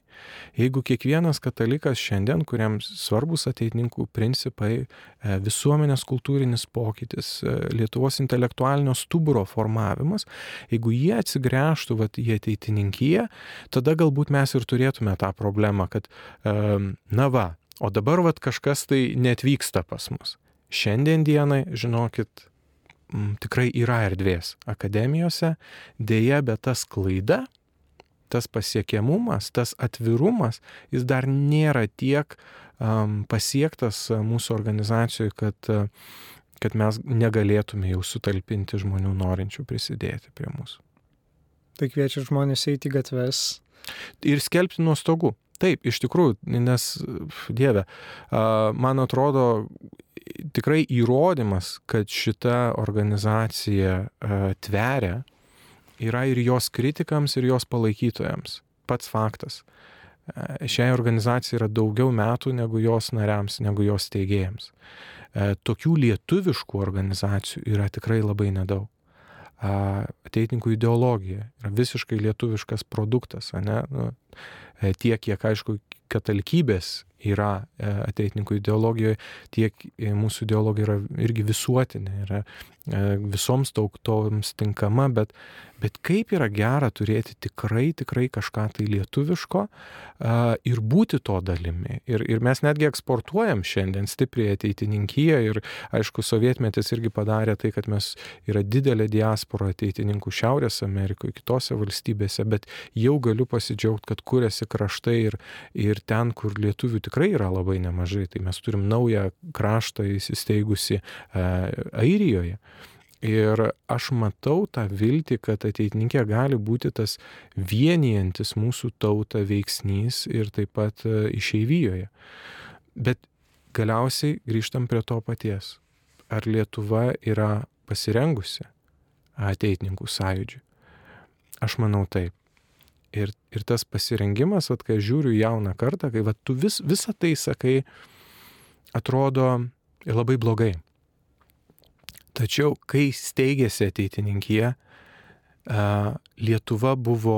jeigu 0.60 0.84
kiekvienas 0.86 1.40
katalikas 1.44 2.00
šiandien, 2.02 2.44
kuriam 2.48 2.80
svarbus 2.84 3.48
ateitininkų 3.52 4.08
principai, 4.16 4.84
e, 4.84 5.38
visuomenės 5.44 6.06
kultūrinis 6.10 6.66
pokytis, 6.68 7.32
e, 7.44 7.56
Lietuvos 7.74 8.20
intelektualinio 8.24 8.96
stuburo 8.98 9.46
formavimas, 9.50 10.28
jeigu 10.72 10.94
jie 10.96 11.16
atsigręžtų 11.20 12.00
vat, 12.00 12.20
į 12.20 12.38
ateitininkiją, 12.38 13.28
tada 13.74 13.96
galbūt 14.00 14.32
mes 14.34 14.56
ir 14.56 14.68
turėtume 14.70 15.16
tą 15.20 15.32
problemą, 15.38 15.88
kad 15.92 16.08
na 16.44 17.28
va, 17.32 17.46
o 17.80 17.90
dabar 17.90 18.22
vat 18.24 18.40
kažkas 18.44 18.86
tai 18.90 19.14
netvyksta 19.20 19.84
pas 19.88 20.10
mus. 20.14 20.38
Šiandien 20.74 21.24
dienai, 21.28 21.64
žinokit, 21.70 22.48
m, 23.14 23.34
tikrai 23.44 23.70
yra 23.72 24.02
erdvės 24.10 24.56
akademijose, 24.70 25.56
dėja, 26.00 26.42
bet 26.46 26.66
tas 26.68 26.84
klaida, 26.90 27.44
tas 28.34 28.50
pasiekiamumas, 28.50 29.52
tas 29.54 29.76
atvirumas, 29.78 30.60
jis 30.94 31.06
dar 31.06 31.28
nėra 31.30 31.86
tiek 31.88 32.34
um, 32.80 33.22
pasiektas 33.30 34.08
mūsų 34.10 34.56
organizacijoje, 34.58 35.36
kad, 35.38 35.70
kad 36.64 36.80
mes 36.80 36.98
negalėtume 37.06 37.92
jau 37.94 38.02
sutalpinti 38.06 38.82
žmonių 38.82 39.14
norinčių 39.20 39.68
prisidėti 39.70 40.34
prie 40.34 40.50
mūsų. 40.56 40.82
Tai 41.78 41.90
kviečia 41.90 42.26
žmonės 42.26 42.68
eiti 42.70 42.90
į 42.90 42.98
gatves. 43.00 43.46
Ir 44.26 44.42
skelbti 44.44 44.84
nuo 44.86 44.94
stogų. 44.98 45.34
Taip, 45.62 45.86
iš 45.88 46.00
tikrųjų, 46.04 46.38
nes, 46.60 46.86
Dieve, 47.54 47.86
man 48.32 49.00
atrodo, 49.00 49.68
tikrai 50.56 50.84
įrodymas, 50.90 51.78
kad 51.90 52.10
šita 52.10 52.74
organizacija 52.80 54.08
tveria, 54.64 55.24
yra 56.04 56.26
ir 56.30 56.42
jos 56.44 56.70
kritikams, 56.74 57.38
ir 57.38 57.50
jos 57.52 57.66
palaikytojams. 57.70 58.62
Pats 58.90 59.10
faktas. 59.12 59.62
Šiai 60.64 60.94
organizacijai 60.96 61.60
yra 61.60 61.68
daugiau 61.72 62.12
metų 62.16 62.54
negu 62.56 62.80
jos 62.84 63.12
nariams, 63.16 63.60
negu 63.64 63.84
jos 63.84 64.10
teigėjams. 64.14 64.72
Tokių 65.68 65.96
lietuviškų 66.00 66.80
organizacijų 66.80 67.64
yra 67.74 67.90
tikrai 67.92 68.22
labai 68.24 68.52
nedaug. 68.56 68.88
Ateitininkų 69.64 70.76
ideologija 70.76 71.48
yra 71.62 71.72
visiškai 71.72 72.20
lietuviškas 72.20 72.84
produktas, 72.84 73.54
ne? 73.56 73.82
Nu, 73.92 74.10
tiek, 75.00 75.20
kiek 75.24 75.46
aišku, 75.52 75.78
katalikybės 76.12 77.04
yra 77.32 77.52
e, 77.78 77.90
ateitininkų 78.10 78.60
ideologijoje, 78.60 79.20
tiek 79.54 79.88
e, 79.98 80.14
mūsų 80.18 80.48
ideologija 80.48 80.88
yra 80.90 81.00
irgi 81.24 81.46
visuotinė, 81.48 82.16
yra 82.28 82.44
visoms 82.86 83.72
tautoms 83.72 84.54
tinkama, 84.60 85.08
bet, 85.10 85.32
bet 85.80 85.98
kaip 86.04 86.34
yra 86.36 86.50
gera 86.52 86.90
turėti 86.92 87.36
tikrai, 87.40 87.94
tikrai 87.96 88.28
kažką 88.32 88.66
tai 88.76 88.88
lietuviško 88.92 89.64
ir 90.68 90.82
būti 90.84 91.20
to 91.24 91.40
dalimi. 91.44 92.02
Ir, 92.08 92.26
ir 92.28 92.44
mes 92.44 92.60
netgi 92.64 92.88
eksportuojam 92.90 93.64
šiandien 93.68 94.08
stipriai 94.12 94.58
ateitininkiją 94.58 95.40
ir 95.48 95.62
aišku, 95.96 96.24
sovietmetis 96.24 96.92
irgi 96.96 97.12
padarė 97.14 97.56
tai, 97.60 97.72
kad 97.76 97.88
mes 97.92 98.14
yra 98.52 98.64
didelė 98.64 99.08
diaspora 99.12 99.72
ateitininkų 99.72 100.32
Šiaurės 100.32 100.82
Amerikoje, 100.84 101.38
kitose 101.40 101.80
valstybėse, 101.80 102.44
bet 102.48 102.68
jau 103.00 103.16
galiu 103.24 103.48
pasidžiaugti, 103.48 104.10
kad 104.12 104.24
kuriasi 104.28 104.68
kraštai 104.68 105.18
ir, 105.30 105.40
ir 105.72 106.04
ten, 106.04 106.36
kur 106.36 106.56
lietuvių 106.60 107.04
tikrai 107.08 107.32
yra 107.38 107.48
labai 107.54 107.80
nemažai. 107.84 108.28
Tai 108.32 108.44
mes 108.44 108.60
turim 108.64 108.88
naują 108.92 109.30
kraštą 109.56 110.08
įsisteigusi 110.18 111.00
e, 111.00 111.04
Airijoje. 112.04 112.60
Ir 113.24 113.62
aš 113.88 114.10
matau 114.20 114.66
tą 114.68 114.84
viltį, 114.92 115.38
kad 115.40 115.64
ateitininkė 115.64 116.26
gali 116.28 116.58
būti 116.60 116.92
tas 116.92 117.16
vienijantis 117.56 118.58
mūsų 118.60 118.92
tautą 119.00 119.46
veiksnys 119.48 120.26
ir 120.28 120.52
taip 120.52 120.74
pat 120.76 121.06
e, 121.08 121.30
išeivijoje. 121.32 122.10
Bet 123.00 123.24
galiausiai 123.74 124.42
grįžtam 124.44 124.90
prie 124.92 125.02
to 125.08 125.22
paties. 125.24 125.78
Ar 126.28 126.44
Lietuva 126.44 127.14
yra 127.24 127.64
pasirengusi 127.88 128.68
ateitininkų 129.40 130.10
sąjūdžiui? 130.10 130.64
Aš 131.64 131.80
manau 131.80 132.04
taip. 132.12 132.36
Ir, 133.14 133.32
ir 133.54 133.64
tas 133.64 133.86
pasirengimas, 133.86 134.68
vat, 134.74 134.84
kai 134.84 134.98
žiūriu 134.98 135.32
jauną 135.38 135.78
kartą, 135.80 136.10
kai 136.12 136.26
vat, 136.26 136.40
tu 136.44 136.58
vis, 136.58 136.82
visą 136.84 137.14
tai 137.16 137.36
sakai, 137.40 137.84
atrodo 138.92 139.70
labai 140.10 140.36
blogai. 140.42 140.74
Tačiau, 142.34 142.74
kai 142.90 143.12
steigėsi 143.14 143.92
ateitininkija, 143.92 144.74
Lietuva 146.44 146.96
buvo, 147.00 147.38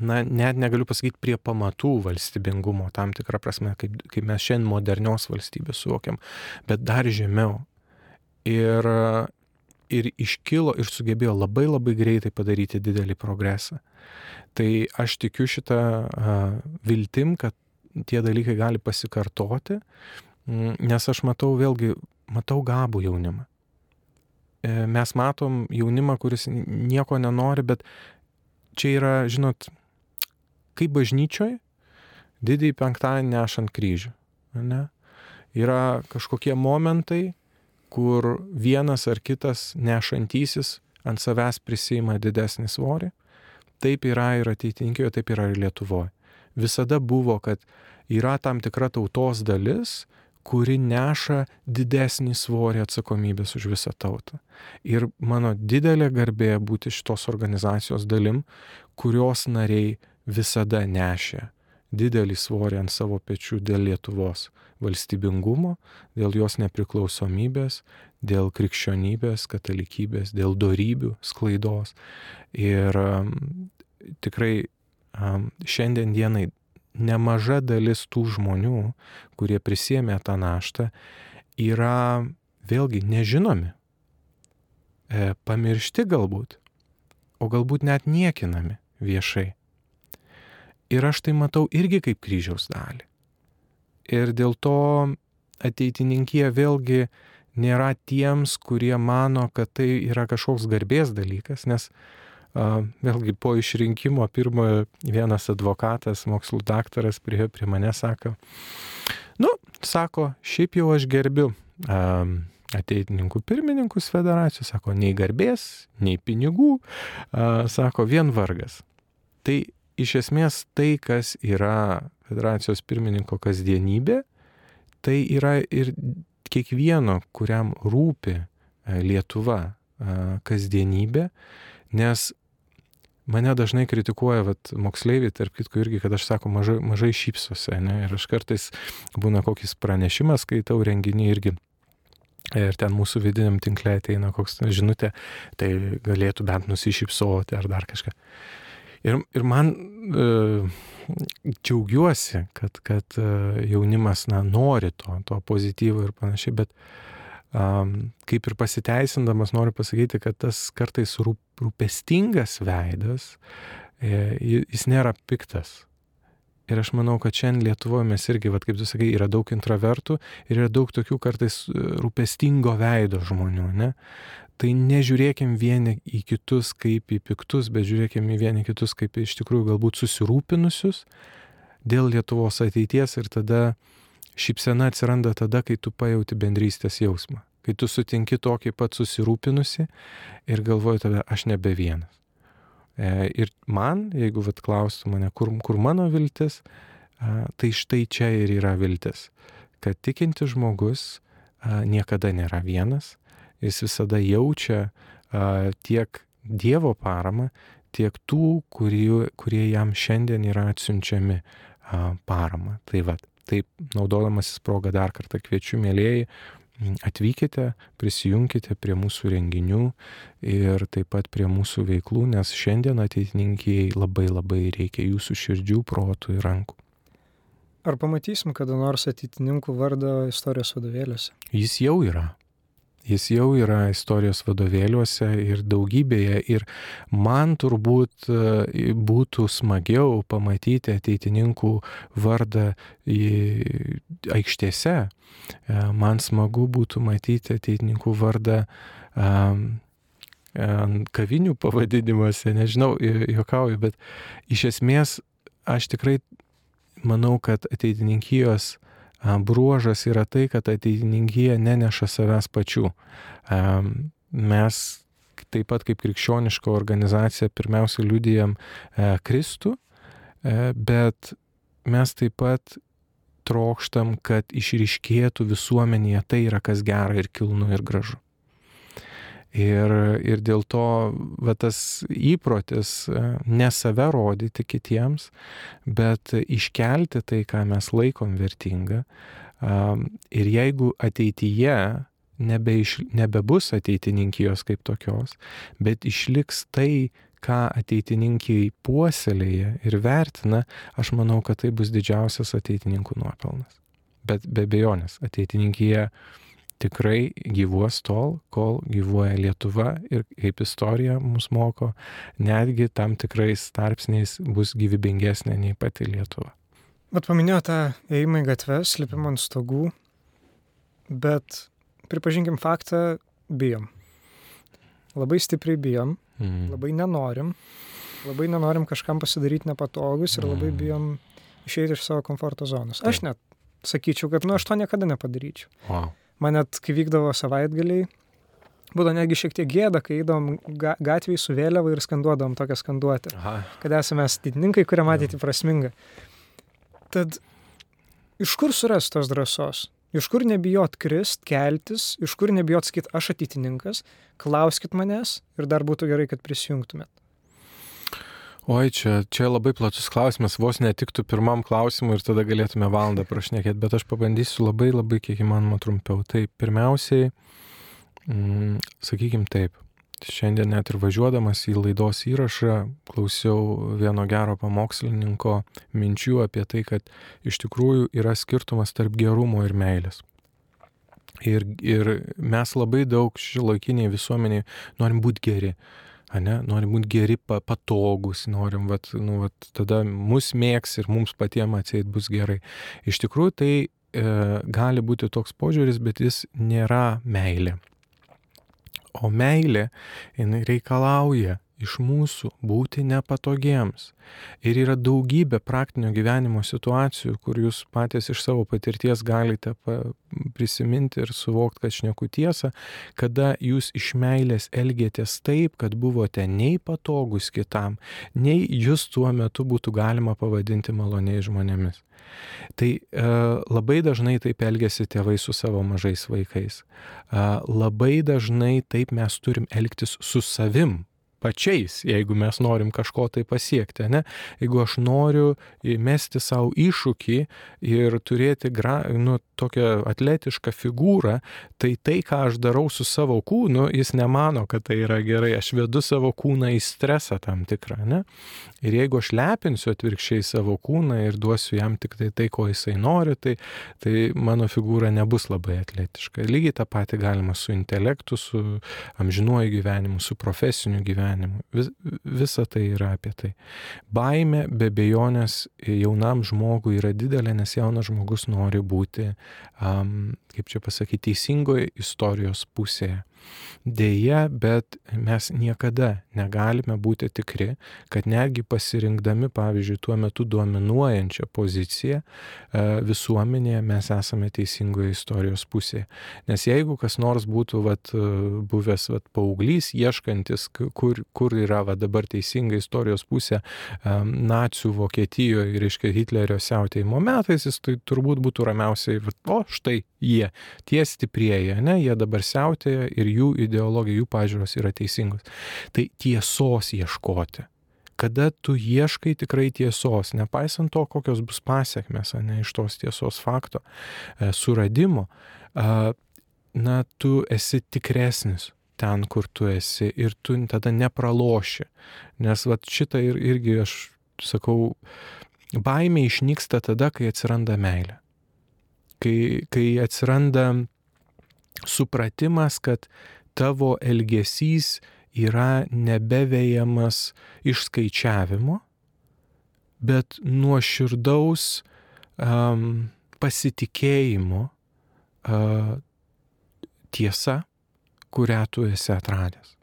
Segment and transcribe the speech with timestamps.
[0.00, 5.28] na, net negaliu pasakyti, prie pamatų valstybingumo, tam tikrą prasme, kaip, kaip mes šiandien modernios
[5.28, 6.20] valstybės suvokiam,
[6.68, 7.58] bet dar žemiau.
[8.46, 8.86] Ir,
[9.90, 13.80] ir iškilo ir sugebėjo labai labai greitai padaryti didelį progresą.
[14.56, 14.68] Tai
[15.02, 15.80] aš tikiu šitą
[16.86, 17.52] viltim, kad
[18.06, 19.80] tie dalykai gali pasikartoti,
[20.46, 21.92] nes aš matau vėlgi,
[22.32, 23.44] matau gabų jaunimą.
[24.66, 27.84] E, mes matom jaunimą, kuris nieko nenori, bet
[28.78, 29.68] čia yra, žinot,
[30.76, 31.56] kaip bažnyčioj,
[32.46, 34.10] didįjį penktadienį nešant kryžių.
[34.66, 34.86] Ne?
[35.56, 37.36] Yra kažkokie momentai,
[37.92, 43.12] kur vienas ar kitas nešantysis ant savęs prisima didesnį svorį.
[43.80, 46.10] Taip yra ir ateitinkijoje, taip yra ir Lietuvoje.
[46.56, 47.60] Visada buvo, kad
[48.08, 50.06] yra tam tikra tautos dalis,
[50.46, 54.38] kuri neša didesnį svorį atsakomybės už visą tautą.
[54.86, 58.44] Ir mano didelė garbė būti šitos organizacijos dalim,
[58.94, 61.48] kurios nariai visada nešė
[61.96, 64.48] didelį svorį ant savo pečių dėl Lietuvos
[64.82, 65.76] valstybingumo,
[66.18, 67.80] dėl jos nepriklausomybės,
[68.20, 71.94] dėl krikščionybės, katalikybės, dėl darybių sklaidos.
[72.52, 73.70] Ir um,
[74.24, 74.66] tikrai
[75.16, 76.48] um, šiandien dienai
[76.98, 78.92] nemaža dalis tų žmonių,
[79.36, 80.90] kurie prisėmė tą naštą,
[81.56, 82.26] yra
[82.68, 83.72] vėlgi nežinomi,
[85.08, 86.58] e, pamiršti galbūt,
[87.40, 89.52] o galbūt net niekinami viešai.
[90.90, 93.06] Ir aš tai matau irgi kaip kryžiaus dalį.
[94.06, 95.16] Ir dėl to
[95.58, 97.08] ateitininkija vėlgi
[97.58, 101.90] nėra tiems, kurie mano, kad tai yra kažkoks garbės dalykas, nes
[102.56, 108.34] vėlgi po išrinkimo pirmojo vienas advokatas, mokslų daktaras prie, prie mane sako,
[109.42, 109.52] nu,
[109.84, 111.50] sako, šiaip jau aš gerbiu
[112.76, 116.78] ateitininkų pirmininkus federacijos, sako, nei garbės, nei pinigų,
[117.70, 118.80] sako, vien vargas.
[119.46, 119.60] Tai
[120.00, 124.22] iš esmės tai, kas yra federacijos pirmininko kasdienybė,
[125.06, 125.92] tai yra ir
[126.50, 128.46] kiekvieno, kuriam rūpi e,
[129.02, 129.76] Lietuva
[130.46, 131.30] kasdienybė,
[131.96, 132.26] nes
[133.26, 138.02] mane dažnai kritikuoja, vat, moksleiviai, tarp kitko irgi, kad aš sako, mažai, mažai šypsosi, ne?
[138.06, 138.68] ir aš kartais
[139.18, 141.56] būna kokis pranešimas, skaitau renginį irgi.
[142.54, 145.10] Ir ten mūsų vidiniam tinklė ateina koks žinutė,
[145.58, 145.72] tai
[146.06, 148.14] galėtų bent nusišypsoti ar dar kažką.
[149.06, 150.28] Ir, ir man e,
[151.50, 153.26] džiaugiuosi, kad, kad e,
[153.70, 156.70] jaunimas na, nori to, to pozityvo ir panašiai, bet
[157.56, 163.34] kaip ir pasiteisindamas noriu pasakyti, kad tas kartais rūp, rūpestingas veidas,
[164.00, 165.86] e, jis nėra piktas.
[166.66, 170.18] Ir aš manau, kad šiandien Lietuvoje mes irgi, vat, kaip tu sakai, yra daug introvertų
[170.50, 173.70] ir yra daug tokių kartais e, rūpestingo veido žmonių.
[173.78, 173.92] Ne?
[174.56, 179.36] Tai nežiūrėkim vieni į kitus kaip į piktus, bet žiūrėkim į vieni kitus kaip iš
[179.40, 181.04] tikrųjų galbūt susirūpinusius
[181.86, 183.60] dėl Lietuvos ateities ir tada
[184.36, 187.42] šypsena atsiranda tada, kai tu pajauti bendrystės jausmą.
[187.66, 189.88] Kai tu sutinki tokį pat susirūpinusi
[190.46, 192.12] ir galvoji tada, aš nebe vienas.
[192.96, 196.62] E, ir man, jeigu vat klaustų mane, kur, kur mano viltis,
[197.56, 199.30] tai štai čia ir yra viltis.
[199.80, 201.22] Kad tikinti žmogus
[201.64, 203.14] niekada nėra vienas,
[203.64, 204.90] jis visada jaučia
[205.86, 207.48] tiek Dievo paramą,
[207.90, 211.40] tiek tų, kurie, kurie jam šiandien yra atsiunčiami
[212.28, 212.76] paramą.
[212.86, 216.26] Tai vad, taip, naudodamasis progą dar kartą kviečiu, mėlyjeji,
[217.06, 217.70] atvykite,
[218.00, 219.82] prisijunkite prie mūsų renginių
[220.44, 226.36] ir taip pat prie mūsų veiklų, nes šiandien ateitininkiai labai labai reikia jūsų širdžių, protų
[226.36, 226.76] ir rankų.
[227.86, 231.30] Ar pamatysim kada nors ateitininkų vardą istorijos vadovėliuose?
[231.54, 232.32] Jis jau yra.
[233.06, 236.40] Jis jau yra istorijos vadovėliuose ir daugybėje.
[236.50, 236.66] Ir
[237.14, 241.72] man turbūt e, būtų smagiau pamatyti ateitininkų
[242.26, 242.72] vardą
[244.36, 244.96] aikštėse.
[245.06, 245.08] E,
[245.94, 248.64] man smagu būtų matyti ateitininkų vardą
[251.16, 253.96] kavinių pavadinimuose, nežinau, juokauju, bet
[254.52, 255.18] iš esmės
[255.68, 256.18] aš tikrai
[257.04, 258.76] manau, kad ateitininkijos
[259.22, 262.90] bruožas yra tai, kad ateitininkija neneša savęs pačių.
[264.36, 264.82] Mes
[265.52, 271.32] taip pat kaip krikščioniška organizacija pirmiausia liudijam e, Kristų, e, bet
[271.86, 272.78] mes taip pat
[273.46, 278.18] trokštam, kad išryškėtų visuomenėje tai yra kas gera ir kilnu ir gražu.
[279.56, 280.84] Ir, ir dėl to
[281.40, 281.78] va, tas
[282.12, 285.30] įprotis e, ne save rodyti kitiems,
[285.86, 289.04] bet iškelti tai, ką mes laikom vertinga.
[290.36, 291.78] Ir jeigu ateityje
[292.36, 295.36] nebeiš, nebebus ateitininkijos kaip tokios,
[295.80, 297.08] bet išliks tai,
[297.44, 300.64] ką ateitininkiai puoselėja ir vertina,
[300.98, 303.78] aš manau, kad tai bus didžiausias ateitininkų nuopelnas.
[304.26, 306.08] Bet be bejonės, ateitininkija
[306.82, 311.92] tikrai gyvuos tol, kol gyvuoja Lietuva ir kaip istorija mus moko,
[312.42, 316.52] netgi tam tikrais tarpsniais bus gyvybingesnė nei pati Lietuva.
[317.14, 317.78] Bet paminėjo tą
[318.12, 319.88] ėjimą į gatves, lipimą ant stogų,
[321.08, 321.66] bet
[322.10, 323.18] pripažinkim faktą,
[323.48, 323.88] bijom.
[325.16, 326.66] Labai stipriai bijom, mm.
[326.74, 327.54] labai nenorim,
[328.26, 330.52] labai nenorim kažkam pasidaryti nepatogus ir mm.
[330.52, 331.08] labai bijom
[331.66, 333.00] išeiti iš savo komforto zonos.
[333.06, 333.40] Aš net
[333.86, 335.70] sakyčiau, kad nu aš to niekada nepadaryčiau.
[335.88, 336.12] Wow
[336.42, 338.06] man net kai vykdavo savaitgaliai,
[338.96, 343.34] būdavo netgi šiek tiek gėda, kai eidom ga gatvėje su vėliava ir skanduodom tokią skanduotę,
[343.36, 343.58] Aha.
[343.82, 345.92] kad esame stidininkai, kurie matyti prasminga.
[347.14, 347.38] Tad
[348.42, 349.86] iš kur suras tos drąsos?
[350.16, 354.04] Iš kur nebijot krist, keltis, iš kur nebijot sakyti, aš ateitininkas,
[354.40, 357.10] klauskit manęs ir dar būtų gerai, kad prisijungtumėt.
[358.66, 363.78] Oi, čia, čia labai platus klausimas, vos netiktų pirmam klausimui ir tada galėtume valandą prašnekėti,
[363.78, 366.24] bet aš pabandysiu labai labai kiek įmanoma trumpiau.
[366.26, 367.28] Tai pirmiausiai,
[368.26, 369.78] mm, sakykime taip,
[370.26, 375.60] šiandien net ir važiuodamas į laidos įrašą klausiau vieno gero pamokslininko
[375.94, 377.06] minčių apie tai, kad
[377.46, 380.24] iš tikrųjų yra skirtumas tarp gerumo ir meilės.
[381.46, 384.66] Ir, ir mes labai daug šiuolaikiniai visuomeniai
[384.98, 385.72] norim būti geri.
[386.34, 391.78] Ne, norim būti geri, patogus, norim, vat, nu, vat, tada mus mėgs ir mums patiems
[391.78, 392.58] atseit bus gerai.
[393.06, 394.24] Iš tikrųjų, tai e,
[394.66, 397.76] gali būti toks požiūris, bet jis nėra meilė.
[399.22, 399.86] O meilė,
[400.36, 404.10] jinai reikalauja iš mūsų būti nepatogiems.
[404.66, 409.74] Ir yra daugybė praktinio gyvenimo situacijų, kur jūs patys iš savo patirties galite
[410.56, 412.72] prisiminti ir suvokti, kad šneku tiesą,
[413.14, 418.00] kada jūs iš meilės elgėtės taip, kad buvote nei patogus kitam,
[418.34, 422.02] nei jūs tuo metu būtų galima pavadinti maloniai žmonėmis.
[422.76, 423.26] Tai e,
[423.70, 426.82] labai dažnai taip elgesi tėvai su savo mažais vaikais.
[426.82, 431.04] E, labai dažnai taip mes turim elgtis su savim
[431.46, 434.08] pačiais, jeigu mes norim kažko tai pasiekti.
[434.10, 434.24] Ne?
[434.60, 435.54] Jeigu aš noriu
[435.86, 437.38] įmesti savo iššūkį
[437.86, 441.38] ir turėti gra, nu, tokią atletišką figūrą,
[441.80, 445.54] tai tai, ką aš darau su savo kūnu, jis nemano, kad tai yra gerai.
[445.56, 448.02] Aš vedu savo kūną į stresą tam tikrą.
[448.08, 448.22] Ne?
[448.84, 452.96] Ir jeigu aš lepinsiu atvirkščiai savo kūną ir duosiu jam tik tai tai, ko jisai
[453.00, 453.56] nori, tai,
[454.02, 456.44] tai mano figūra nebus labai atletiška.
[456.50, 458.62] Lygiai tą patį galima su intelektu, su
[459.22, 461.60] amžinuoju gyvenimu, su profesiniu gyvenimu gyvenimu.
[461.72, 461.90] Vis,
[462.24, 463.52] visa tai yra apie tai.
[464.10, 469.34] Baime be bejonės jaunam žmogui yra didelė, nes jaunas žmogus nori būti,
[469.80, 473.22] um, kaip čia pasakyti, teisingoje istorijos pusėje.
[473.86, 477.76] Deja, bet mes niekada negalime būti tikri,
[478.10, 486.08] kad netgi pasirinkdami, pavyzdžiui, tuo metu dominuojančią poziciją e, visuomenėje mes esame teisingoje istorijos pusėje.
[486.50, 488.24] Nes jeigu kas nors būtų vat, e,
[488.72, 493.62] buvęs vat, paauglys, ieškantis, kur, kur yra vat, dabar teisinga istorijos pusė e,
[494.24, 500.50] nacijų Vokietijoje iškai Hitlerio siautėjimo metais, jis tai turbūt būtų ramiausiai, vat, o štai jie,
[500.90, 505.46] tie stiprieji, ne, jie dabar siautėja ir jų ideologija, jų pažiūros yra teisingos.
[505.96, 507.66] Tai tiesos ieškoti.
[508.16, 513.82] Kada tu ieškai tikrai tiesos, nepaisant to, kokios bus pasiekmes, ne iš tos tiesos fakto
[514.40, 515.26] e, suradimo,
[515.76, 521.84] na, tu esi tikresnis ten, kur tu esi ir tu tada nepraloši.
[522.44, 523.96] Nes va šitą ir, irgi aš
[524.42, 524.94] sakau,
[525.72, 528.18] baimė išnyksta tada, kai atsiranda meilė.
[529.22, 530.66] Kai, kai atsiranda
[531.84, 533.08] supratimas, kad
[533.56, 535.00] tavo elgesys
[535.36, 537.34] yra nebevejamas
[537.68, 538.80] išskaičiavimo,
[540.00, 541.66] bet nuoširdaus
[542.36, 543.08] um,
[543.40, 545.94] pasitikėjimo uh,
[547.12, 547.62] tiesa,
[548.32, 549.76] kurią tu esi atradęs.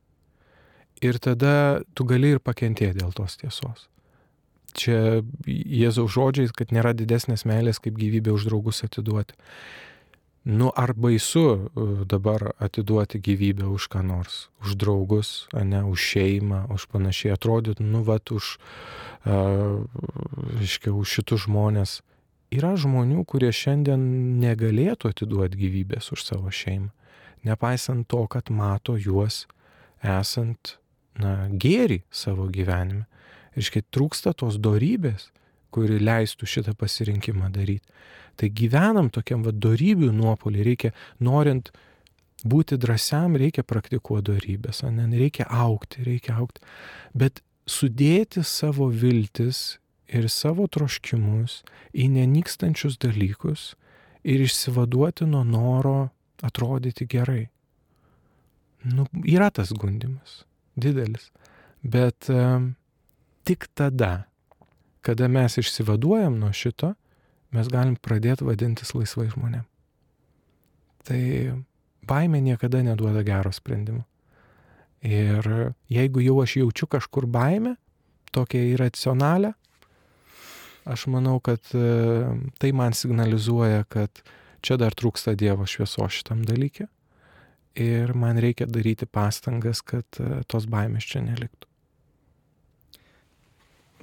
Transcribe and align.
Ir 1.04 1.20
tada 1.20 1.82
tu 1.98 2.06
gali 2.08 2.36
ir 2.36 2.40
pakentėti 2.40 3.02
dėl 3.02 3.12
tos 3.16 3.36
tiesos. 3.42 3.90
Čia 4.74 5.22
Jėzaus 5.46 6.14
žodžiais, 6.16 6.54
kad 6.56 6.72
nėra 6.74 6.94
didesnės 6.98 7.44
meilės 7.46 7.82
kaip 7.84 7.98
gyvybę 8.00 8.34
už 8.34 8.48
draugus 8.50 8.82
atiduoti. 8.86 9.36
Nu, 10.44 10.72
ar 10.76 10.92
baisu 10.94 11.44
e, 11.56 11.60
dabar 12.06 12.52
atiduoti 12.60 13.20
gyvybę 13.20 13.64
už 13.64 13.88
ką 13.88 14.04
nors, 14.04 14.52
už 14.60 14.76
draugus, 14.76 15.48
ne, 15.56 15.80
už 15.88 15.96
šeimą, 15.96 16.68
už 16.68 16.92
panašiai 16.92 17.32
atrodyt, 17.40 17.80
nu, 17.80 18.04
vat, 18.04 18.28
už, 18.28 18.60
uh, 19.24 19.88
iškia, 20.60 20.92
už 20.92 21.08
šitus 21.08 21.48
žmonės. 21.48 22.04
Yra 22.52 22.76
žmonių, 22.76 23.24
kurie 23.24 23.56
šiandien 23.56 24.04
negalėtų 24.44 25.16
atiduoti 25.16 25.64
gyvybės 25.64 26.12
už 26.12 26.28
savo 26.28 26.52
šeimą, 26.52 26.92
nepaisant 27.48 28.04
to, 28.12 28.28
kad 28.28 28.52
mato 28.52 29.00
juos 29.00 29.48
esant, 30.04 30.76
na, 31.16 31.48
gėri 31.48 32.04
savo 32.12 32.52
gyvenime. 32.52 33.08
Iškai 33.56 33.86
trūksta 33.96 34.36
tos 34.36 34.60
dorybės, 34.60 35.32
kuri 35.74 36.00
leistų 36.02 36.50
šitą 36.50 36.76
pasirinkimą 36.80 37.50
daryti. 37.54 37.88
Tai 38.40 38.50
gyvenam 38.50 39.12
tokiam 39.14 39.44
vadorybių 39.46 40.10
nuopolį, 40.16 40.64
reikia, 40.66 40.94
norint 41.22 41.70
būti 42.44 42.78
drąsiam, 42.82 43.38
reikia 43.40 43.64
praktikuoti 43.64 44.32
darybės, 44.32 44.82
ne, 44.90 45.06
reikia 45.18 45.48
aukti, 45.50 46.04
reikia 46.08 46.38
aukti. 46.42 46.64
Bet 47.14 47.44
sudėti 47.70 48.44
savo 48.44 48.90
viltis 48.90 49.78
ir 50.12 50.28
savo 50.30 50.68
troškimus 50.68 51.62
į 51.94 52.10
nenykstančius 52.18 53.00
dalykus 53.02 53.74
ir 54.24 54.44
išsivaduoti 54.44 55.28
nuo 55.30 55.44
noro 55.48 55.98
atrodyti 56.44 57.08
gerai. 57.10 57.48
Nu, 58.84 59.08
yra 59.24 59.48
tas 59.56 59.72
gundimas, 59.72 60.42
didelis, 60.76 61.30
bet 61.84 62.28
um, 62.32 62.74
tik 63.48 63.70
tada, 63.76 64.26
kada 65.04 65.28
mes 65.28 65.60
išsivaduojam 65.60 66.40
nuo 66.40 66.52
šito, 66.56 66.94
mes 67.54 67.70
galim 67.70 67.98
pradėti 68.00 68.48
vadintis 68.48 68.96
laisvai 68.96 69.28
žmonėm. 69.34 69.66
Tai 71.04 71.22
baimė 72.08 72.40
niekada 72.44 72.82
neduoda 72.86 73.24
gero 73.28 73.52
sprendimo. 73.54 74.06
Ir 75.04 75.76
jeigu 75.92 76.24
jau 76.24 76.38
aš 76.44 76.58
jaučiu 76.62 76.88
kažkur 76.88 77.28
baimę, 77.28 77.76
tokia 78.32 78.64
iracionalią, 78.72 79.52
aš 80.88 81.06
manau, 81.12 81.38
kad 81.44 81.60
e, 81.76 81.84
tai 82.60 82.72
man 82.76 82.96
signalizuoja, 82.96 83.84
kad 83.92 84.24
čia 84.64 84.80
dar 84.80 84.96
trūksta 84.96 85.36
Dievo 85.40 85.68
švieso 85.68 86.08
šitam 86.08 86.46
dalykė. 86.48 86.88
Ir 87.84 88.14
man 88.16 88.40
reikia 88.40 88.68
daryti 88.70 89.08
pastangas, 89.10 89.84
kad 89.84 90.08
e, 90.24 90.42
tos 90.48 90.68
baimės 90.72 91.08
čia 91.10 91.24
neliktų. 91.26 91.68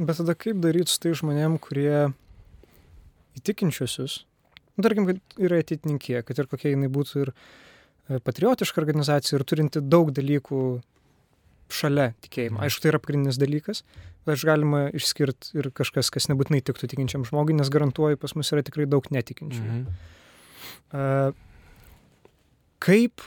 Bet 0.01 0.17
tada 0.17 0.35
kaip 0.39 0.61
daryti 0.65 0.93
su 0.93 1.01
tai 1.03 1.13
žmonėm, 1.19 1.59
kurie 1.61 2.11
įtikinčiusius, 3.39 4.23
nu, 4.77 4.85
tarkim, 4.85 5.09
kad 5.11 5.41
yra 5.41 5.61
atitinkė, 5.61 6.23
kad 6.27 6.41
ir 6.41 6.49
kokia 6.51 6.73
jinai 6.73 6.89
būtų 6.93 7.27
ir 7.27 7.33
e, 7.33 8.21
patriotiška 8.25 8.81
organizacija 8.81 9.39
ir 9.39 9.45
turinti 9.49 9.83
daug 9.85 10.13
dalykų 10.17 10.63
šalia 11.71 12.11
tikėjimo. 12.25 12.59
Mhm. 12.59 12.65
Aišku, 12.67 12.83
tai 12.83 12.93
yra 12.93 13.03
pagrindinis 13.03 13.39
dalykas, 13.41 13.85
bet 14.25 14.35
aš 14.39 14.47
galima 14.49 14.87
išskirti 14.97 15.53
ir 15.61 15.71
kažkas, 15.77 16.11
kas 16.15 16.31
nebūtinai 16.33 16.63
tiktų 16.65 16.91
tikinčiam 16.95 17.27
žmogui, 17.29 17.55
nes 17.59 17.71
garantuoju, 17.73 18.19
pas 18.21 18.35
mus 18.39 18.51
yra 18.55 18.65
tikrai 18.67 18.89
daug 18.91 19.07
netikinčių. 19.13 19.63
Mhm. 19.69 21.39
Kaip 22.81 23.23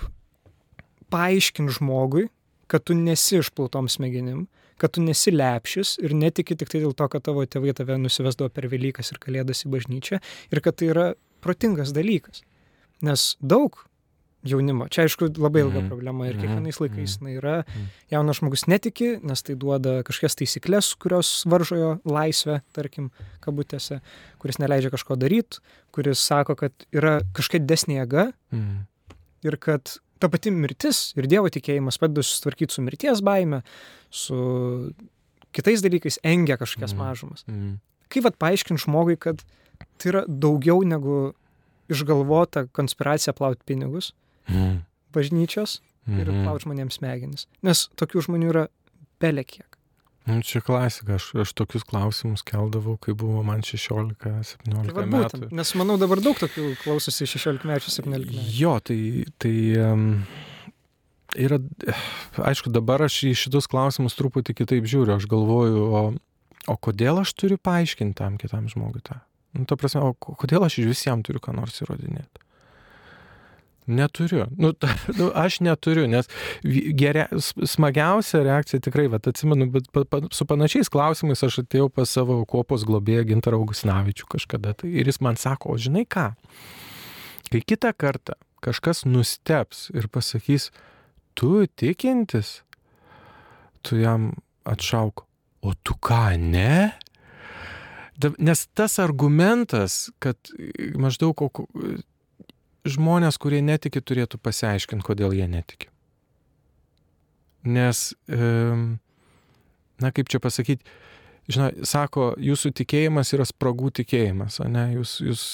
paaiškinti 1.13 1.78
žmogui, 1.78 2.28
kad 2.71 2.84
tu 2.88 2.97
nesi 2.97 3.38
išplautom 3.39 3.88
smegenim, 3.91 4.47
kad 4.78 4.91
tu 4.91 5.01
nesi 5.01 5.32
lepšis 5.32 5.97
ir 6.03 6.13
netiki 6.13 6.55
tik 6.57 6.69
tai 6.69 6.80
dėl 6.84 6.93
to, 6.95 7.07
kad 7.07 7.24
tavo 7.24 7.45
tėvai 7.45 7.74
tave 7.74 7.97
nusivesdavo 7.97 8.49
per 8.53 8.67
Velykas 8.67 9.11
ir 9.11 9.19
Kalėdas 9.19 9.65
į 9.65 9.71
bažnyčią 9.74 10.21
ir 10.51 10.61
kad 10.61 10.76
tai 10.76 10.88
yra 10.93 11.13
protingas 11.41 11.91
dalykas. 11.93 12.41
Nes 13.01 13.36
daug 13.41 13.76
jaunimo, 14.43 14.89
čia 14.91 15.05
aišku 15.05 15.30
labai 15.39 15.61
ilga 15.63 15.80
Mhm. 15.80 15.88
problema 15.88 16.28
ir 16.28 16.36
Mhm. 16.36 16.41
kiekvienais 16.41 16.80
laikais 16.80 17.15
Mhm. 17.15 17.19
jinai 17.19 17.36
yra, 17.39 17.63
Mhm. 17.67 17.86
jaunas 18.11 18.39
žmogus 18.39 18.65
netiki, 18.67 19.24
nes 19.24 19.41
tai 19.41 19.55
duoda 19.55 20.03
kažkokias 20.03 20.36
taisyklės, 20.36 20.95
kurios 20.99 21.45
varžo 21.47 21.76
jo 21.80 21.99
laisvę, 22.05 22.61
tarkim, 22.74 23.09
kabutėse, 23.41 24.01
kuris 24.39 24.57
neleidžia 24.59 24.91
kažko 24.91 25.15
daryti, 25.17 25.59
kuris 25.93 26.19
sako, 26.19 26.55
kad 26.57 26.71
yra 26.91 27.21
kažkokia 27.34 27.65
desnė 27.65 28.05
jėga 28.05 28.34
Mhm. 28.51 28.88
ir 29.45 29.57
kad 29.57 29.97
ta 30.20 30.30
pati 30.30 30.51
mirtis 30.51 31.14
ir 31.18 31.28
Dievo 31.28 31.49
tikėjimas 31.51 31.97
padeda 31.99 32.24
susitvarkyti 32.24 32.74
su 32.74 32.82
mirties 32.82 33.22
baime, 33.22 33.61
su 34.09 34.38
kitais 35.53 35.82
dalykais, 35.84 36.20
engia 36.24 36.57
kažkokias 36.57 36.93
Mhm. 36.93 36.99
mažumas. 37.01 37.43
Mhm. 37.47 37.76
Kaip 38.09 38.24
vat 38.24 38.38
paaiškinti 38.39 38.84
žmogui, 38.86 39.18
kad 39.20 39.43
tai 39.97 40.11
yra 40.11 40.26
daugiau 40.28 40.84
negu 40.86 41.34
išgalvota 41.89 42.68
konspiracija 42.72 43.34
plauti 43.34 43.61
pinigus 43.66 44.14
Mhm. 44.49 44.78
bažnyčios 45.14 45.80
ir 46.07 46.26
Mhm. 46.32 46.43
plauti 46.45 46.66
žmonėms 46.66 46.97
smegenis. 46.99 47.45
Nes 47.61 47.89
tokių 47.97 48.26
žmonių 48.28 48.49
yra 48.49 48.68
belekiek. 49.20 49.66
Nu, 50.26 50.38
čia 50.45 50.61
klasika, 50.63 51.17
aš, 51.19 51.26
aš 51.43 51.51
tokius 51.57 51.84
klausimus 51.84 52.45
keldavau, 52.47 52.95
kai 53.01 53.11
buvo 53.17 53.41
man 53.43 53.59
16-17 53.65 54.93
Tai 54.95 55.03
metų. 55.11 55.49
nes 55.51 55.74
manau 55.76 55.97
dabar 55.99 56.21
daug 56.24 56.38
tokių 56.39 56.69
klausosi 56.80 57.28
16 57.28 57.67
metų, 57.67 57.91
17 57.91 58.30
metų. 58.32 58.45
Jo, 58.55 58.78
tai, 58.80 58.97
tai 59.43 59.51
um, 59.84 60.05
yra, 61.36 61.59
aišku, 62.39 62.71
dabar 62.71 63.03
aš 63.09 63.17
į 63.28 63.34
šitus 63.43 63.67
klausimus 63.71 64.15
truputį 64.19 64.55
kitaip 64.61 64.88
žiūriu, 64.88 65.17
aš 65.17 65.28
galvoju, 65.32 65.84
o, 65.91 66.03
o 66.71 66.78
kodėl 66.80 67.19
aš 67.26 67.36
turiu 67.36 67.59
paaiškinti 67.59 68.15
tam 68.24 68.39
kitam 68.39 68.71
žmogui 68.71 69.03
tą? 69.03 69.19
Nu, 69.53 69.67
ta 69.69 69.76
prasme, 69.78 70.01
o 70.07 70.15
ko- 70.15 70.38
kodėl 70.39 70.63
aš 70.65 70.80
iš 70.82 70.88
visiems 70.93 71.28
turiu 71.28 71.43
ką 71.43 71.51
nors 71.59 71.84
įrodinėti? 71.84 72.43
Neturiu. 73.88 74.45
Nu, 74.57 74.71
ta, 74.71 74.93
nu, 75.19 75.27
aš 75.36 75.59
neturiu, 75.65 76.05
nes 76.07 76.29
geria, 76.99 77.27
smagiausia 77.67 78.43
reakcija 78.45 78.84
tikrai, 78.84 79.09
bet 79.11 79.27
atsimenu, 79.27 79.67
bet 79.73 79.89
pa, 79.91 80.05
pa, 80.07 80.21
su 80.31 80.47
panašiais 80.47 80.91
klausimais 80.93 81.43
aš 81.43 81.63
atėjau 81.65 81.89
pas 81.91 82.09
savo 82.09 82.39
kopos 82.49 82.86
globėją 82.88 83.25
Gintarą 83.34 83.59
Augusnavičių 83.59 84.29
kažkada. 84.38 84.75
Tai, 84.79 84.91
ir 84.91 85.11
jis 85.11 85.19
man 85.23 85.39
sako, 85.39 85.75
o 85.75 85.81
žinai 85.81 86.05
ką, 86.07 86.29
kai 87.51 87.61
kitą 87.61 87.91
kartą 87.97 88.39
kažkas 88.63 89.03
nusteps 89.03 89.89
ir 89.91 90.07
pasakys, 90.07 90.69
tu 91.36 91.65
tikintis, 91.67 92.61
tu 93.84 93.99
jam 93.99 94.31
atšauk, 94.69 95.25
o 95.63 95.73
tu 95.84 95.97
ką, 95.99 96.38
ne? 96.39 96.93
Nes 98.38 98.67
tas 98.77 98.99
argumentas, 99.01 100.07
kad 100.23 100.38
maždaug 100.95 101.36
žmonės, 102.88 103.39
kurie 103.41 103.61
netiki, 103.63 104.01
turėtų 104.03 104.39
pasiaiškinti, 104.43 105.05
kodėl 105.05 105.36
jie 105.36 105.47
netiki. 105.49 105.89
Nes, 107.63 108.11
na 108.27 110.11
kaip 110.11 110.31
čia 110.31 110.41
pasakyti, 110.43 110.84
žinai, 111.47 111.69
sako, 111.88 112.34
jūsų 112.43 112.73
tikėjimas 112.81 113.31
yra 113.36 113.47
spragų 113.47 113.93
tikėjimas, 114.01 114.59
ne, 114.67 114.89
jūs, 114.97 115.15
jūs 115.23 115.45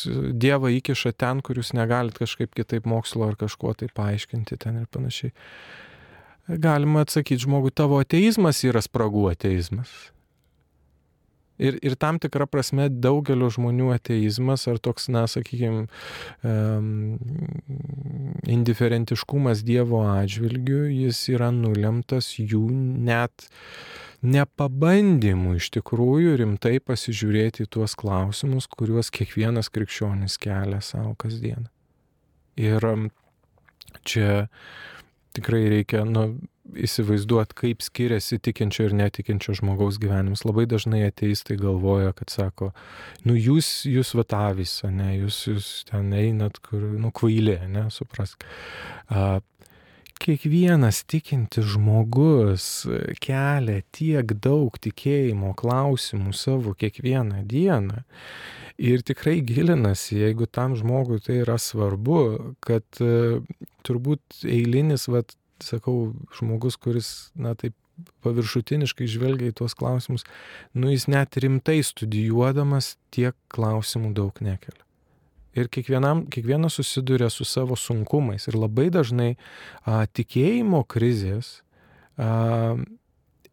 Dievą 0.41 0.73
įkiša 0.79 1.13
ten, 1.21 1.43
kur 1.45 1.61
jūs 1.61 1.75
negalit 1.77 2.17
kažkaip 2.17 2.55
kitaip 2.57 2.89
mokslo 2.89 3.29
ar 3.29 3.37
kažkuo 3.37 3.75
tai 3.77 3.91
paaiškinti 3.93 4.57
ten 4.65 4.81
ir 4.81 4.89
panašiai. 4.89 5.33
Galima 6.49 7.05
atsakyti 7.05 7.45
žmogui, 7.45 7.69
tavo 7.69 7.99
ateizmas 8.01 8.63
yra 8.65 8.81
spragų 8.81 9.27
ateizmas. 9.35 9.91
Ir, 11.59 11.75
ir 11.83 11.95
tam 11.99 12.19
tikrą 12.23 12.47
prasme 12.47 12.87
daugelio 12.89 13.49
žmonių 13.51 13.91
ateizmas 13.97 14.63
ar 14.71 14.79
toks, 14.79 15.09
na, 15.11 15.25
sakykime, 15.27 15.87
um, 16.47 17.17
indiferentiškumas 18.47 19.63
Dievo 19.67 20.05
atžvilgiu, 20.07 20.85
jis 20.87 21.25
yra 21.35 21.51
nulemtas 21.55 22.31
jų 22.39 22.65
net 22.71 23.49
nepabandymų 24.19 25.55
iš 25.59 25.69
tikrųjų 25.77 26.35
rimtai 26.41 26.77
pasižiūrėti 26.83 27.63
į 27.63 27.71
tuos 27.75 27.95
klausimus, 27.99 28.67
kuriuos 28.67 29.11
kiekvienas 29.15 29.71
krikščionis 29.71 30.35
kelia 30.41 30.81
savo 30.83 31.13
kasdieną. 31.19 31.69
Ir 32.59 32.83
čia 34.03 34.47
tikrai 35.35 35.69
reikia 35.71 36.03
nu, 36.07 36.25
įsivaizduoti, 36.77 37.55
kaip 37.57 37.83
skiriasi 37.85 38.39
tikinčio 38.43 38.87
ir 38.89 38.95
netikinčio 38.97 39.55
žmogaus 39.57 39.99
gyvenimas. 40.01 40.45
Labai 40.47 40.67
dažnai 40.69 41.03
ateistai 41.07 41.57
galvoja, 41.59 42.13
kad 42.17 42.33
sako, 42.33 42.71
nu 43.25 43.37
jūs, 43.37 43.83
jūs 43.89 44.13
vatavys, 44.17 44.79
ne, 44.93 45.13
jūs, 45.21 45.43
jūs 45.49 45.69
ten 45.89 46.13
einat, 46.15 46.61
kur, 46.65 46.83
nu 46.99 47.13
kvailė, 47.15 47.61
ne, 47.71 47.87
suprask. 47.93 48.45
A, 49.09 49.39
kiekvienas 50.19 51.03
tikintis 51.07 51.67
žmogus 51.73 52.65
kelia 53.23 53.83
tiek 53.95 54.33
daug 54.43 54.75
tikėjimo 54.83 55.53
klausimų 55.59 56.33
savo 56.35 56.75
kiekvieną 56.77 57.45
dieną. 57.47 58.03
Ir 58.79 59.03
tikrai 59.03 59.39
gilinasi, 59.43 60.21
jeigu 60.21 60.47
tam 60.47 60.75
žmogui 60.79 61.19
tai 61.23 61.41
yra 61.41 61.57
svarbu, 61.59 62.19
kad 62.63 63.01
uh, 63.03 63.41
turbūt 63.83 64.43
eilinis, 64.47 65.09
vat, 65.11 65.35
sakau, 65.65 66.11
žmogus, 66.37 66.77
kuris, 66.81 67.09
na 67.35 67.55
taip, 67.59 67.75
paviršutiniškai 68.23 69.07
žvelgia 69.11 69.51
į 69.51 69.57
tuos 69.59 69.75
klausimus, 69.77 70.25
nu 70.71 70.91
jis 70.91 71.07
net 71.11 71.35
rimtai 71.41 71.81
studijuodamas 71.83 72.93
tiek 73.13 73.35
klausimų 73.51 74.13
daug 74.17 74.39
nekelia. 74.43 74.85
Ir 75.57 75.67
kiekvienam, 75.73 76.27
kiekvienas 76.31 76.77
susiduria 76.77 77.27
su 77.33 77.43
savo 77.47 77.75
sunkumais. 77.75 78.45
Ir 78.47 78.55
labai 78.59 78.87
dažnai 78.93 79.33
a, 79.83 80.05
tikėjimo 80.05 80.83
krizės 80.87 81.57
a, 82.15 82.77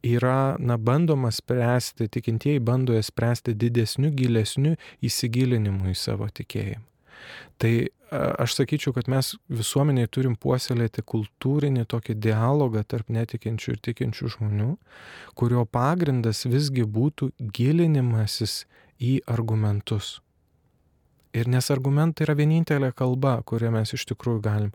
yra, 0.07 0.40
na, 0.61 0.76
bandoma 0.76 1.32
spręsti, 1.34 2.11
tikintieji 2.12 2.61
bando 2.61 2.94
jas 2.94 3.09
spręsti 3.11 3.57
didesniu, 3.57 4.12
gilesniu 4.14 4.76
įsigilinimu 5.04 5.90
į 5.90 5.96
savo 5.98 6.28
tikėjimą. 6.28 6.84
Tai 7.62 7.72
aš 8.10 8.54
sakyčiau, 8.54 8.94
kad 8.94 9.08
mes 9.10 9.32
visuomeniai 9.50 10.08
turim 10.12 10.36
puoselėti 10.38 11.02
kultūrinį 11.02 11.86
tokį 11.90 12.18
dialogą 12.22 12.84
tarp 12.86 13.10
netikinčių 13.12 13.74
ir 13.74 13.80
tikinčių 13.88 14.30
žmonių, 14.36 14.68
kurio 15.34 15.64
pagrindas 15.66 16.44
visgi 16.46 16.86
būtų 16.86 17.32
gilinimasis 17.56 18.64
į 19.02 19.18
argumentus. 19.26 20.20
Ir 21.36 21.50
nes 21.52 21.66
argumentai 21.68 22.24
yra 22.24 22.32
vienintelė 22.38 22.94
kalba, 22.96 23.34
kurią 23.44 23.68
mes 23.74 23.90
iš 23.92 24.06
tikrųjų 24.08 24.40
galim. 24.46 24.70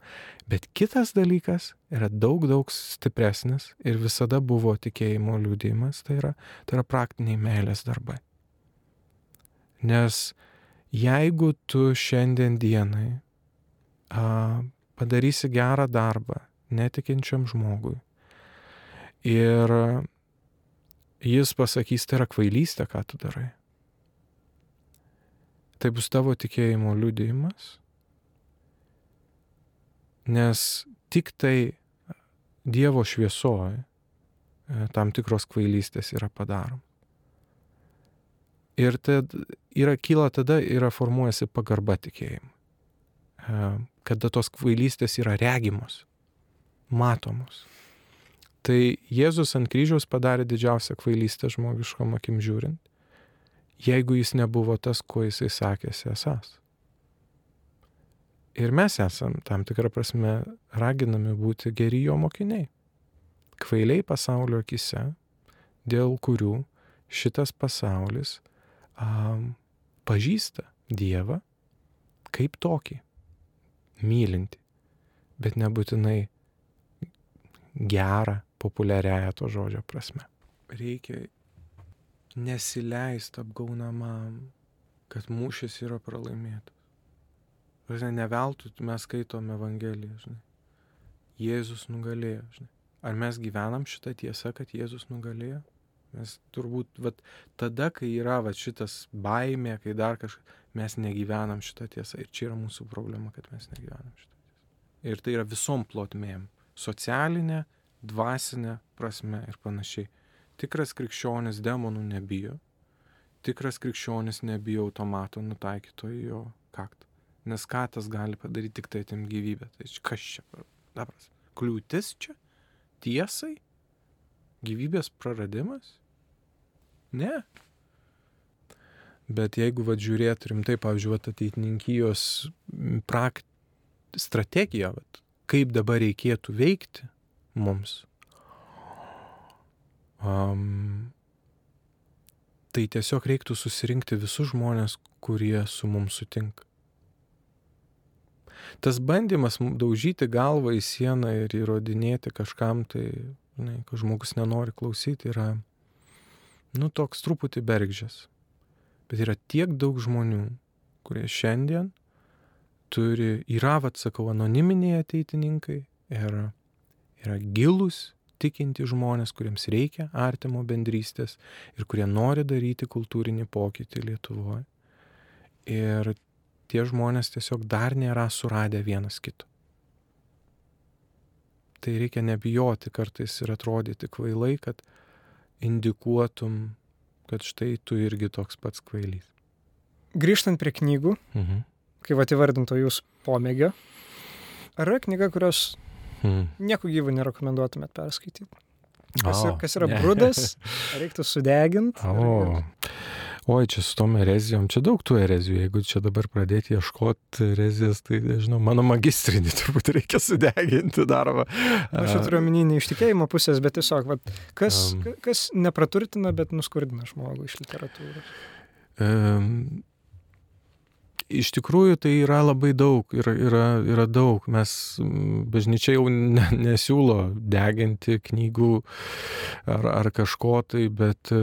Bet 0.51 0.67
kitas 0.77 1.15
dalykas 1.17 1.71
yra 1.89 2.11
daug, 2.11 2.45
daug 2.51 2.69
stipresnis 2.69 3.71
ir 3.81 3.97
visada 3.97 4.37
buvo 4.43 4.75
tikėjimo 4.77 5.39
liūdėjimas, 5.41 6.03
tai 6.05 6.19
yra, 6.19 6.35
tai 6.67 6.77
yra 6.77 6.85
praktiniai 6.85 7.39
meilės 7.41 7.81
darbai. 7.87 8.19
Nes 9.81 10.35
jeigu 10.91 11.53
tu 11.65 11.91
šiandien 11.95 12.57
dienai 12.59 13.19
a, 14.11 14.61
padarysi 14.99 15.49
gerą 15.51 15.87
darbą 15.87 16.41
netikinčiam 16.71 17.47
žmogui 17.47 17.97
ir 19.27 19.71
jis 21.21 21.53
pasakys, 21.53 22.07
tai 22.07 22.19
yra 22.19 22.27
kvailystė, 22.29 22.87
ką 22.89 23.03
tu 23.05 23.19
darai, 23.21 23.51
tai 25.77 25.91
bus 25.93 26.09
tavo 26.09 26.33
tikėjimo 26.33 26.95
liūdėjimas, 26.97 27.75
nes 30.31 30.65
tik 31.13 31.33
tai 31.37 31.55
Dievo 32.61 33.01
šviesoje 33.01 33.79
tam 34.93 35.09
tikros 35.09 35.47
kvailystės 35.49 36.11
yra 36.13 36.27
padarom. 36.29 36.77
Ir 38.81 38.97
tad 38.97 39.33
yra 39.77 39.97
kyla 39.97 40.29
tada, 40.33 40.57
yra 40.61 40.89
formuojasi 40.93 41.47
pagarba 41.51 41.97
tikėjimui. 42.01 42.49
Kada 44.07 44.29
tos 44.33 44.49
kvailystės 44.53 45.19
yra 45.21 45.35
regimos, 45.39 46.03
matomos. 46.89 47.65
Tai 48.65 48.77
Jėzus 49.09 49.55
ant 49.57 49.69
kryžiaus 49.73 50.05
padarė 50.09 50.45
didžiausią 50.45 50.95
kvailystę 51.01 51.49
žmogiškom 51.49 52.13
akim 52.17 52.37
žiūrint, 52.41 52.77
jeigu 53.81 54.19
jis 54.19 54.35
nebuvo 54.37 54.77
tas, 54.77 55.01
kuo 55.01 55.25
jisai 55.25 55.49
sakėsi 55.49 56.11
esas. 56.13 56.57
Ir 58.53 58.73
mes 58.75 58.99
esam 58.99 59.39
tam 59.47 59.63
tikrą 59.65 59.89
prasme 59.89 60.41
raginami 60.77 61.33
būti 61.39 61.71
geri 61.73 62.03
jo 62.03 62.17
mokiniai. 62.19 62.67
kvailiai 63.61 64.01
pasaulio 64.01 64.59
akise, 64.63 65.13
dėl 65.85 66.17
kurių 66.17 66.63
šitas 67.09 67.51
pasaulis 67.53 68.39
um, 69.01 69.51
pažįsta 70.07 70.67
Dievą 70.91 71.39
kaip 72.31 72.57
tokį, 72.63 72.97
mylinti, 74.07 74.59
bet 75.41 75.57
nebūtinai 75.59 76.19
gerą, 77.91 78.39
populiariają 78.61 79.31
to 79.35 79.49
žodžio 79.51 79.81
prasme. 79.87 80.25
Reikia 80.71 81.25
nesileisti 82.39 83.41
apgaunamam, 83.41 84.37
kad 85.11 85.27
mūšis 85.33 85.81
yra 85.85 85.99
pralaimėtas. 85.99 86.77
Žinai, 87.91 88.21
ne 88.21 88.27
veltui 88.31 88.71
mes 88.87 89.03
skaitome 89.03 89.57
Evangeliją, 89.57 90.15
žinai. 90.23 90.39
Jėzus 91.41 91.89
nugalėjo, 91.91 92.45
žinai. 92.55 92.71
Ar 93.03 93.17
mes 93.17 93.39
gyvenam 93.41 93.83
šitą 93.89 94.13
tiesą, 94.15 94.53
kad 94.55 94.71
Jėzus 94.71 95.09
nugalėjo? 95.09 95.59
Mes 96.17 96.37
turbūt, 96.55 96.89
vat, 97.01 97.21
tada, 97.59 97.89
kai 97.95 98.09
yra 98.19 98.39
vat, 98.45 98.57
šitas 98.59 99.05
baimė, 99.11 99.77
kai 99.83 99.95
dar 99.97 100.19
kažkas, 100.21 100.57
mes 100.77 100.95
negyvenam 100.99 101.61
šitą 101.63 101.87
tiesą. 101.95 102.19
Ir 102.21 102.31
čia 102.31 102.49
yra 102.49 102.57
mūsų 102.59 102.87
problema, 102.91 103.31
kad 103.35 103.47
mes 103.51 103.67
negyvenam 103.73 104.11
šitą 104.15 104.31
tiesą. 104.31 105.11
Ir 105.11 105.21
tai 105.23 105.35
yra 105.37 105.45
visom 105.47 105.85
plotmėm. 105.87 106.47
Socialinė, 106.77 107.63
dvasinė 108.05 108.77
prasme 108.97 109.43
ir 109.49 109.57
panašiai. 109.63 110.09
Tikras 110.61 110.93
krikščionis 110.97 111.61
demonų 111.65 112.03
nebijo. 112.11 112.57
Tikras 113.45 113.79
krikščionis 113.81 114.43
nebijo 114.45 114.85
automato 114.89 115.41
nutaikyto 115.41 116.11
į 116.11 116.21
jo 116.27 116.41
kaktą. 116.75 117.07
Nes 117.49 117.65
ką 117.65 117.87
tas 117.95 118.05
gali 118.11 118.37
padaryti, 118.37 118.77
tik 118.77 118.89
tai 118.93 119.01
atim 119.05 119.25
gyvybę. 119.29 119.71
Tai 119.77 119.87
kas 120.11 120.27
čia? 120.35 120.45
Dabras. 120.97 121.31
Kliūtis 121.57 122.13
čia? 122.21 122.35
Tiesai? 123.01 123.55
Gyvybės 124.61 125.09
praradimas? 125.17 125.95
Ne. 127.11 127.41
Bet 129.31 129.57
jeigu 129.59 129.83
vad 129.87 130.01
žiūrėt 130.03 130.47
rimtai, 130.51 130.77
pavyzdžiui, 130.81 131.11
vat, 131.13 131.31
ateitininkijos 131.31 132.23
prakt... 133.07 133.45
strategija, 134.19 134.91
vat, 134.95 135.21
kaip 135.51 135.71
dabar 135.71 136.01
reikėtų 136.03 136.55
veikti 136.55 137.07
mums, 137.55 138.01
um, 140.19 141.11
tai 142.75 142.87
tiesiog 142.91 143.27
reiktų 143.31 143.55
susirinkti 143.55 144.19
visus 144.19 144.51
žmonės, 144.51 144.97
kurie 145.23 145.63
su 145.67 145.87
mums 145.87 146.19
sutinka. 146.19 146.67
Tas 148.83 148.99
bandymas 148.99 149.59
daužyti 149.59 150.27
galvą 150.31 150.75
į 150.77 150.81
sieną 150.85 151.31
ir 151.45 151.55
įrodinėti 151.57 152.31
kažkam, 152.35 152.85
tai, 152.85 153.07
žinai, 153.57 153.81
kad 153.87 154.01
žmogus 154.01 154.35
nenori 154.37 154.73
klausyti, 154.75 155.31
yra, 155.33 155.53
nu, 156.77 156.89
toks 156.89 157.23
truputį 157.25 157.63
bergžės. 157.65 158.25
Bet 159.11 159.23
yra 159.25 159.35
tiek 159.51 159.73
daug 159.75 159.99
žmonių, 159.99 160.45
kurie 161.03 161.27
šiandien 161.27 161.91
turi, 162.91 163.43
yra, 163.51 163.79
atsakau, 163.87 164.29
anoniminiai 164.31 165.01
ateitininkai 165.01 165.79
ir 166.11 166.37
yra 167.21 167.37
gilus 167.55 168.11
tikinti 168.41 168.87
žmonės, 168.89 169.33
kuriems 169.37 169.67
reikia 169.71 170.09
artimo 170.17 170.63
bendrystės 170.67 171.37
ir 171.77 171.85
kurie 171.85 172.07
nori 172.09 172.43
daryti 172.47 172.87
kultūrinį 172.89 173.45
pokytį 173.51 174.03
Lietuvoje. 174.07 174.65
Ir 175.69 176.13
tie 176.71 176.83
žmonės 176.87 177.31
tiesiog 177.35 177.67
dar 177.69 177.95
nėra 177.99 178.27
suradę 178.33 178.81
vienas 178.83 179.19
kito. 179.21 179.45
Tai 181.81 181.93
reikia 181.97 182.21
nebijoti 182.25 182.91
kartais 182.93 183.39
ir 183.41 183.53
atrodyti 183.53 184.09
kvailai, 184.09 184.55
kad 184.61 184.81
indikuotum, 185.61 186.75
kad 187.29 187.45
štai 187.45 187.75
tu 187.85 187.99
irgi 187.99 188.31
toks 188.33 188.59
pats 188.59 188.83
kvailys. 188.83 189.27
Grįžtant 190.17 190.59
prie 190.59 190.73
knygų, 190.75 191.15
mhm. 191.37 191.63
kai 192.03 192.17
va 192.19 192.27
įvardinto 192.27 192.75
jūs 192.79 192.99
pomėgio, 193.25 193.71
ar 194.75 194.89
yra 194.89 194.99
knyga, 195.03 195.29
kurios 195.31 195.71
Hmm. 196.21 196.49
Nieko 196.61 196.89
gyvo 196.91 197.13
nerekomenduotumėt 197.15 197.93
perskaityti. 197.97 198.45
Kas, 199.21 199.41
o, 199.43 199.55
kas 199.59 199.75
yra 199.75 199.89
brudas, 199.91 200.53
reiktų 201.01 201.25
sudeginti. 201.27 202.05
O. 202.07 202.61
Oi, 203.49 203.65
čia 203.67 203.81
su 203.81 203.95
tom 203.97 204.13
erezijom, 204.21 204.67
čia 204.69 204.83
daug 204.85 205.01
tų 205.01 205.15
erezijų, 205.23 205.63
jeigu 205.63 205.81
čia 205.87 205.97
dabar 206.05 206.27
pradėti 206.29 206.75
ieškoti 206.75 207.47
erezijas, 207.55 208.03
tai, 208.05 208.19
nežinau, 208.21 208.59
mano 208.61 208.85
magistrinį 208.85 209.53
turbūt 209.63 209.89
reikia 209.97 210.21
sudeginti 210.21 211.07
darbą. 211.09 211.47
Aš 211.89 212.19
turiu 212.21 212.37
omeny 212.37 212.61
ne 212.69 212.77
iš 212.77 212.91
tikėjimo 212.91 213.25
pusės, 213.31 213.57
bet 213.65 213.79
tiesiog, 213.79 214.11
va, 214.13 214.19
kas, 214.57 214.91
um, 214.93 215.15
kas 215.25 215.47
nepraturtina, 215.57 216.35
bet 216.37 216.53
nuskurdina 216.53 217.09
žmogų 217.09 217.47
iš 217.49 217.57
literatūros. 217.63 218.35
Um, 219.01 219.81
iš 221.31 221.49
tikrųjų 221.55 221.97
tai 222.05 222.11
yra 222.21 222.43
labai 222.45 222.75
daug, 222.77 223.07
yra, 223.15 223.33
yra, 223.33 223.63
yra 223.81 224.05
daug. 224.05 224.45
Mes 224.51 224.73
bažnyčia 225.49 225.95
jau 225.95 226.05
ne, 226.13 226.45
nesiūlo 226.53 227.31
deginti 227.33 228.19
knygų 228.21 228.75
ar, 229.65 229.89
ar 229.95 230.11
kažko 230.13 230.59
tai, 230.75 230.85
bet 230.93 231.33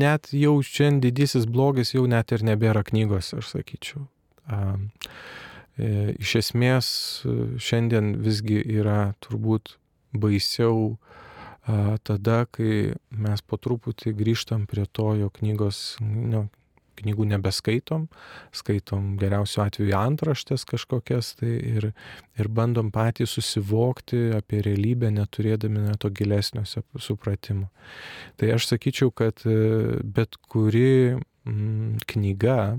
net 0.00 0.32
jau 0.36 0.56
šiandien 0.64 1.02
didysis 1.04 1.46
blogis 1.50 1.94
jau 1.94 2.06
net 2.10 2.32
ir 2.34 2.44
nebėra 2.46 2.82
knygos, 2.86 3.34
aš 3.38 3.52
sakyčiau. 3.54 4.06
E, 4.50 4.60
iš 6.18 6.34
esmės 6.40 6.88
šiandien 7.62 8.16
visgi 8.24 8.60
yra 8.80 9.14
turbūt 9.24 9.76
baisiau 10.12 10.96
tada, 12.02 12.44
kai 12.50 12.96
mes 13.10 13.42
po 13.46 13.58
truputį 13.60 14.14
grįžtam 14.16 14.66
prie 14.66 14.86
to, 14.90 15.12
jo 15.20 15.28
knygos, 15.38 15.98
nu, 16.00 16.48
knygų 17.00 17.26
nebeskaitom, 17.32 18.06
skaitom 18.56 19.14
geriausiu 19.20 19.64
atveju 19.64 19.96
antraštės 19.98 20.66
kažkokias 20.68 21.34
tai 21.40 21.54
ir, 21.72 21.88
ir 22.38 22.50
bandom 22.52 22.92
patys 22.94 23.34
susivokti 23.36 24.30
apie 24.36 24.62
realybę, 24.66 25.10
neturėdami 25.14 25.86
na, 25.88 25.96
to 26.00 26.12
gilesnio 26.14 26.64
supratimo. 26.66 27.70
Tai 28.40 28.54
aš 28.56 28.70
sakyčiau, 28.72 29.12
kad 29.14 29.42
e, 29.48 30.00
bet 30.04 30.38
kuri 30.52 31.16
mm, 31.16 32.06
knyga, 32.10 32.78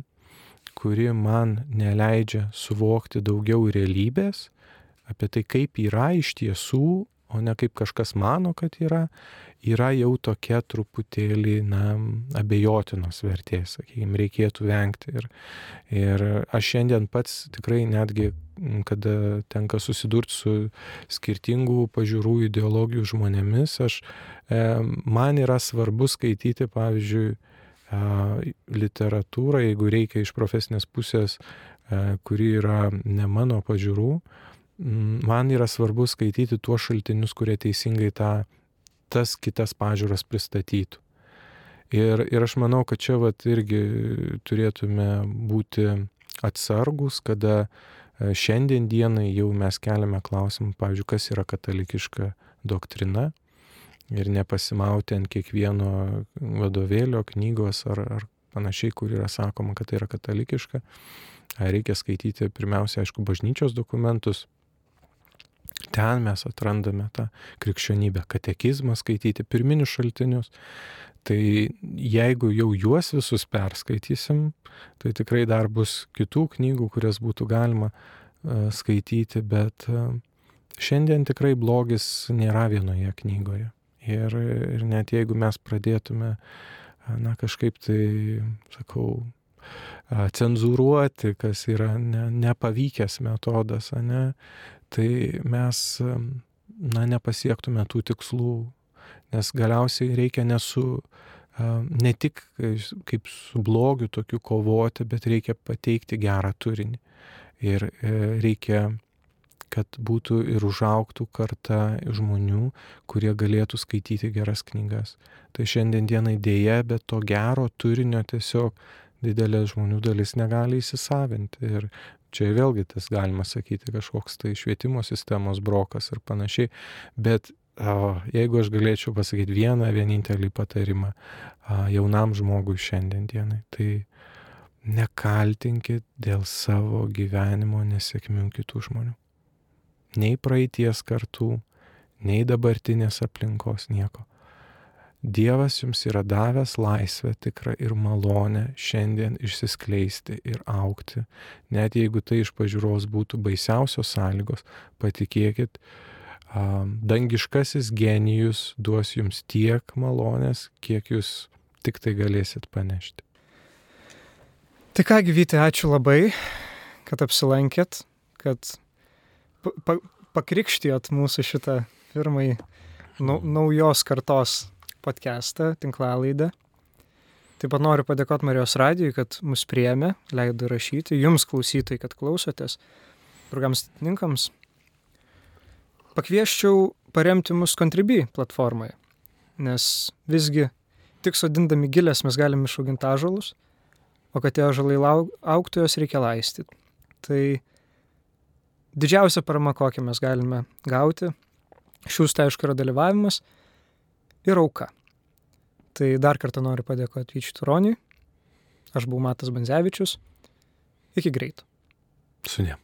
kuri 0.77 1.11
man 1.13 1.61
neleidžia 1.69 2.47
suvokti 2.55 3.21
daugiau 3.21 3.67
realybės, 3.73 4.49
apie 5.11 5.27
tai, 5.27 5.43
kaip 5.43 5.79
yra 5.81 6.11
iš 6.17 6.33
tiesų, 6.39 7.05
o 7.33 7.41
ne 7.41 7.55
kaip 7.57 7.73
kažkas 7.81 8.13
mano, 8.19 8.53
kad 8.57 8.75
yra, 8.83 9.05
yra 9.63 9.91
jau 9.95 10.13
tokia 10.29 10.61
truputėlį, 10.61 11.57
na, 11.67 11.83
abejotinos 12.39 13.21
vertės, 13.25 13.77
sakykime, 13.77 14.19
reikėtų 14.21 14.67
vengti. 14.69 15.15
Ir, 15.19 15.29
ir 16.03 16.25
aš 16.51 16.71
šiandien 16.73 17.07
pats 17.11 17.45
tikrai 17.55 17.83
netgi, 17.89 18.31
kada 18.85 19.41
tenka 19.49 19.79
susidurti 19.81 20.35
su 20.35 20.55
skirtingų 21.09 21.87
pažiūrų 21.95 22.35
ideologijų 22.49 23.07
žmonėmis, 23.13 23.79
aš, 23.87 24.01
e, 24.49 24.65
man 25.05 25.39
yra 25.41 25.57
svarbu 25.61 26.09
skaityti, 26.11 26.69
pavyzdžiui, 26.69 27.31
literatūrą, 28.71 29.61
jeigu 29.65 29.89
reikia 29.91 30.21
iš 30.23 30.31
profesinės 30.35 30.85
pusės, 30.87 31.37
e, 31.37 32.17
kuri 32.23 32.53
yra 32.61 32.89
ne 32.91 33.27
mano 33.27 33.61
pažiūrų, 33.61 34.21
man 34.81 35.51
yra 35.53 35.67
svarbu 35.69 36.07
skaityti 36.09 36.57
tuos 36.57 36.87
šaltinius, 36.87 37.35
kurie 37.37 37.57
teisingai 37.61 38.11
tą 38.15 38.31
tas 39.11 39.35
kitas 39.35 39.75
pažiūras 39.77 40.23
pristatytų. 40.23 41.01
Ir, 41.91 42.23
ir 42.31 42.43
aš 42.45 42.55
manau, 42.61 42.85
kad 42.87 43.01
čia 43.03 43.17
vat 43.19 43.43
irgi 43.43 43.81
turėtume 44.47 45.25
būti 45.27 45.89
atsargus, 46.41 47.19
kada 47.19 47.65
e, 47.65 48.31
šiandien 48.31 48.87
dienai 48.87 49.27
jau 49.33 49.49
mes 49.51 49.75
keliame 49.83 50.21
klausimą, 50.23 50.71
pavyzdžiui, 50.79 51.07
kas 51.11 51.27
yra 51.33 51.43
katalikiška 51.43 52.31
doktrina 52.63 53.31
ir 54.11 54.31
nepasimauti 54.31 55.17
ant 55.19 55.27
kiekvieno 55.31 55.91
vadovėlio, 56.39 57.25
knygos 57.27 57.83
ar, 57.91 58.05
ar 58.19 58.25
panašiai, 58.55 58.95
kur 58.95 59.11
yra 59.11 59.27
sakoma, 59.31 59.75
kad 59.75 59.91
tai 59.91 59.99
yra 59.99 60.07
katalikiška. 60.11 60.81
Reikia 61.59 61.95
skaityti 61.99 62.47
pirmiausia, 62.55 63.03
aišku, 63.03 63.23
bažnyčios 63.27 63.75
dokumentus, 63.75 64.45
Ten 65.95 66.23
mes 66.25 66.45
atrandame 66.47 67.09
tą 67.15 67.27
krikščionybę, 67.63 68.25
katekizmą 68.31 68.95
skaityti, 68.99 69.43
pirminius 69.43 69.91
šaltinius. 69.97 70.51
Tai 71.27 71.37
jeigu 71.37 72.49
jau 72.55 72.71
juos 72.73 73.11
visus 73.13 73.45
perskaitysim, 73.45 74.47
tai 74.97 75.11
tikrai 75.13 75.43
dar 75.45 75.69
bus 75.69 76.07
kitų 76.17 76.47
knygų, 76.55 76.87
kurias 76.95 77.21
būtų 77.21 77.45
galima 77.51 77.91
uh, 77.91 78.71
skaityti, 78.73 79.43
bet 79.45 79.85
uh, 79.91 80.15
šiandien 80.81 81.27
tikrai 81.29 81.53
blogis 81.59 82.05
nėra 82.33 82.65
vienoje 82.73 83.13
knygoje. 83.21 83.69
Ir, 84.09 84.33
ir 84.33 84.81
net 84.89 85.13
jeigu 85.13 85.37
mes 85.37 85.59
pradėtume, 85.61 86.33
na 87.21 87.35
kažkaip 87.37 87.77
tai, 87.85 88.41
sakau, 88.73 89.21
cenzūruoti, 90.09 91.35
kas 91.39 91.67
yra 91.71 91.93
ne, 92.01 92.25
nepavykęs 92.33 93.19
metodas, 93.23 93.91
ne, 93.93 94.31
tai 94.91 95.41
mes 95.47 95.81
na, 96.01 97.05
nepasiektume 97.09 97.85
tų 97.89 98.03
tikslų, 98.11 98.55
nes 99.35 99.51
galiausiai 99.55 100.15
reikia 100.17 100.43
nesu, 100.47 101.01
ne 101.59 102.13
tik 102.13 102.41
kaip 103.07 103.29
su 103.29 103.61
blogiu 103.63 104.09
tokiu 104.11 104.39
kovoti, 104.39 105.05
bet 105.07 105.27
reikia 105.29 105.55
pateikti 105.55 106.19
gerą 106.21 106.53
turinį. 106.59 106.99
Ir 107.61 107.83
e, 107.85 108.11
reikia 108.41 108.87
kad 109.71 109.99
būtų 110.09 110.41
ir 110.51 110.65
užauktų 110.67 111.27
karta 111.31 111.81
žmonių, 112.03 112.71
kurie 113.09 113.31
galėtų 113.37 113.79
skaityti 113.79 114.31
geras 114.35 114.65
knygas. 114.67 115.15
Tai 115.55 115.67
šiandien 115.67 116.09
dienai 116.09 116.35
dėja, 116.41 116.81
bet 116.87 117.05
to 117.07 117.21
gero 117.23 117.69
turinio 117.79 118.23
tiesiog 118.27 118.75
didelė 119.23 119.63
žmonių 119.69 120.01
dalis 120.03 120.35
negali 120.39 120.81
įsisavinti. 120.81 121.69
Ir 121.69 121.87
čia 122.35 122.51
vėlgi 122.55 122.87
tas 122.93 123.09
galima 123.13 123.45
sakyti 123.47 123.93
kažkoks 123.93 124.39
tai 124.41 124.53
švietimo 124.57 125.03
sistemos 125.05 125.61
brokas 125.63 126.11
ir 126.11 126.21
panašiai. 126.25 126.71
Bet 127.15 127.51
o, 127.77 128.17
jeigu 128.33 128.61
aš 128.61 128.71
galėčiau 128.73 129.15
pasakyti 129.17 129.57
vieną 129.61 129.91
vienintelį 129.95 130.51
patarimą 130.55 131.13
a, 131.13 131.87
jaunam 131.93 132.35
žmogui 132.37 132.77
šiandien 132.79 133.27
dienai, 133.31 133.63
tai 133.73 134.05
nekaltinkit 134.81 136.05
dėl 136.17 136.45
savo 136.49 137.05
gyvenimo 137.13 137.83
nesėkmių 137.85 138.49
kitų 138.55 138.87
žmonių 138.89 139.17
nei 140.19 140.37
praeities 140.37 141.03
kartų, 141.07 141.59
nei 142.25 142.43
dabartinės 142.47 143.21
aplinkos 143.25 143.89
nieko. 143.91 144.25
Dievas 145.21 145.83
jums 145.83 146.01
yra 146.09 146.23
davęs 146.25 146.79
laisvę 146.81 147.35
tikrą 147.45 147.75
ir 147.77 147.93
malonę 147.93 148.71
šiandien 148.73 149.35
išsiskleisti 149.37 150.39
ir 150.41 150.63
aukti. 150.65 151.27
Net 151.69 151.93
jeigu 151.95 152.23
tai 152.25 152.39
iš 152.41 152.49
pažiūros 152.57 153.05
būtų 153.05 153.37
baisiausios 153.45 154.15
sąlygos, 154.15 154.65
patikėkit, 154.97 155.77
dangiškasis 157.05 157.91
genijus 157.93 158.73
duos 158.81 159.13
jums 159.13 159.43
tiek 159.45 159.85
malonės, 159.93 160.71
kiek 160.81 161.13
jūs 161.13 161.51
tik 161.85 162.01
tai 162.01 162.15
galėsit 162.17 162.65
panešti. 162.73 163.21
Tai 164.97 165.05
ką, 165.07 165.21
gyvyti, 165.29 165.55
ačiū 165.55 165.93
labai, 165.93 166.33
kad 167.05 167.21
apsilankėt, 167.21 168.01
kad 168.41 168.73
pa, 169.85 170.01
pakrikštijot 170.33 171.13
mūsų 171.13 171.45
šitą 171.45 171.77
pirmąjį 172.11 172.57
nau, 173.21 173.37
naujos 173.39 174.01
kartos 174.03 174.65
podcastą, 175.05 175.73
tinklalaidą. 175.81 176.49
Taip 177.61 177.69
pat 177.73 177.83
noriu 177.83 178.05
padėkoti 178.07 178.47
Marijos 178.47 178.73
radijui, 178.81 179.13
kad 179.13 179.37
mus 179.45 179.67
priemė, 179.69 180.15
leido 180.33 180.69
rašyti, 180.71 181.17
jums 181.19 181.45
klausytai, 181.45 181.99
kad 182.01 182.15
klausotės, 182.17 182.79
draugams 183.51 183.85
tininkams. 183.99 184.47
Pakvieščiau 186.17 186.89
paremti 187.13 187.53
mus 187.53 187.75
Contribui 187.77 188.23
platformoje, 188.33 188.95
nes 189.61 189.85
visgi 190.31 190.71
tik 191.21 191.37
sodindami 191.37 191.89
gilės 191.91 192.23
mes 192.25 192.37
galime 192.39 192.65
išauginti 192.65 193.05
ažalus, 193.05 193.53
o 194.33 194.41
kad 194.41 194.57
tie 194.57 194.65
ažalai 194.65 194.97
auktų, 194.97 195.85
jos 195.85 195.99
reikia 196.01 196.23
laistyti. 196.23 196.79
Tai 197.21 197.41
didžiausia 198.97 199.45
parama, 199.45 199.75
kokią 199.77 200.03
mes 200.07 200.19
galime 200.23 200.63
gauti, 200.89 201.29
šius 202.09 202.33
tai 202.33 202.49
aišku 202.49 202.65
yra 202.65 202.77
dalyvavimas 202.77 203.43
ir 204.47 204.61
auka. 204.61 204.89
Tai 205.97 206.13
dar 206.23 206.39
kartą 206.41 206.63
noriu 206.63 206.85
padėkoti 206.87 207.37
Vyčiui 207.37 207.57
Turoniui. 207.57 207.97
Aš 208.95 209.07
buvau 209.07 209.23
Matas 209.27 209.51
Banzevičius. 209.53 210.17
Iki 211.19 211.33
greito. 211.35 211.67
Sudė. 212.47 212.77